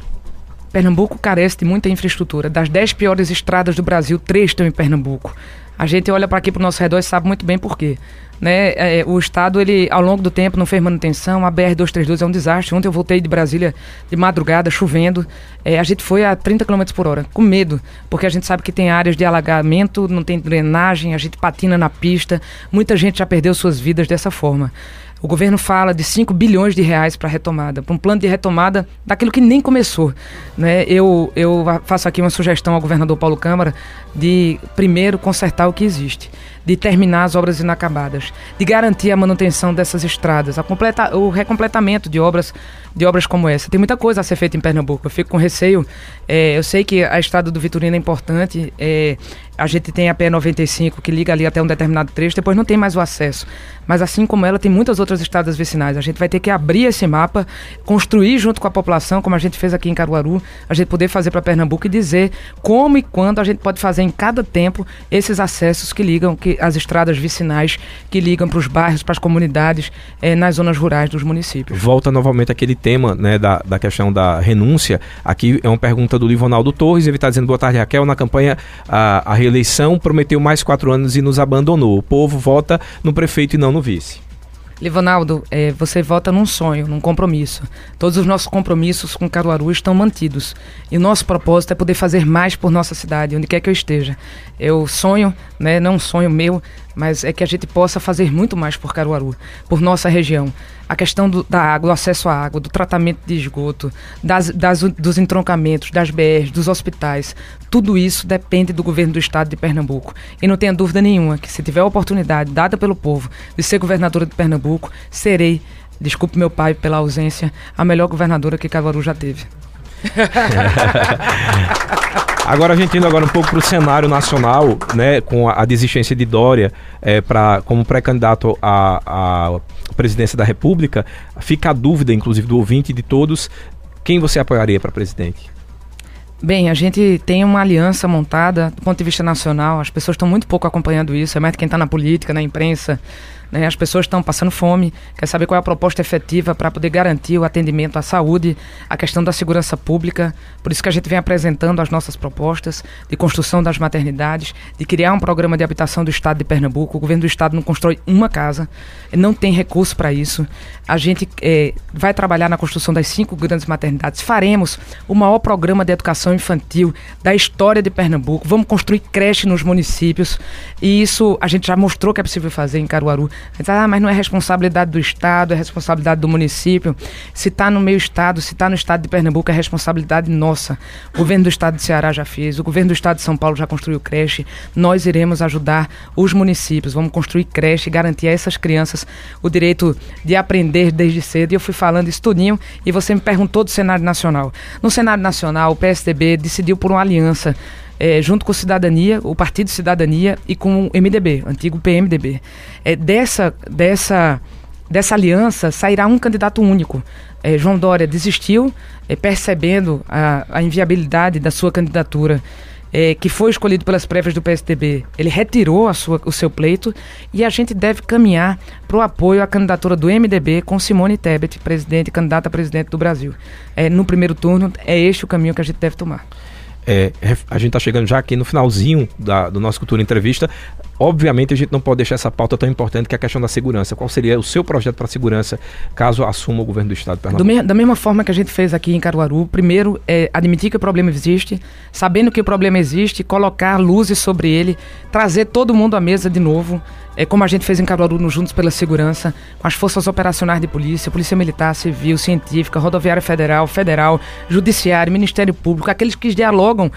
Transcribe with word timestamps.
Pernambuco 0.76 1.18
carece 1.18 1.60
de 1.60 1.64
muita 1.64 1.88
infraestrutura. 1.88 2.50
Das 2.50 2.68
10 2.68 2.92
piores 2.92 3.32
estradas 3.32 3.78
do 3.78 3.82
Brasil, 3.82 4.20
três 4.20 4.52
estão 4.52 4.68
em 4.68 4.72
Pernambuco. 4.72 5.34
A 5.80 5.86
gente 5.86 6.12
olha 6.12 6.28
para 6.28 6.38
aqui 6.38 6.52
para 6.52 6.60
o 6.60 6.64
nosso 6.64 6.82
redor 6.82 7.00
e 7.00 7.04
sabe 7.04 7.28
muito 7.28 7.46
bem 7.46 7.58
por 7.58 7.78
quê. 7.78 7.98
Né? 8.42 8.74
É, 8.76 9.04
o 9.08 9.18
Estado, 9.18 9.62
ele, 9.62 9.88
ao 9.90 10.02
longo 10.02 10.22
do 10.22 10.30
tempo, 10.30 10.60
não 10.60 10.66
fez 10.66 10.84
manutenção. 10.84 11.46
A 11.46 11.50
BR-232 11.50 12.22
é 12.22 12.26
um 12.26 12.32
desastre. 12.32 12.76
Ontem 12.76 12.90
eu 12.90 12.92
voltei 12.92 13.22
de 13.22 13.30
Brasília 13.30 13.74
de 14.10 14.18
madrugada, 14.18 14.70
chovendo. 14.70 15.26
É, 15.64 15.80
a 15.80 15.84
gente 15.84 16.04
foi 16.04 16.26
a 16.26 16.36
30 16.36 16.66
km 16.66 16.84
por 16.94 17.08
hora, 17.08 17.26
com 17.34 17.42
medo, 17.42 17.80
porque 18.10 18.26
a 18.26 18.30
gente 18.30 18.46
sabe 18.46 18.62
que 18.62 18.74
tem 18.74 18.90
áreas 18.90 19.16
de 19.16 19.24
alagamento, 19.24 20.10
não 20.10 20.26
tem 20.26 20.38
drenagem, 20.38 21.16
a 21.16 21.18
gente 21.18 21.38
patina 21.38 21.78
na 21.78 21.90
pista. 21.90 22.42
Muita 22.70 22.98
gente 22.98 23.20
já 23.20 23.26
perdeu 23.26 23.54
suas 23.54 23.80
vidas 23.80 24.10
dessa 24.10 24.30
forma. 24.30 24.74
O 25.22 25.28
governo 25.28 25.58
fala 25.58 25.94
de 25.94 26.04
5 26.04 26.34
bilhões 26.34 26.76
de 26.76 26.82
reais 26.82 27.16
para 27.16 27.28
retomada, 27.28 27.82
para 27.82 27.94
um 27.94 27.98
plano 27.98 28.22
de 28.22 28.28
retomada 28.28 28.88
daquilo 29.06 29.32
que 29.32 29.42
nem 29.42 29.62
começou. 29.62 30.14
Né? 30.58 30.84
Eu, 30.84 31.32
eu 31.36 31.66
faço 31.86 32.08
aqui 32.08 32.22
uma 32.22 32.30
sugestão 32.30 32.74
ao 32.74 32.82
governador 32.82 33.18
Paulo 33.18 33.38
Câmara 33.38 33.74
de, 34.14 34.60
primeiro, 34.76 35.18
consertar 35.18 35.68
o 35.68 35.74
que 35.74 35.84
existe 35.84 36.30
de 36.66 36.76
terminar 36.76 37.26
as 37.26 37.36
obras 37.36 37.60
inacabadas, 37.60 38.34
de 38.58 38.66
garantir 38.66 39.12
a 39.12 39.16
manutenção 39.16 39.72
dessas 39.72 40.04
estradas, 40.04 40.58
a 40.58 40.64
completa, 40.64 41.16
o 41.16 41.30
recompletamento 41.30 42.10
de 42.10 42.20
obras 42.20 42.54
de 42.96 43.06
obras 43.06 43.28
como 43.28 43.50
essa. 43.50 43.70
Tem 43.70 43.78
muita 43.78 43.98
coisa 43.98 44.22
a 44.22 44.24
ser 44.24 44.38
feita 44.38 44.56
em 44.56 44.62
Pernambuco. 44.62 45.06
Eu 45.06 45.12
fico 45.12 45.30
com 45.30 45.38
receio. 45.38 45.86
É, 46.28 46.58
eu 46.58 46.64
sei 46.64 46.84
que 46.84 47.04
a 47.04 47.20
estrada 47.20 47.52
do 47.52 47.60
Vitorino 47.60 47.96
é 47.96 48.00
importante. 48.00 48.74
É, 48.80 49.18
a 49.58 49.68
gente 49.68 49.92
tem 49.92 50.10
a 50.10 50.16
P95 50.16 51.02
que 51.02 51.12
liga 51.12 51.34
ali 51.34 51.46
até 51.46 51.62
um 51.62 51.68
determinado 51.68 52.12
trecho, 52.12 52.36
depois 52.36 52.56
não 52.56 52.66
tem 52.66 52.78
mais 52.78 52.96
o 52.96 53.00
acesso. 53.00 53.46
Mas 53.88 54.02
assim 54.02 54.26
como 54.26 54.46
ela, 54.46 54.58
tem 54.58 54.72
muitas 54.72 55.00
outras 55.00 55.22
estradas 55.22 55.56
vicinais. 55.56 55.98
A 55.98 56.02
gente 56.02 56.18
vai 56.18 56.28
ter 56.28 56.40
que 56.40 56.50
abrir 56.50 56.86
esse 56.86 57.06
mapa, 57.06 57.46
construir 57.86 58.38
junto 58.40 58.60
com 58.60 58.68
a 58.68 58.72
população, 58.72 59.22
como 59.22 59.36
a 59.36 59.40
gente 59.40 59.58
fez 59.58 59.74
aqui 59.74 59.90
em 59.90 59.94
Caruaru, 59.94 60.42
a 60.68 60.74
gente 60.74 60.88
poder 60.88 61.08
fazer 61.08 61.32
para 61.32 61.42
Pernambuco 61.42 61.86
e 61.86 61.90
dizer 61.90 62.32
como 62.62 62.98
e 62.98 63.04
quando 63.04 63.40
a 63.40 63.44
gente 63.44 63.60
pode 63.60 63.80
fazer 63.80 64.02
em 64.02 64.10
cada 64.10 64.44
tempo 64.44 64.86
esses 65.10 65.40
acessos 65.40 65.94
que 65.94 66.04
ligam, 66.04 66.36
que 66.36 66.58
as 66.60 66.76
estradas 66.76 67.18
vicinais 67.18 67.78
que 68.10 68.20
ligam 68.20 68.48
para 68.48 68.60
os 68.60 68.68
bairros, 68.68 69.04
para 69.04 69.14
as 69.14 69.20
comunidades, 69.20 69.92
é, 70.22 70.36
nas 70.36 70.56
zonas 70.56 70.78
rurais 70.78 71.10
dos 71.10 71.24
municípios. 71.24 71.80
Volta 71.80 72.12
novamente 72.12 72.52
aquele 72.52 72.76
tema 72.76 73.16
né, 73.16 73.38
da, 73.38 73.62
da 73.66 73.80
questão 73.80 74.12
da 74.12 74.40
renúncia. 74.40 75.00
Aqui 75.24 75.60
é 75.64 75.70
uma 75.70 75.78
pergunta 75.78 76.18
do 76.18 76.28
Livonaldo 76.28 76.72
Torres, 76.72 77.08
ele 77.08 77.18
está 77.18 77.30
dizendo 77.30 77.48
boa 77.48 77.60
tarde, 77.60 77.78
Raquel. 77.78 78.06
Na 78.06 78.16
campanha, 78.16 78.58
a, 78.88 79.32
a 79.32 79.34
reeleição 79.46 80.00
prometeu 80.00 80.40
mais 80.40 80.64
quatro 80.64 80.92
anos 80.92 81.16
e 81.16 81.22
nos 81.22 81.40
abandonou. 81.40 81.98
O 81.98 82.04
povo 82.04 82.38
vota 82.38 82.80
no 83.04 83.14
prefeito 83.14 83.56
e 83.56 83.58
não 83.58 83.72
no 83.72 83.82
vice. 83.82 84.26
Livonaldo, 84.82 85.42
é, 85.50 85.72
você 85.72 86.02
vota 86.02 86.34
num 86.34 86.46
sonho, 86.46 86.86
num 86.86 87.00
compromisso. 87.00 87.64
Todos 87.98 88.18
os 88.18 88.26
nossos 88.26 88.48
compromissos 88.48 89.16
com 89.16 89.30
Caruaru 89.30 89.72
estão 89.72 89.94
mantidos. 89.94 90.54
E 90.92 90.98
o 90.98 91.00
nosso 91.00 91.26
propósito 91.26 91.72
é 91.72 91.76
poder 91.76 91.94
fazer 91.94 92.26
mais 92.26 92.58
por 92.58 92.70
nossa 92.70 92.94
cidade, 92.94 93.38
onde 93.38 93.48
quer 93.48 93.62
que 93.62 93.70
eu 93.70 93.74
esteja. 93.74 94.18
Eu 94.60 94.86
sonho, 94.86 95.34
né, 95.58 95.80
não 95.80 95.96
um 95.96 96.00
sonho 96.00 96.30
meu, 96.30 96.62
mas 96.96 97.24
é 97.24 97.34
que 97.34 97.44
a 97.44 97.48
gente 97.48 97.68
possa 97.68 98.00
fazer 98.00 98.32
muito 98.32 98.56
mais 98.56 98.78
por 98.78 98.94
Caruaru, 98.94 99.36
por 99.68 99.82
nossa 99.82 100.08
região. 100.08 100.52
A 100.88 100.96
questão 100.96 101.30
do, 101.30 101.46
da 101.50 101.62
água, 101.62 101.90
do 101.90 101.92
acesso 101.92 102.30
à 102.30 102.34
água, 102.34 102.62
do 102.62 102.70
tratamento 102.70 103.20
de 103.26 103.36
esgoto, 103.36 103.92
das, 104.24 104.50
das, 104.50 104.82
dos 104.82 105.18
entroncamentos, 105.18 105.92
das 105.92 106.10
BRs, 106.10 106.52
dos 106.52 106.68
hospitais, 106.68 107.36
tudo 107.70 107.98
isso 107.98 108.26
depende 108.26 108.72
do 108.72 108.84
governo 108.84 109.14
do 109.14 109.20
estado 109.20 109.50
de 109.50 109.58
Pernambuco. 109.58 110.14
E 110.42 110.48
não 110.48 110.56
tenha 110.56 110.74
dúvida 110.74 111.02
nenhuma 111.02 111.38
que 111.38 111.52
se 111.52 111.62
tiver 111.62 111.82
a 111.82 111.86
oportunidade 111.86 112.52
dada 112.52 112.78
pelo 112.78 112.96
povo 112.96 113.30
de 113.58 113.64
ser 113.64 113.80
governadora 113.80 114.26
de 114.26 114.36
Pernambuco, 114.36 114.92
serei, 115.10 115.62
desculpe 116.00 116.38
meu 116.38 116.50
pai 116.50 116.74
pela 116.74 116.98
ausência, 116.98 117.52
a 117.78 117.84
melhor 117.84 118.08
governadora 118.08 118.58
que 118.58 118.70
Caruaru 118.70 119.02
já 119.02 119.14
teve. 119.14 119.44
Agora 122.46 122.74
a 122.74 122.78
gente 122.78 122.96
indo 122.96 123.08
agora 123.08 123.26
um 123.26 123.28
pouco 123.28 123.50
para 123.50 123.58
o 123.58 123.62
cenário 123.62 124.08
nacional, 124.08 124.78
né, 124.94 125.20
com 125.20 125.50
a, 125.50 125.64
a 125.64 125.66
desistência 125.66 126.16
de 126.16 126.26
Dória 126.26 126.72
é, 127.02 127.20
para 127.20 127.64
como 127.66 127.84
pré-candidato 127.84 128.56
à, 128.62 129.02
à 129.04 129.60
presidência 129.96 130.38
da 130.38 130.44
República, 130.44 131.04
fica 131.40 131.72
a 131.72 131.74
dúvida, 131.74 132.14
inclusive 132.14 132.46
do 132.46 132.58
ouvinte 132.58 132.94
de 132.94 133.02
todos, 133.02 133.50
quem 134.04 134.20
você 134.20 134.38
apoiaria 134.38 134.80
para 134.80 134.92
presidente? 134.92 135.50
Bem, 136.44 136.70
a 136.70 136.76
gente 136.76 137.20
tem 137.26 137.44
uma 137.44 137.62
aliança 137.62 138.08
montada 138.08 138.72
do 138.76 138.84
ponto 138.84 138.96
de 138.96 139.04
vista 139.04 139.24
nacional. 139.24 139.80
As 139.80 139.90
pessoas 139.90 140.14
estão 140.14 140.28
muito 140.28 140.46
pouco 140.46 140.68
acompanhando 140.68 141.16
isso. 141.16 141.36
É 141.38 141.42
mais 141.42 141.56
quem 141.56 141.66
está 141.66 141.78
na 141.78 141.88
política, 141.88 142.34
na 142.34 142.42
imprensa, 142.42 143.00
né? 143.52 143.66
As 143.66 143.76
pessoas 143.76 144.06
estão 144.06 144.22
passando 144.22 144.52
fome, 144.52 144.94
quer 145.18 145.26
saber 145.26 145.46
qual 145.46 145.56
é 145.56 145.60
a 145.60 145.64
proposta 145.64 146.02
efetiva 146.02 146.56
para 146.56 146.72
poder 146.72 146.90
garantir 146.90 147.38
o 147.38 147.44
atendimento 147.44 147.98
à 147.98 148.02
saúde, 148.02 148.58
a 148.90 148.98
questão 148.98 149.24
da 149.24 149.32
segurança 149.32 149.78
pública. 149.78 150.34
Por 150.62 150.72
isso 150.72 150.82
que 150.82 150.90
a 150.90 150.92
gente 150.92 151.10
vem 151.10 151.18
apresentando 151.18 151.82
as 151.82 151.90
nossas 151.90 152.16
propostas 152.16 152.84
de 153.10 153.16
construção 153.16 153.62
das 153.62 153.78
maternidades, 153.78 154.54
de 154.78 154.86
criar 154.86 155.14
um 155.14 155.20
programa 155.20 155.58
de 155.58 155.64
habitação 155.64 156.04
do 156.04 156.10
Estado 156.10 156.38
de 156.38 156.44
Pernambuco. 156.44 156.98
O 156.98 157.00
governo 157.00 157.22
do 157.22 157.28
Estado 157.28 157.56
não 157.56 157.62
constrói 157.62 158.00
uma 158.06 158.30
casa, 158.30 158.68
não 159.14 159.34
tem 159.34 159.54
recurso 159.54 159.96
para 159.96 160.12
isso. 160.12 160.46
A 160.88 160.98
gente 160.98 161.28
é, 161.42 161.74
vai 161.94 162.14
trabalhar 162.14 162.50
na 162.50 162.58
construção 162.58 162.94
das 162.94 163.08
cinco 163.08 163.36
grandes 163.36 163.66
maternidades. 163.66 164.22
Faremos 164.22 164.80
o 165.08 165.16
maior 165.16 165.40
programa 165.40 165.84
de 165.84 165.94
educação 165.94 166.34
infantil 166.34 166.94
da 167.24 167.34
história 167.34 167.82
de 167.82 167.90
Pernambuco. 167.90 168.48
Vamos 168.48 168.68
construir 168.68 169.00
creche 169.00 169.48
nos 169.48 169.64
municípios. 169.64 170.40
E 170.82 171.02
isso 171.02 171.38
a 171.42 171.48
gente 171.48 171.68
já 171.68 171.76
mostrou 171.76 172.14
que 172.14 172.22
é 172.22 172.24
possível 172.24 172.52
fazer 172.52 172.80
em 172.80 172.88
Caruaru. 172.88 173.30
Ah, 173.68 173.88
mas 173.88 174.02
não 174.02 174.10
é 174.10 174.14
responsabilidade 174.14 174.92
do 174.92 175.00
Estado, 175.00 175.54
é 175.54 175.58
responsabilidade 175.58 176.22
do 176.22 176.28
município. 176.28 176.96
Se 177.34 177.50
está 177.50 177.72
no 177.72 177.80
meu 177.80 177.98
Estado, 177.98 178.42
se 178.42 178.54
está 178.54 178.70
no 178.70 178.76
Estado 178.76 179.04
de 179.04 179.10
Pernambuco, 179.10 179.50
é 179.50 179.54
responsabilidade 179.54 180.30
nossa. 180.30 180.78
O 181.14 181.20
governo 181.20 181.44
do 181.44 181.50
Estado 181.50 181.76
de 181.76 181.82
Ceará 181.82 182.12
já 182.12 182.26
fez, 182.26 182.60
o 182.60 182.64
governo 182.64 182.90
do 182.90 182.94
Estado 182.94 183.18
de 183.18 183.24
São 183.24 183.38
Paulo 183.38 183.56
já 183.56 183.66
construiu 183.66 184.00
creche. 184.00 184.46
Nós 184.76 185.06
iremos 185.06 185.42
ajudar 185.42 185.90
os 186.16 186.34
municípios, 186.34 186.94
vamos 186.94 187.12
construir 187.12 187.46
creche 187.46 187.90
e 187.90 187.92
garantir 187.92 188.28
a 188.28 188.32
essas 188.32 188.58
crianças 188.58 189.06
o 189.42 189.50
direito 189.50 189.96
de 190.24 190.36
aprender 190.36 190.92
desde 190.92 191.22
cedo. 191.22 191.54
E 191.54 191.56
eu 191.56 191.60
fui 191.60 191.74
falando 191.74 192.08
isso 192.08 192.22
tudinho 192.22 192.60
e 192.86 192.92
você 192.92 193.16
me 193.16 193.22
perguntou 193.22 193.64
do 193.64 193.70
cenário 193.70 194.04
nacional. 194.04 194.52
No 194.82 194.92
cenário 194.92 195.24
nacional, 195.24 195.72
o 195.72 195.76
PSDB 195.76 196.38
decidiu 196.38 196.76
por 196.76 196.92
uma 196.92 197.02
aliança 197.02 197.56
é, 198.00 198.22
junto 198.22 198.46
com 198.46 198.54
Cidadania, 198.54 199.20
o 199.24 199.36
Partido 199.36 199.70
Cidadania 199.70 200.38
e 200.48 200.56
com 200.56 200.88
o 200.88 200.92
MDB, 200.94 201.44
antigo 201.46 201.80
PMDB. 201.80 202.42
É, 202.84 202.96
dessa, 202.96 203.54
dessa, 203.70 204.42
dessa 204.90 205.16
aliança 205.16 205.72
sairá 205.72 206.06
um 206.08 206.20
candidato 206.20 206.62
único. 206.62 207.02
É, 207.44 207.58
João 207.58 207.78
Dória 207.78 208.08
desistiu, 208.08 208.74
é, 209.08 209.16
percebendo 209.16 210.04
a, 210.10 210.46
a, 210.50 210.64
inviabilidade 210.64 211.40
da 211.40 211.52
sua 211.52 211.72
candidatura. 211.72 212.42
É, 212.94 213.14
que 213.14 213.28
foi 213.28 213.52
escolhido 213.52 213.84
pelas 213.84 214.06
prévias 214.06 214.34
do 214.34 214.42
PSDB, 214.42 215.04
ele 215.18 215.28
retirou 215.28 215.94
sua, 215.94 216.22
o 216.24 216.32
seu 216.32 216.50
pleito 216.50 216.96
e 217.34 217.44
a 217.44 217.50
gente 217.50 217.74
deve 217.74 218.02
caminhar 218.02 218.58
para 218.88 218.96
o 218.96 219.02
apoio 219.02 219.44
à 219.44 219.48
candidatura 219.48 219.98
do 219.98 220.08
MDB 220.08 220.62
com 220.62 220.80
Simone 220.80 221.18
Tebet, 221.18 221.60
presidente, 221.60 222.10
candidata 222.10 222.48
a 222.48 222.52
presidente 222.52 222.88
do 222.90 222.98
Brasil. 222.98 223.34
É, 223.76 223.90
no 223.90 224.06
primeiro 224.06 224.34
turno, 224.34 224.72
é 224.86 224.98
este 224.98 225.26
o 225.26 225.28
caminho 225.28 225.54
que 225.54 225.60
a 225.60 225.66
gente 225.66 225.78
deve 225.78 225.98
tomar. 225.98 226.26
É, 226.88 227.12
a 227.50 227.58
gente 227.58 227.68
está 227.68 227.80
chegando 227.80 228.06
já 228.06 228.20
aqui 228.20 228.36
no 228.36 228.46
finalzinho 228.46 229.08
da, 229.18 229.50
do 229.50 229.60
nosso 229.60 229.80
Cultura 229.80 230.02
Entrevista. 230.02 230.50
Obviamente, 231.00 231.54
a 231.54 231.58
gente 231.58 231.72
não 231.72 231.80
pode 231.80 231.98
deixar 231.98 232.16
essa 232.16 232.32
pauta 232.32 232.58
tão 232.58 232.70
importante 232.70 233.10
que 233.10 233.16
é 233.16 233.18
a 233.18 233.20
questão 233.20 233.42
da 233.42 233.48
segurança. 233.48 233.96
Qual 233.96 234.08
seria 234.08 234.40
o 234.40 234.44
seu 234.44 234.64
projeto 234.64 234.96
para 234.96 235.06
a 235.06 235.10
segurança 235.10 235.60
caso 235.94 236.24
assuma 236.24 236.62
o 236.62 236.66
governo 236.66 236.90
do 236.90 236.94
Estado 236.94 237.18
de 237.18 237.24
Pernambuco? 237.24 237.48
Me, 237.48 237.62
da 237.62 237.74
mesma 237.74 237.96
forma 237.96 238.24
que 238.24 238.32
a 238.32 238.34
gente 238.34 238.52
fez 238.52 238.74
aqui 238.74 238.96
em 238.96 239.00
Caruaru, 239.00 239.48
primeiro 239.52 240.00
é 240.08 240.30
admitir 240.34 240.70
que 240.70 240.78
o 240.78 240.80
problema 240.80 241.10
existe, 241.10 241.60
sabendo 241.92 242.32
que 242.32 242.40
o 242.40 242.44
problema 242.44 242.80
existe, 242.80 243.24
colocar 243.24 243.78
luzes 243.78 244.20
sobre 244.20 244.50
ele, 244.50 244.78
trazer 245.12 245.46
todo 245.46 245.74
mundo 245.74 245.96
à 245.96 246.02
mesa 246.02 246.30
de 246.30 246.40
novo 246.40 246.82
é 247.16 247.26
como 247.26 247.44
a 247.44 247.48
gente 247.48 247.66
fez 247.66 247.80
em 247.80 247.86
Caruaru 247.86 248.20
no 248.20 248.30
Juntos 248.30 248.52
pela 248.52 248.72
Segurança, 248.72 249.34
com 249.60 249.68
as 249.68 249.74
forças 249.74 250.08
operacionais 250.08 250.60
de 250.60 250.68
polícia, 250.68 251.12
polícia 251.12 251.36
militar, 251.36 251.74
civil, 251.74 252.18
científica, 252.18 252.80
rodoviária 252.80 253.22
federal, 253.22 253.68
federal, 253.68 254.20
judiciário, 254.50 255.12
Ministério 255.12 255.54
Público, 255.54 255.90
aqueles 255.90 256.16
que 256.16 256.34
dialogam 256.34 256.92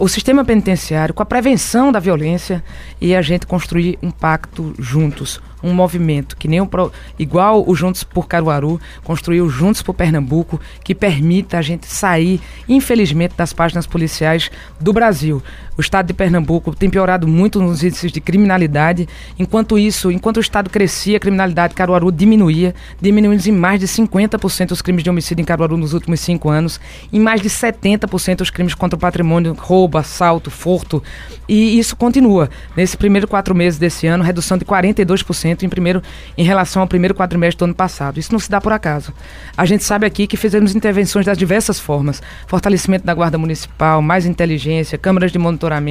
o 0.00 0.08
sistema 0.08 0.44
penitenciário 0.44 1.14
com 1.14 1.22
a 1.22 1.26
prevenção 1.26 1.92
da 1.92 2.00
violência 2.00 2.62
e 3.00 3.14
a 3.14 3.22
gente 3.22 3.46
construir 3.46 3.98
um 4.02 4.10
pacto 4.10 4.74
juntos, 4.78 5.40
um 5.66 5.74
movimento 5.74 6.36
que 6.36 6.48
nem 6.48 6.60
o 6.60 6.66
pro, 6.66 6.92
igual 7.18 7.64
o 7.66 7.74
Juntos 7.74 8.04
por 8.04 8.26
Caruaru 8.26 8.80
construiu 9.04 9.48
Juntos 9.48 9.82
por 9.82 9.94
Pernambuco, 9.94 10.60
que 10.84 10.94
permita 10.94 11.58
a 11.58 11.62
gente 11.62 11.86
sair, 11.86 12.40
infelizmente, 12.68 13.34
das 13.36 13.52
páginas 13.52 13.86
policiais 13.86 14.50
do 14.80 14.92
Brasil. 14.92 15.42
O 15.76 15.80
estado 15.82 16.06
de 16.06 16.14
Pernambuco 16.14 16.74
tem 16.74 16.88
piorado 16.88 17.28
muito 17.28 17.60
nos 17.60 17.84
índices 17.84 18.10
de 18.10 18.18
criminalidade. 18.18 19.06
Enquanto 19.38 19.78
isso, 19.78 20.10
enquanto 20.10 20.38
o 20.38 20.40
estado 20.40 20.70
crescia, 20.70 21.18
a 21.18 21.20
criminalidade 21.20 21.74
em 21.74 21.76
Caruaru 21.76 22.10
diminuía, 22.10 22.74
diminuindo 22.98 23.46
em 23.46 23.52
mais 23.52 23.78
de 23.78 23.86
50% 23.86 24.70
os 24.70 24.80
crimes 24.80 25.04
de 25.04 25.10
homicídio 25.10 25.42
em 25.42 25.44
Caruaru 25.44 25.76
nos 25.76 25.92
últimos 25.92 26.20
cinco 26.20 26.48
anos, 26.48 26.80
em 27.12 27.20
mais 27.20 27.42
de 27.42 27.50
70% 27.50 28.40
os 28.40 28.48
crimes 28.48 28.74
contra 28.74 28.96
o 28.96 29.00
patrimônio, 29.00 29.54
roubo, 29.58 29.98
assalto, 29.98 30.50
furto. 30.50 31.02
E 31.46 31.78
isso 31.78 31.94
continua. 31.94 32.48
Nesse 32.74 32.96
primeiro 32.96 33.28
quatro 33.28 33.54
meses 33.54 33.78
desse 33.78 34.06
ano, 34.06 34.24
redução 34.24 34.56
de 34.56 34.64
42% 34.64 35.55
em, 35.64 35.68
primeiro, 35.68 36.02
em 36.36 36.44
relação 36.44 36.82
ao 36.82 36.88
primeiro 36.88 37.14
quadrimestre 37.14 37.58
do 37.58 37.64
ano 37.64 37.74
passado. 37.74 38.18
Isso 38.18 38.32
não 38.32 38.38
se 38.38 38.50
dá 38.50 38.60
por 38.60 38.72
acaso. 38.72 39.12
A 39.56 39.64
gente 39.64 39.84
sabe 39.84 40.06
aqui 40.06 40.26
que 40.26 40.36
fizemos 40.36 40.74
intervenções 40.74 41.24
das 41.24 41.38
diversas 41.38 41.78
formas: 41.80 42.22
fortalecimento 42.46 43.06
da 43.06 43.14
Guarda 43.14 43.38
Municipal, 43.38 44.02
mais 44.02 44.26
inteligência, 44.26 44.98
câmaras 44.98 45.32
de 45.32 45.38
monitoramento 45.38 45.86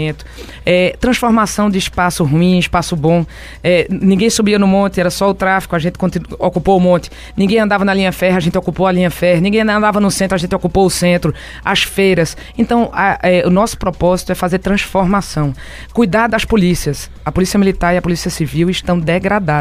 é, 0.65 0.95
transformação 0.99 1.69
de 1.69 1.77
espaço 1.77 2.23
ruim 2.23 2.55
em 2.55 2.59
espaço 2.59 2.95
bom. 2.95 3.25
É, 3.63 3.87
ninguém 3.89 4.29
subia 4.29 4.59
no 4.59 4.67
monte, 4.67 4.99
era 4.99 5.09
só 5.09 5.29
o 5.29 5.33
tráfico, 5.33 5.75
a 5.75 5.79
gente 5.79 5.97
ocupou 6.39 6.77
o 6.77 6.79
monte. 6.79 7.09
Ninguém 7.35 7.59
andava 7.59 7.85
na 7.85 7.93
linha 7.93 8.11
férrea, 8.11 8.37
a 8.37 8.41
gente 8.41 8.57
ocupou 8.57 8.87
a 8.87 8.91
linha 8.91 9.11
férrea. 9.11 9.41
Ninguém 9.41 9.61
andava 9.61 9.99
no 9.99 10.11
centro, 10.11 10.35
a 10.35 10.37
gente 10.37 10.53
ocupou 10.53 10.85
o 10.85 10.89
centro. 10.89 11.33
As 11.63 11.83
feiras. 11.83 12.35
Então, 12.57 12.89
a, 12.93 13.19
é, 13.21 13.45
o 13.45 13.49
nosso 13.49 13.77
propósito 13.77 14.31
é 14.31 14.35
fazer 14.35 14.59
transformação. 14.59 15.53
Cuidar 15.93 16.27
das 16.27 16.45
polícias. 16.45 17.09
A 17.23 17.31
Polícia 17.31 17.57
Militar 17.57 17.93
e 17.93 17.97
a 17.97 18.01
Polícia 18.01 18.31
Civil 18.31 18.69
estão 18.69 18.99
degradadas. 18.99 19.54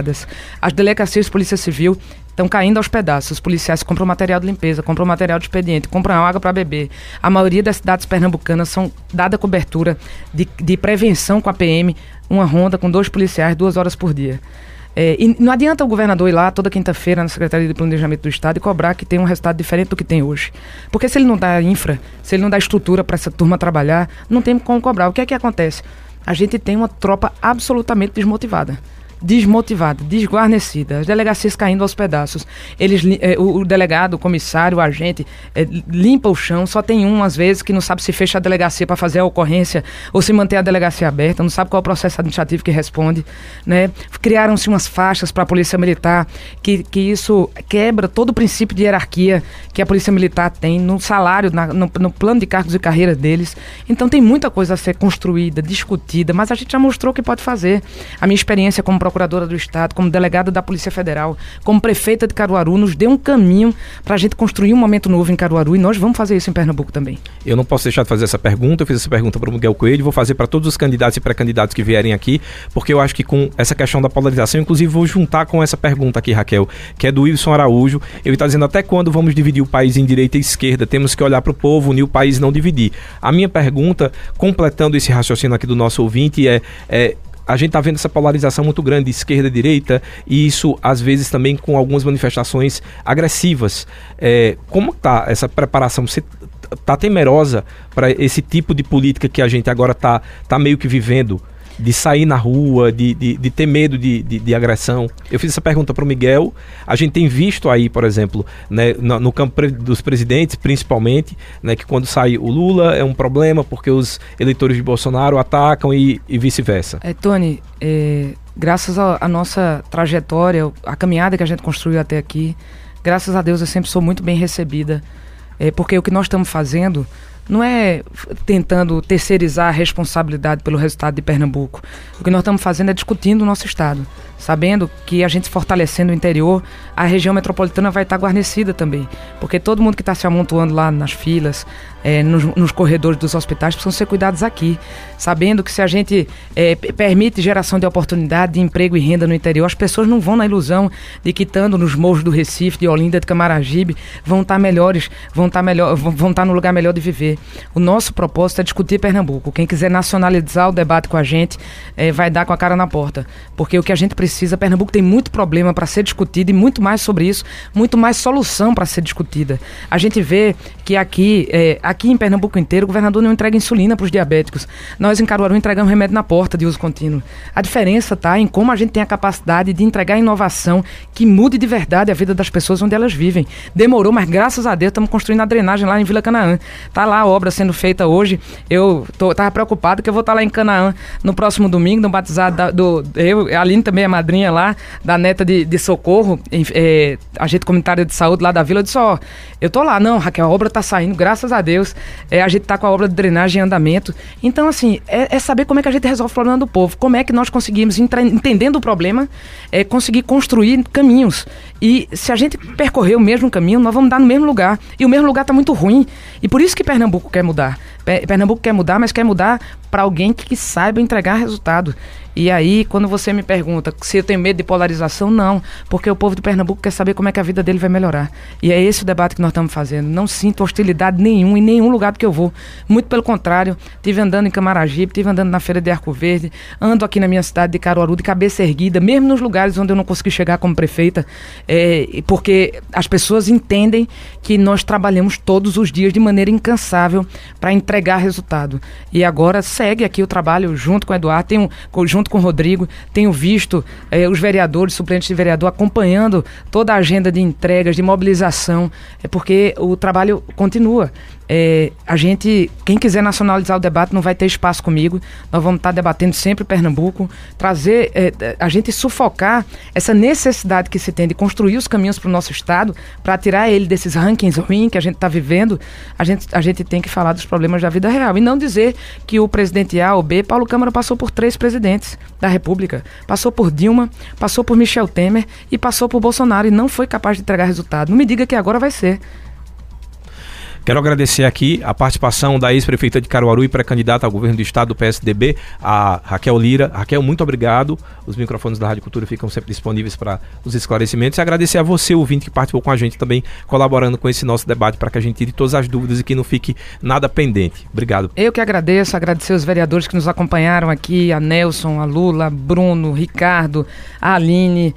As 0.60 0.72
delegacias 0.72 1.26
de 1.26 1.32
Polícia 1.32 1.56
Civil 1.56 1.98
estão 2.34 2.48
caindo 2.48 2.76
aos 2.76 2.88
pedaços. 2.88 3.32
Os 3.32 3.40
policiais 3.40 3.82
compram 3.82 4.04
material 4.04 4.40
de 4.40 4.46
limpeza, 4.46 4.82
compram 4.82 5.06
material 5.06 5.38
de 5.38 5.44
expediente, 5.44 5.88
compram 5.88 6.24
água 6.24 6.40
para 6.40 6.52
beber. 6.52 6.90
A 7.22 7.30
maioria 7.30 7.62
das 7.62 7.76
cidades 7.76 8.04
pernambucanas 8.04 8.68
são 8.68 8.92
dada 9.12 9.38
cobertura 9.38 9.96
de, 10.32 10.46
de 10.60 10.76
prevenção 10.76 11.40
com 11.40 11.48
a 11.48 11.54
PM, 11.54 11.96
uma 12.28 12.44
ronda 12.44 12.76
com 12.76 12.90
dois 12.90 13.08
policiais 13.08 13.56
duas 13.56 13.76
horas 13.76 13.94
por 13.94 14.12
dia. 14.12 14.40
É, 14.96 15.16
e 15.18 15.36
não 15.40 15.52
adianta 15.52 15.82
o 15.84 15.88
governador 15.88 16.28
ir 16.28 16.32
lá 16.32 16.50
toda 16.52 16.70
quinta-feira 16.70 17.20
na 17.20 17.28
Secretaria 17.28 17.66
de 17.66 17.74
Planejamento 17.74 18.22
do 18.22 18.28
Estado 18.28 18.58
e 18.58 18.60
cobrar 18.60 18.94
que 18.94 19.04
tem 19.04 19.18
um 19.18 19.24
resultado 19.24 19.56
diferente 19.56 19.88
do 19.88 19.96
que 19.96 20.04
tem 20.04 20.22
hoje. 20.22 20.52
Porque 20.90 21.08
se 21.08 21.18
ele 21.18 21.24
não 21.24 21.36
dá 21.36 21.60
infra, 21.60 21.98
se 22.22 22.36
ele 22.36 22.42
não 22.42 22.50
dá 22.50 22.58
estrutura 22.58 23.02
para 23.02 23.14
essa 23.14 23.30
turma 23.30 23.58
trabalhar, 23.58 24.08
não 24.30 24.40
tem 24.40 24.56
como 24.56 24.80
cobrar. 24.80 25.08
O 25.08 25.12
que 25.12 25.20
é 25.20 25.26
que 25.26 25.34
acontece? 25.34 25.82
A 26.24 26.32
gente 26.32 26.58
tem 26.58 26.76
uma 26.76 26.88
tropa 26.88 27.32
absolutamente 27.42 28.12
desmotivada 28.14 28.78
desmotivada, 29.24 30.04
desguarnecida, 30.04 30.98
as 30.98 31.06
delegacias 31.06 31.56
caindo 31.56 31.80
aos 31.80 31.94
pedaços. 31.94 32.46
Eles, 32.78 33.02
eh, 33.22 33.36
o, 33.38 33.60
o, 33.60 33.64
delegado, 33.64 34.14
o 34.14 34.18
comissário, 34.18 34.76
o 34.76 34.80
agente 34.82 35.26
eh, 35.54 35.66
limpa 35.88 36.28
o 36.28 36.34
chão, 36.34 36.66
só 36.66 36.82
tem 36.82 37.06
um 37.06 37.24
às 37.24 37.34
vezes 37.34 37.62
que 37.62 37.72
não 37.72 37.80
sabe 37.80 38.02
se 38.02 38.12
fecha 38.12 38.36
a 38.36 38.40
delegacia 38.40 38.86
para 38.86 38.96
fazer 38.96 39.20
a 39.20 39.24
ocorrência 39.24 39.82
ou 40.12 40.20
se 40.20 40.30
manter 40.30 40.56
a 40.56 40.62
delegacia 40.62 41.08
aberta, 41.08 41.42
não 41.42 41.48
sabe 41.48 41.70
qual 41.70 41.78
é 41.78 41.80
o 41.80 41.82
processo 41.82 42.20
administrativo 42.20 42.62
que 42.62 42.70
responde, 42.70 43.24
né? 43.64 43.90
Criaram-se 44.20 44.68
umas 44.68 44.86
faixas 44.86 45.32
para 45.32 45.44
a 45.44 45.46
polícia 45.46 45.78
militar 45.78 46.26
que, 46.62 46.82
que 46.82 47.00
isso 47.00 47.48
quebra 47.66 48.06
todo 48.06 48.28
o 48.28 48.34
princípio 48.34 48.76
de 48.76 48.82
hierarquia 48.82 49.42
que 49.72 49.80
a 49.80 49.86
polícia 49.86 50.12
militar 50.12 50.50
tem 50.50 50.78
no 50.78 51.00
salário, 51.00 51.50
na, 51.50 51.68
no, 51.68 51.90
no 51.98 52.10
plano 52.10 52.40
de 52.40 52.46
cargos 52.46 52.74
e 52.74 52.78
carreira 52.78 53.14
deles. 53.14 53.56
Então 53.88 54.06
tem 54.06 54.20
muita 54.20 54.50
coisa 54.50 54.74
a 54.74 54.76
ser 54.76 54.96
construída, 54.96 55.62
discutida, 55.62 56.34
mas 56.34 56.52
a 56.52 56.54
gente 56.54 56.72
já 56.72 56.78
mostrou 56.78 57.14
que 57.14 57.22
pode 57.22 57.42
fazer. 57.42 57.82
A 58.20 58.26
minha 58.26 58.36
experiência 58.36 58.82
como 58.82 58.98
procuradora 59.14 59.46
do 59.46 59.54
Estado, 59.54 59.94
como 59.94 60.10
delegada 60.10 60.50
da 60.50 60.60
Polícia 60.60 60.90
Federal, 60.90 61.38
como 61.62 61.80
prefeita 61.80 62.26
de 62.26 62.34
Caruaru, 62.34 62.76
nos 62.76 62.96
deu 62.96 63.10
um 63.10 63.16
caminho 63.16 63.72
para 64.04 64.16
a 64.16 64.18
gente 64.18 64.34
construir 64.34 64.74
um 64.74 64.76
momento 64.76 65.08
novo 65.08 65.30
em 65.30 65.36
Caruaru 65.36 65.76
e 65.76 65.78
nós 65.78 65.96
vamos 65.96 66.16
fazer 66.16 66.36
isso 66.36 66.50
em 66.50 66.52
Pernambuco 66.52 66.90
também. 66.90 67.16
Eu 67.46 67.56
não 67.56 67.64
posso 67.64 67.84
deixar 67.84 68.02
de 68.02 68.08
fazer 68.08 68.24
essa 68.24 68.38
pergunta, 68.38 68.82
eu 68.82 68.86
fiz 68.86 68.96
essa 68.96 69.08
pergunta 69.08 69.38
para 69.38 69.48
o 69.48 69.52
Miguel 69.52 69.72
Coelho, 69.72 70.02
vou 70.02 70.12
fazer 70.12 70.34
para 70.34 70.48
todos 70.48 70.66
os 70.66 70.76
candidatos 70.76 71.16
e 71.16 71.20
pré-candidatos 71.20 71.74
que 71.74 71.82
vierem 71.84 72.12
aqui, 72.12 72.40
porque 72.72 72.92
eu 72.92 73.00
acho 73.00 73.14
que 73.14 73.22
com 73.22 73.48
essa 73.56 73.74
questão 73.74 74.02
da 74.02 74.10
polarização, 74.10 74.60
inclusive 74.60 74.92
vou 74.92 75.06
juntar 75.06 75.46
com 75.46 75.62
essa 75.62 75.76
pergunta 75.76 76.18
aqui, 76.18 76.32
Raquel, 76.32 76.68
que 76.98 77.06
é 77.06 77.12
do 77.12 77.22
Wilson 77.22 77.52
Araújo. 77.52 78.02
Ele 78.24 78.34
está 78.34 78.46
dizendo 78.46 78.64
até 78.64 78.82
quando 78.82 79.12
vamos 79.12 79.32
dividir 79.32 79.62
o 79.62 79.66
país 79.66 79.96
em 79.96 80.04
direita 80.04 80.36
e 80.36 80.40
esquerda? 80.40 80.86
Temos 80.86 81.14
que 81.14 81.22
olhar 81.22 81.40
para 81.40 81.52
o 81.52 81.54
povo, 81.54 81.92
unir 81.92 82.02
o 82.02 82.08
país 82.08 82.40
não 82.40 82.50
dividir. 82.50 82.90
A 83.22 83.30
minha 83.30 83.48
pergunta, 83.48 84.10
completando 84.36 84.96
esse 84.96 85.12
raciocínio 85.12 85.54
aqui 85.54 85.68
do 85.68 85.76
nosso 85.76 86.02
ouvinte, 86.02 86.48
é, 86.48 86.60
é 86.88 87.16
a 87.46 87.56
gente 87.56 87.68
está 87.68 87.80
vendo 87.80 87.96
essa 87.96 88.08
polarização 88.08 88.64
muito 88.64 88.82
grande, 88.82 89.10
esquerda 89.10 89.48
e 89.48 89.50
direita, 89.50 90.02
e 90.26 90.46
isso 90.46 90.78
às 90.82 91.00
vezes 91.00 91.30
também 91.30 91.56
com 91.56 91.76
algumas 91.76 92.04
manifestações 92.04 92.82
agressivas. 93.04 93.86
É, 94.18 94.56
como 94.68 94.90
está 94.90 95.24
essa 95.28 95.48
preparação? 95.48 96.06
Você 96.06 96.22
está 96.72 96.96
temerosa 96.96 97.64
para 97.94 98.10
esse 98.10 98.40
tipo 98.40 98.74
de 98.74 98.82
política 98.82 99.28
que 99.28 99.42
a 99.42 99.48
gente 99.48 99.68
agora 99.68 99.92
está 99.92 100.22
tá 100.48 100.58
meio 100.58 100.78
que 100.78 100.88
vivendo? 100.88 101.40
De 101.78 101.92
sair 101.92 102.24
na 102.24 102.36
rua, 102.36 102.92
de, 102.92 103.14
de, 103.14 103.36
de 103.36 103.50
ter 103.50 103.66
medo 103.66 103.98
de, 103.98 104.22
de, 104.22 104.38
de, 104.38 104.54
agressão. 104.54 105.08
Eu 105.30 105.38
fiz 105.38 105.50
essa 105.50 105.60
pergunta 105.60 105.92
para 105.92 106.04
o 106.04 106.06
Miguel. 106.06 106.54
A 106.86 106.94
gente 106.96 107.12
tem 107.12 107.26
visto 107.26 107.68
aí, 107.68 107.88
por 107.88 108.04
exemplo, 108.04 108.46
né, 108.70 108.94
no, 108.98 109.18
no 109.20 109.32
campo 109.32 109.68
dos 109.70 110.00
presidentes, 110.00 110.56
principalmente, 110.56 111.36
né, 111.62 111.74
que 111.74 111.84
quando 111.84 112.06
sai 112.06 112.38
o 112.38 112.48
Lula 112.48 112.94
é 112.94 113.02
um 113.02 113.14
problema 113.14 113.64
porque 113.64 113.90
os 113.90 114.20
eleitores 114.38 114.76
de 114.76 114.82
Bolsonaro 114.82 115.38
atacam 115.38 115.92
e, 115.92 116.20
e 116.28 116.38
vice-versa. 116.38 116.98
É, 117.02 117.12
Tony, 117.12 117.62
é, 117.80 118.30
graças 118.56 118.98
à 118.98 119.28
nossa 119.28 119.82
trajetória, 119.90 120.70
a 120.84 120.96
caminhada 120.96 121.36
que 121.36 121.42
a 121.42 121.46
gente 121.46 121.62
construiu 121.62 122.00
até 122.00 122.18
aqui, 122.18 122.56
graças 123.02 123.34
a 123.34 123.42
Deus 123.42 123.60
eu 123.60 123.66
sempre 123.66 123.90
sou 123.90 124.00
muito 124.00 124.22
bem 124.22 124.36
recebida, 124.36 125.02
é, 125.58 125.70
porque 125.70 125.96
o 125.98 126.02
que 126.02 126.10
nós 126.10 126.26
estamos 126.26 126.48
fazendo 126.48 127.06
não 127.48 127.62
é 127.62 128.02
tentando 128.46 129.00
terceirizar 129.02 129.68
a 129.68 129.70
responsabilidade 129.70 130.62
pelo 130.62 130.78
resultado 130.78 131.14
de 131.14 131.22
Pernambuco. 131.22 131.82
O 132.20 132.24
que 132.24 132.30
nós 132.30 132.40
estamos 132.40 132.62
fazendo 132.62 132.90
é 132.90 132.94
discutindo 132.94 133.42
o 133.42 133.46
nosso 133.46 133.66
Estado 133.66 134.06
sabendo 134.44 134.90
que 135.06 135.24
a 135.24 135.28
gente 135.28 135.48
fortalecendo 135.48 136.12
o 136.12 136.14
interior, 136.14 136.62
a 136.94 137.04
região 137.04 137.34
metropolitana 137.34 137.90
vai 137.90 138.02
estar 138.02 138.16
guarnecida 138.16 138.74
também, 138.74 139.08
porque 139.40 139.58
todo 139.58 139.82
mundo 139.82 139.96
que 139.96 140.02
está 140.02 140.14
se 140.14 140.26
amontoando 140.26 140.74
lá 140.74 140.90
nas 140.90 141.12
filas, 141.12 141.66
é, 142.04 142.22
nos, 142.22 142.44
nos, 142.54 142.70
corredores 142.70 143.18
dos 143.18 143.34
hospitais, 143.34 143.74
precisam 143.74 143.90
ser 143.90 144.06
cuidados 144.06 144.42
aqui, 144.42 144.78
sabendo 145.18 145.64
que 145.64 145.72
se 145.72 145.80
a 145.80 145.86
gente 145.86 146.28
é, 146.54 146.76
permite 146.76 147.40
geração 147.40 147.78
de 147.78 147.86
oportunidade, 147.86 148.52
de 148.52 148.60
emprego 148.60 148.96
e 148.96 149.00
renda 149.00 149.26
no 149.26 149.34
interior, 149.34 149.64
as 149.64 149.74
pessoas 149.74 150.06
não 150.06 150.20
vão 150.20 150.36
na 150.36 150.44
ilusão 150.44 150.90
de 151.22 151.32
que 151.32 151.44
estando 151.44 151.78
nos 151.78 151.94
morros 151.94 152.22
do 152.22 152.30
Recife, 152.30 152.78
de 152.78 152.86
Olinda, 152.86 153.18
de 153.18 153.26
Camaragibe, 153.26 153.96
vão 154.24 154.42
estar 154.42 154.58
melhores, 154.58 155.10
vão 155.32 155.46
estar 155.46 155.62
melhor, 155.62 155.96
vão 155.96 156.30
estar 156.30 156.44
no 156.44 156.52
lugar 156.52 156.72
melhor 156.72 156.92
de 156.92 157.00
viver. 157.00 157.38
O 157.74 157.80
nosso 157.80 158.12
propósito 158.12 158.60
é 158.60 158.64
discutir 158.64 158.98
Pernambuco. 159.00 159.50
Quem 159.50 159.66
quiser 159.66 159.90
nacionalizar 159.90 160.68
o 160.68 160.72
debate 160.72 161.08
com 161.08 161.16
a 161.16 161.22
gente, 161.22 161.58
é, 161.96 162.12
vai 162.12 162.30
dar 162.30 162.44
com 162.44 162.52
a 162.52 162.56
cara 162.56 162.76
na 162.76 162.86
porta, 162.86 163.26
porque 163.56 163.78
o 163.78 163.82
que 163.82 163.90
a 163.90 163.96
gente 163.96 164.14
precisa 164.14 164.34
precisa. 164.34 164.56
Pernambuco 164.56 164.90
tem 164.90 165.02
muito 165.02 165.30
problema 165.30 165.72
para 165.72 165.86
ser 165.86 166.02
discutido 166.02 166.50
e 166.50 166.54
muito 166.54 166.82
mais 166.82 167.00
sobre 167.00 167.26
isso, 167.26 167.44
muito 167.74 167.96
mais 167.96 168.16
solução 168.16 168.74
para 168.74 168.86
ser 168.86 169.00
discutida. 169.00 169.60
A 169.90 169.96
gente 169.98 170.20
vê 170.20 170.54
que 170.84 170.96
aqui, 170.96 171.48
é, 171.50 171.78
aqui 171.82 171.93
em 172.02 172.16
Pernambuco 172.16 172.58
inteiro, 172.58 172.84
o 172.84 172.86
governador 172.86 173.22
não 173.22 173.32
entrega 173.32 173.56
insulina 173.56 173.96
para 173.96 174.04
os 174.04 174.10
diabéticos. 174.10 174.66
Nós 174.98 175.20
em 175.20 175.26
Caruaru 175.26 175.56
entregamos 175.56 175.90
remédio 175.90 176.14
na 176.14 176.22
porta 176.22 176.58
de 176.58 176.66
uso 176.66 176.78
contínuo. 176.78 177.22
A 177.54 177.62
diferença 177.62 178.14
está 178.14 178.38
em 178.38 178.46
como 178.46 178.70
a 178.70 178.76
gente 178.76 178.90
tem 178.90 179.02
a 179.02 179.06
capacidade 179.06 179.72
de 179.72 179.84
entregar 179.84 180.18
inovação 180.18 180.84
que 181.14 181.24
mude 181.24 181.58
de 181.58 181.66
verdade 181.66 182.10
a 182.10 182.14
vida 182.14 182.34
das 182.34 182.50
pessoas 182.50 182.82
onde 182.82 182.94
elas 182.94 183.12
vivem. 183.12 183.46
Demorou, 183.74 184.12
mas 184.12 184.28
graças 184.28 184.66
a 184.66 184.74
Deus 184.74 184.90
estamos 184.90 185.10
construindo 185.10 185.40
a 185.40 185.44
drenagem 185.44 185.86
lá 185.86 186.00
em 186.00 186.04
Vila 186.04 186.20
Canaã. 186.20 186.58
Tá 186.92 187.04
lá 187.04 187.20
a 187.20 187.26
obra 187.26 187.50
sendo 187.50 187.72
feita 187.72 188.06
hoje. 188.06 188.40
Eu 188.68 189.06
tô, 189.16 189.34
preocupado 189.52 190.02
que 190.02 190.08
eu 190.08 190.12
vou 190.12 190.20
estar 190.20 190.32
tá 190.32 190.36
lá 190.36 190.42
em 190.42 190.48
Canaã 190.48 190.94
no 191.22 191.34
próximo 191.34 191.68
domingo, 191.68 192.02
no 192.02 192.08
batizado 192.08 192.56
da, 192.56 192.70
do 192.70 193.04
eu, 193.14 193.46
a 193.54 193.60
Aline 193.60 193.82
também 193.82 194.04
é 194.04 194.08
madrinha 194.08 194.50
lá, 194.50 194.76
da 195.04 195.16
neta 195.18 195.44
de, 195.44 195.64
de 195.64 195.78
Socorro, 195.78 196.38
é, 196.72 197.18
agente 197.38 197.64
comunitário 197.64 198.04
de 198.04 198.14
saúde 198.14 198.42
lá 198.42 198.52
da 198.52 198.62
vila, 198.62 198.80
eu 198.80 198.82
disse, 198.82 198.98
ó, 198.98 199.18
eu 199.60 199.70
tô 199.70 199.82
lá, 199.82 199.98
não, 199.98 200.18
Raquel, 200.18 200.46
a 200.46 200.48
obra 200.48 200.68
tá 200.68 200.82
saindo, 200.82 201.14
graças 201.14 201.52
a 201.52 201.60
Deus, 201.60 201.83
é, 202.30 202.42
a 202.42 202.48
gente 202.48 202.62
tá 202.62 202.78
com 202.78 202.86
a 202.86 202.90
obra 202.90 203.08
de 203.08 203.14
drenagem 203.14 203.60
em 203.60 203.64
andamento. 203.64 204.14
Então, 204.42 204.68
assim, 204.68 205.00
é, 205.08 205.34
é 205.34 205.38
saber 205.38 205.64
como 205.64 205.80
é 205.80 205.82
que 205.82 205.88
a 205.88 205.92
gente 205.92 206.06
resolve 206.06 206.30
o 206.30 206.34
problema 206.34 206.58
do 206.58 206.66
povo, 206.66 206.96
como 206.96 207.16
é 207.16 207.24
que 207.24 207.32
nós 207.32 207.50
conseguimos, 207.50 207.98
entendendo 207.98 208.76
o 208.76 208.80
problema, 208.80 209.28
é, 209.72 209.82
conseguir 209.82 210.22
construir 210.22 210.84
caminhos. 210.92 211.46
E 211.82 212.08
se 212.12 212.30
a 212.30 212.36
gente 212.36 212.56
percorrer 212.56 213.16
o 213.16 213.20
mesmo 213.20 213.50
caminho, 213.50 213.80
nós 213.80 213.92
vamos 213.92 214.08
dar 214.08 214.20
no 214.20 214.26
mesmo 214.26 214.46
lugar. 214.46 214.78
E 214.98 215.04
o 215.04 215.08
mesmo 215.08 215.26
lugar 215.26 215.42
está 215.42 215.52
muito 215.52 215.72
ruim. 215.72 216.06
E 216.42 216.48
por 216.48 216.60
isso 216.60 216.76
que 216.76 216.84
Pernambuco 216.84 217.30
quer 217.30 217.42
mudar. 217.42 217.78
Pernambuco 218.26 218.60
quer 218.60 218.72
mudar, 218.72 218.98
mas 218.98 219.12
quer 219.12 219.24
mudar 219.24 219.60
para 219.94 220.02
alguém 220.02 220.32
que, 220.32 220.44
que 220.44 220.56
saiba 220.56 221.00
entregar 221.00 221.36
resultado. 221.36 221.94
E 222.36 222.50
aí, 222.50 222.84
quando 222.84 223.06
você 223.06 223.32
me 223.32 223.44
pergunta 223.44 223.94
se 224.00 224.18
eu 224.18 224.24
tenho 224.24 224.40
medo 224.40 224.56
de 224.56 224.64
polarização, 224.64 225.30
não, 225.30 225.62
porque 225.88 226.10
o 226.10 226.16
povo 226.16 226.34
de 226.34 226.42
Pernambuco 226.42 226.82
quer 226.82 226.90
saber 226.90 227.14
como 227.14 227.28
é 227.28 227.32
que 227.32 227.38
a 227.38 227.42
vida 227.44 227.62
dele 227.62 227.78
vai 227.78 227.88
melhorar. 227.88 228.28
E 228.60 228.72
é 228.72 228.82
esse 228.82 229.04
o 229.04 229.06
debate 229.06 229.36
que 229.36 229.40
nós 229.40 229.50
estamos 229.50 229.72
fazendo. 229.72 230.06
Não 230.08 230.26
sinto 230.26 230.64
hostilidade 230.64 231.22
nenhuma 231.22 231.58
em 231.58 231.62
nenhum 231.62 231.88
lugar 231.90 232.12
que 232.16 232.26
eu 232.26 232.32
vou. 232.32 232.52
Muito 232.88 233.06
pelo 233.06 233.22
contrário, 233.22 233.76
tive 234.02 234.20
andando 234.20 234.48
em 234.48 234.50
Camaragibe, 234.50 235.12
tive 235.12 235.30
andando 235.30 235.48
na 235.48 235.60
Feira 235.60 235.80
de 235.80 235.92
Arco 235.92 236.12
Verde, 236.12 236.50
ando 236.80 237.04
aqui 237.04 237.20
na 237.20 237.28
minha 237.28 237.42
cidade 237.42 237.74
de 237.74 237.78
Caruaru 237.78 238.16
de 238.16 238.24
cabeça 238.24 238.64
erguida, 238.64 238.98
mesmo 238.98 239.28
nos 239.28 239.40
lugares 239.40 239.78
onde 239.78 239.92
eu 239.92 239.96
não 239.96 240.04
consegui 240.04 240.32
chegar 240.32 240.58
como 240.58 240.74
prefeita, 240.74 241.24
é, 241.68 242.20
porque 242.26 242.80
as 242.92 243.06
pessoas 243.06 243.48
entendem 243.48 244.08
que 244.42 244.58
nós 244.58 244.82
trabalhamos 244.82 245.38
todos 245.38 245.76
os 245.76 245.92
dias 245.92 246.12
de 246.12 246.18
maneira 246.18 246.50
incansável 246.50 247.24
para 247.60 247.72
entregar 247.72 248.16
resultado. 248.16 248.80
E 249.12 249.22
agora 249.22 249.62
segue 249.84 250.02
aqui 250.02 250.22
o 250.22 250.26
trabalho 250.26 250.74
junto 250.74 251.06
com 251.06 251.12
o 251.12 251.16
Eduardo, 251.16 251.46
tenho, 251.46 251.70
junto 252.06 252.30
com 252.30 252.38
o 252.38 252.40
Rodrigo, 252.40 252.88
tenho 253.12 253.30
visto 253.30 253.84
eh, 254.10 254.26
os 254.26 254.40
vereadores, 254.40 254.94
suplentes 254.94 255.28
de 255.28 255.34
vereador, 255.34 255.68
acompanhando 255.68 256.42
toda 256.70 256.94
a 256.94 256.96
agenda 256.96 257.30
de 257.30 257.38
entregas, 257.38 257.94
de 257.94 258.00
mobilização, 258.00 258.90
é 259.22 259.28
porque 259.28 259.74
o 259.78 259.94
trabalho 259.94 260.42
continua. 260.56 261.12
É, 261.48 261.92
a 262.06 262.16
gente, 262.16 262.70
quem 262.84 262.96
quiser 262.96 263.22
nacionalizar 263.22 263.76
o 263.76 263.80
debate, 263.80 264.14
não 264.14 264.22
vai 264.22 264.34
ter 264.34 264.46
espaço 264.46 264.82
comigo. 264.82 265.20
Nós 265.52 265.62
vamos 265.62 265.78
estar 265.78 265.92
debatendo 265.92 266.34
sempre 266.34 266.64
Pernambuco, 266.64 267.28
trazer, 267.58 268.10
é, 268.14 268.56
a 268.58 268.68
gente 268.68 268.90
sufocar 268.92 269.64
essa 269.94 270.14
necessidade 270.14 270.88
que 270.88 270.98
se 270.98 271.12
tem 271.12 271.28
de 271.28 271.34
construir 271.34 271.76
os 271.76 271.86
caminhos 271.86 272.18
para 272.18 272.28
o 272.28 272.32
nosso 272.32 272.52
estado, 272.52 272.94
para 273.22 273.36
tirar 273.36 273.68
ele 273.68 273.86
desses 273.86 274.14
rankings 274.14 274.58
ruins 274.58 274.90
que 274.90 274.98
a 274.98 275.00
gente 275.00 275.16
está 275.16 275.28
vivendo. 275.28 275.78
A 276.18 276.24
gente, 276.24 276.46
a 276.52 276.60
gente 276.60 276.82
tem 276.84 277.00
que 277.00 277.08
falar 277.08 277.32
dos 277.32 277.44
problemas 277.44 277.82
da 277.82 277.88
vida 277.88 278.08
real 278.08 278.36
e 278.38 278.40
não 278.40 278.56
dizer 278.56 278.94
que 279.26 279.38
o 279.38 279.48
presidente 279.48 280.00
A 280.00 280.14
ou 280.14 280.22
B, 280.22 280.42
Paulo 280.42 280.66
Câmara 280.66 280.90
passou 280.90 281.16
por 281.16 281.30
três 281.30 281.56
presidentes 281.56 282.18
da 282.40 282.48
República, 282.48 283.04
passou 283.26 283.52
por 283.52 283.70
Dilma, 283.70 284.08
passou 284.38 284.64
por 284.64 284.76
Michel 284.76 285.08
Temer 285.08 285.46
e 285.70 285.76
passou 285.76 286.08
por 286.08 286.20
Bolsonaro 286.20 286.68
e 286.68 286.70
não 286.70 286.88
foi 286.88 287.06
capaz 287.06 287.36
de 287.36 287.42
entregar 287.42 287.64
resultado. 287.64 288.08
Não 288.08 288.16
me 288.16 288.24
diga 288.24 288.46
que 288.46 288.54
agora 288.54 288.78
vai 288.78 288.90
ser. 288.90 289.20
Quero 290.84 290.98
agradecer 290.98 291.44
aqui 291.44 291.80
a 291.82 291.94
participação 291.94 292.58
da 292.58 292.74
ex-prefeita 292.74 293.18
de 293.18 293.26
Caruaru 293.26 293.64
e 293.64 293.68
pré-candidata 293.68 294.26
ao 294.26 294.30
governo 294.30 294.56
do 294.56 294.60
estado 294.60 294.88
do 294.88 294.94
PSDB, 294.94 295.56
a 295.82 296.20
Raquel 296.22 296.58
Lira. 296.58 296.90
Raquel, 296.92 297.22
muito 297.22 297.42
obrigado. 297.42 297.98
Os 298.26 298.36
microfones 298.36 298.78
da 298.78 298.86
Rádio 298.88 299.02
Cultura 299.02 299.24
ficam 299.24 299.48
sempre 299.48 299.68
disponíveis 299.68 300.14
para 300.14 300.38
os 300.62 300.74
esclarecimentos. 300.74 301.38
E 301.38 301.40
agradecer 301.40 301.78
a 301.78 301.82
você, 301.82 302.14
ouvinte, 302.14 302.44
que 302.44 302.50
participou 302.50 302.82
com 302.82 302.90
a 302.90 302.98
gente 302.98 303.16
também, 303.16 303.42
colaborando 303.66 304.18
com 304.18 304.28
esse 304.28 304.44
nosso 304.44 304.68
debate 304.68 304.98
para 304.98 305.10
que 305.10 305.16
a 305.16 305.22
gente 305.22 305.36
tire 305.36 305.52
todas 305.52 305.74
as 305.74 305.88
dúvidas 305.88 306.20
e 306.20 306.22
que 306.22 306.34
não 306.34 306.44
fique 306.44 306.76
nada 307.00 307.30
pendente. 307.30 307.86
Obrigado. 307.90 308.30
Eu 308.36 308.52
que 308.52 308.60
agradeço, 308.60 309.16
agradecer 309.16 309.54
os 309.54 309.64
vereadores 309.64 310.06
que 310.06 310.14
nos 310.14 310.28
acompanharam 310.28 310.90
aqui, 310.90 311.32
a 311.32 311.40
Nelson, 311.40 311.98
a 311.98 312.04
Lula, 312.04 312.50
Bruno, 312.50 313.12
Ricardo, 313.12 313.86
a 314.20 314.34
Aline, 314.34 314.94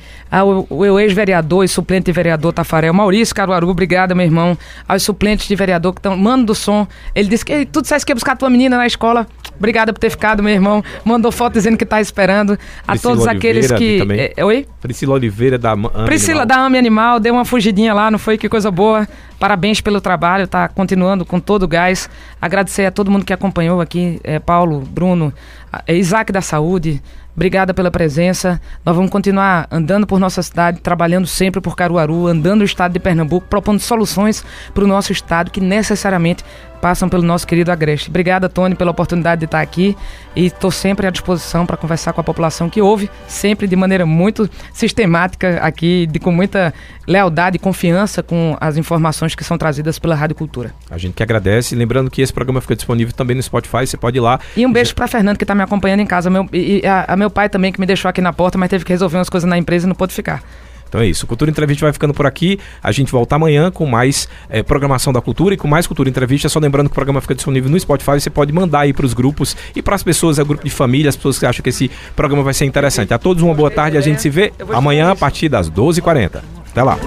o 0.69 0.99
ex-vereador 0.99 1.63
e 1.63 1.67
suplente 1.69 2.11
vereador 2.11 2.51
Tafarel, 2.51 2.93
Maurício 2.93 3.33
Caruaru, 3.33 3.69
obrigada, 3.69 4.13
meu 4.13 4.25
irmão, 4.25 4.57
aos 4.85 5.03
suplentes 5.03 5.47
de 5.47 5.55
vereador 5.55 5.76
vereador 5.77 5.93
que 5.93 5.99
estão. 5.99 6.17
Mano 6.17 6.45
do 6.45 6.55
som. 6.55 6.87
Ele 7.15 7.29
disse 7.29 7.45
que 7.45 7.65
tu 7.65 7.81
disseste 7.81 8.05
que 8.05 8.11
ia 8.11 8.15
buscar 8.15 8.35
tua 8.35 8.49
menina 8.49 8.77
na 8.77 8.85
escola. 8.85 9.27
Obrigada 9.57 9.93
por 9.93 9.99
ter 9.99 10.09
ficado, 10.09 10.43
meu 10.43 10.53
irmão. 10.53 10.83
Mandou 11.03 11.31
foto 11.31 11.53
dizendo 11.53 11.77
que 11.77 11.85
tá 11.85 12.01
esperando. 12.01 12.57
A 12.87 12.91
Priscila 12.91 13.13
todos 13.13 13.27
aqueles 13.27 13.71
que. 13.71 14.33
É, 14.35 14.43
oi? 14.43 14.67
Priscila 14.81 15.13
Oliveira 15.15 15.57
da 15.57 15.71
Ame 15.71 15.89
Priscila 16.05 16.41
Animal. 16.41 16.45
da 16.45 16.65
Ame 16.65 16.77
Animal, 16.77 17.19
deu 17.19 17.33
uma 17.33 17.45
fugidinha 17.45 17.93
lá, 17.93 18.11
não 18.11 18.19
foi? 18.19 18.37
Que 18.37 18.49
coisa 18.49 18.69
boa. 18.69 19.07
Parabéns 19.39 19.79
pelo 19.81 20.01
trabalho, 20.01 20.47
tá 20.47 20.67
continuando 20.67 21.23
com 21.23 21.39
todo 21.39 21.63
o 21.63 21.67
gás. 21.67 22.09
Agradecer 22.41 22.85
a 22.85 22.91
todo 22.91 23.11
mundo 23.11 23.23
que 23.23 23.31
acompanhou 23.31 23.79
aqui, 23.79 24.19
é, 24.23 24.39
Paulo, 24.39 24.79
Bruno, 24.79 25.31
Isaac 25.87 26.31
da 26.31 26.41
Saúde, 26.41 27.01
Obrigada 27.37 27.71
pela 27.71 27.91
presença. 27.91 28.59
Nós 28.83 28.95
vamos 28.95 29.11
continuar 29.11 29.67
andando 29.69 30.07
por 30.07 30.19
nossa 30.19 30.41
cidade, 30.41 30.81
trabalhando 30.81 31.27
sempre 31.27 31.61
por 31.61 31.75
Caruaru, 31.75 32.25
andando 32.25 32.61
no 32.61 32.65
estado 32.65 32.93
de 32.93 32.99
Pernambuco, 32.99 33.45
propondo 33.47 33.79
soluções 33.79 34.43
para 34.73 34.83
o 34.83 34.87
nosso 34.87 35.11
estado 35.11 35.51
que 35.51 35.61
necessariamente 35.61 36.43
passam 36.81 37.09
pelo 37.09 37.23
nosso 37.23 37.45
querido 37.45 37.71
Agreste. 37.71 38.09
Obrigada, 38.09 38.47
Tony, 38.47 38.75
pela 38.75 38.91
oportunidade 38.91 39.39
de 39.39 39.45
estar 39.45 39.61
aqui 39.61 39.95
e 40.35 40.47
estou 40.47 40.71
sempre 40.71 41.07
à 41.07 41.09
disposição 41.09 41.65
para 41.65 41.77
conversar 41.77 42.13
com 42.13 42.21
a 42.21 42.23
população 42.23 42.69
que 42.69 42.81
ouve, 42.81 43.09
sempre 43.27 43.67
de 43.67 43.75
maneira 43.75 44.05
muito 44.05 44.49
sistemática 44.73 45.59
aqui, 45.61 46.07
de, 46.07 46.19
com 46.19 46.31
muita 46.31 46.73
lealdade 47.07 47.55
e 47.55 47.59
confiança 47.59 48.21
com 48.21 48.57
as 48.59 48.77
informações 48.77 49.33
que 49.33 49.43
são 49.43 49.57
trazidas 49.57 49.97
pela 49.97 50.15
Rádio 50.15 50.35
Cultura. 50.35 50.73
A 50.89 50.97
gente 50.97 51.13
que 51.13 51.23
agradece, 51.23 51.75
lembrando 51.75 52.09
que 52.11 52.21
esse 52.21 52.33
programa 52.33 52.61
fica 52.61 52.75
disponível 52.75 53.13
também 53.13 53.35
no 53.35 53.41
Spotify, 53.41 53.85
você 53.85 53.97
pode 53.97 54.17
ir 54.17 54.21
lá. 54.21 54.39
E 54.55 54.65
um 54.65 54.71
beijo 54.71 54.93
para 54.93 55.07
Fernando 55.07 55.37
que 55.37 55.43
está 55.43 55.55
me 55.55 55.63
acompanhando 55.63 56.01
em 56.01 56.05
casa, 56.05 56.29
meu, 56.29 56.47
e 56.53 56.81
a, 56.85 57.13
a 57.13 57.15
meu 57.15 57.29
pai 57.29 57.49
também 57.49 57.71
que 57.71 57.79
me 57.79 57.85
deixou 57.85 58.09
aqui 58.09 58.21
na 58.21 58.33
porta, 58.33 58.57
mas 58.57 58.69
teve 58.69 58.85
que 58.85 58.91
resolver 58.91 59.17
umas 59.17 59.29
coisas 59.29 59.49
na 59.49 59.57
empresa 59.57 59.85
e 59.85 59.89
não 59.89 59.95
pôde 59.95 60.13
ficar. 60.13 60.43
Então 60.87 61.01
é 61.01 61.07
isso. 61.07 61.27
Cultura 61.27 61.51
Entrevista 61.51 61.85
vai 61.85 61.93
ficando 61.93 62.13
por 62.13 62.25
aqui. 62.25 62.59
A 62.81 62.91
gente 62.91 63.11
volta 63.11 63.35
amanhã 63.35 63.71
com 63.71 63.85
mais 63.85 64.27
é, 64.49 64.63
programação 64.63 65.11
da 65.11 65.21
cultura 65.21 65.53
e 65.53 65.57
com 65.57 65.67
mais 65.67 65.87
Cultura 65.87 66.09
Entrevista. 66.09 66.49
Só 66.49 66.59
lembrando 66.59 66.87
que 66.87 66.93
o 66.93 66.95
programa 66.95 67.21
fica 67.21 67.35
disponível 67.35 67.69
no 67.69 67.79
Spotify. 67.79 68.19
Você 68.19 68.29
pode 68.29 68.51
mandar 68.53 68.81
aí 68.81 68.93
para 68.93 69.05
os 69.05 69.13
grupos 69.13 69.55
e 69.75 69.81
para 69.81 69.95
as 69.95 70.03
pessoas, 70.03 70.39
é 70.39 70.41
o 70.41 70.45
grupo 70.45 70.63
de 70.63 70.69
família, 70.69 71.09
as 71.09 71.15
pessoas 71.15 71.39
que 71.39 71.45
acham 71.45 71.63
que 71.63 71.69
esse 71.69 71.89
programa 72.15 72.43
vai 72.43 72.53
ser 72.53 72.65
interessante. 72.65 73.13
A 73.13 73.17
todos 73.17 73.43
uma 73.43 73.53
boa 73.53 73.71
tarde. 73.71 73.97
A 73.97 74.01
gente 74.01 74.21
se 74.21 74.29
vê 74.29 74.53
amanhã 74.73 75.11
a 75.11 75.15
partir 75.15 75.49
das 75.49 75.69
12h40. 75.69 76.41
Até 76.71 76.83
lá. 76.83 76.97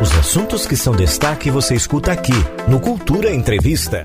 Os 0.00 0.10
assuntos 0.18 0.66
que 0.66 0.76
são 0.76 0.96
destaque 0.96 1.50
você 1.50 1.74
escuta 1.74 2.10
aqui 2.10 2.32
no 2.66 2.80
Cultura 2.80 3.34
Entrevista. 3.34 3.98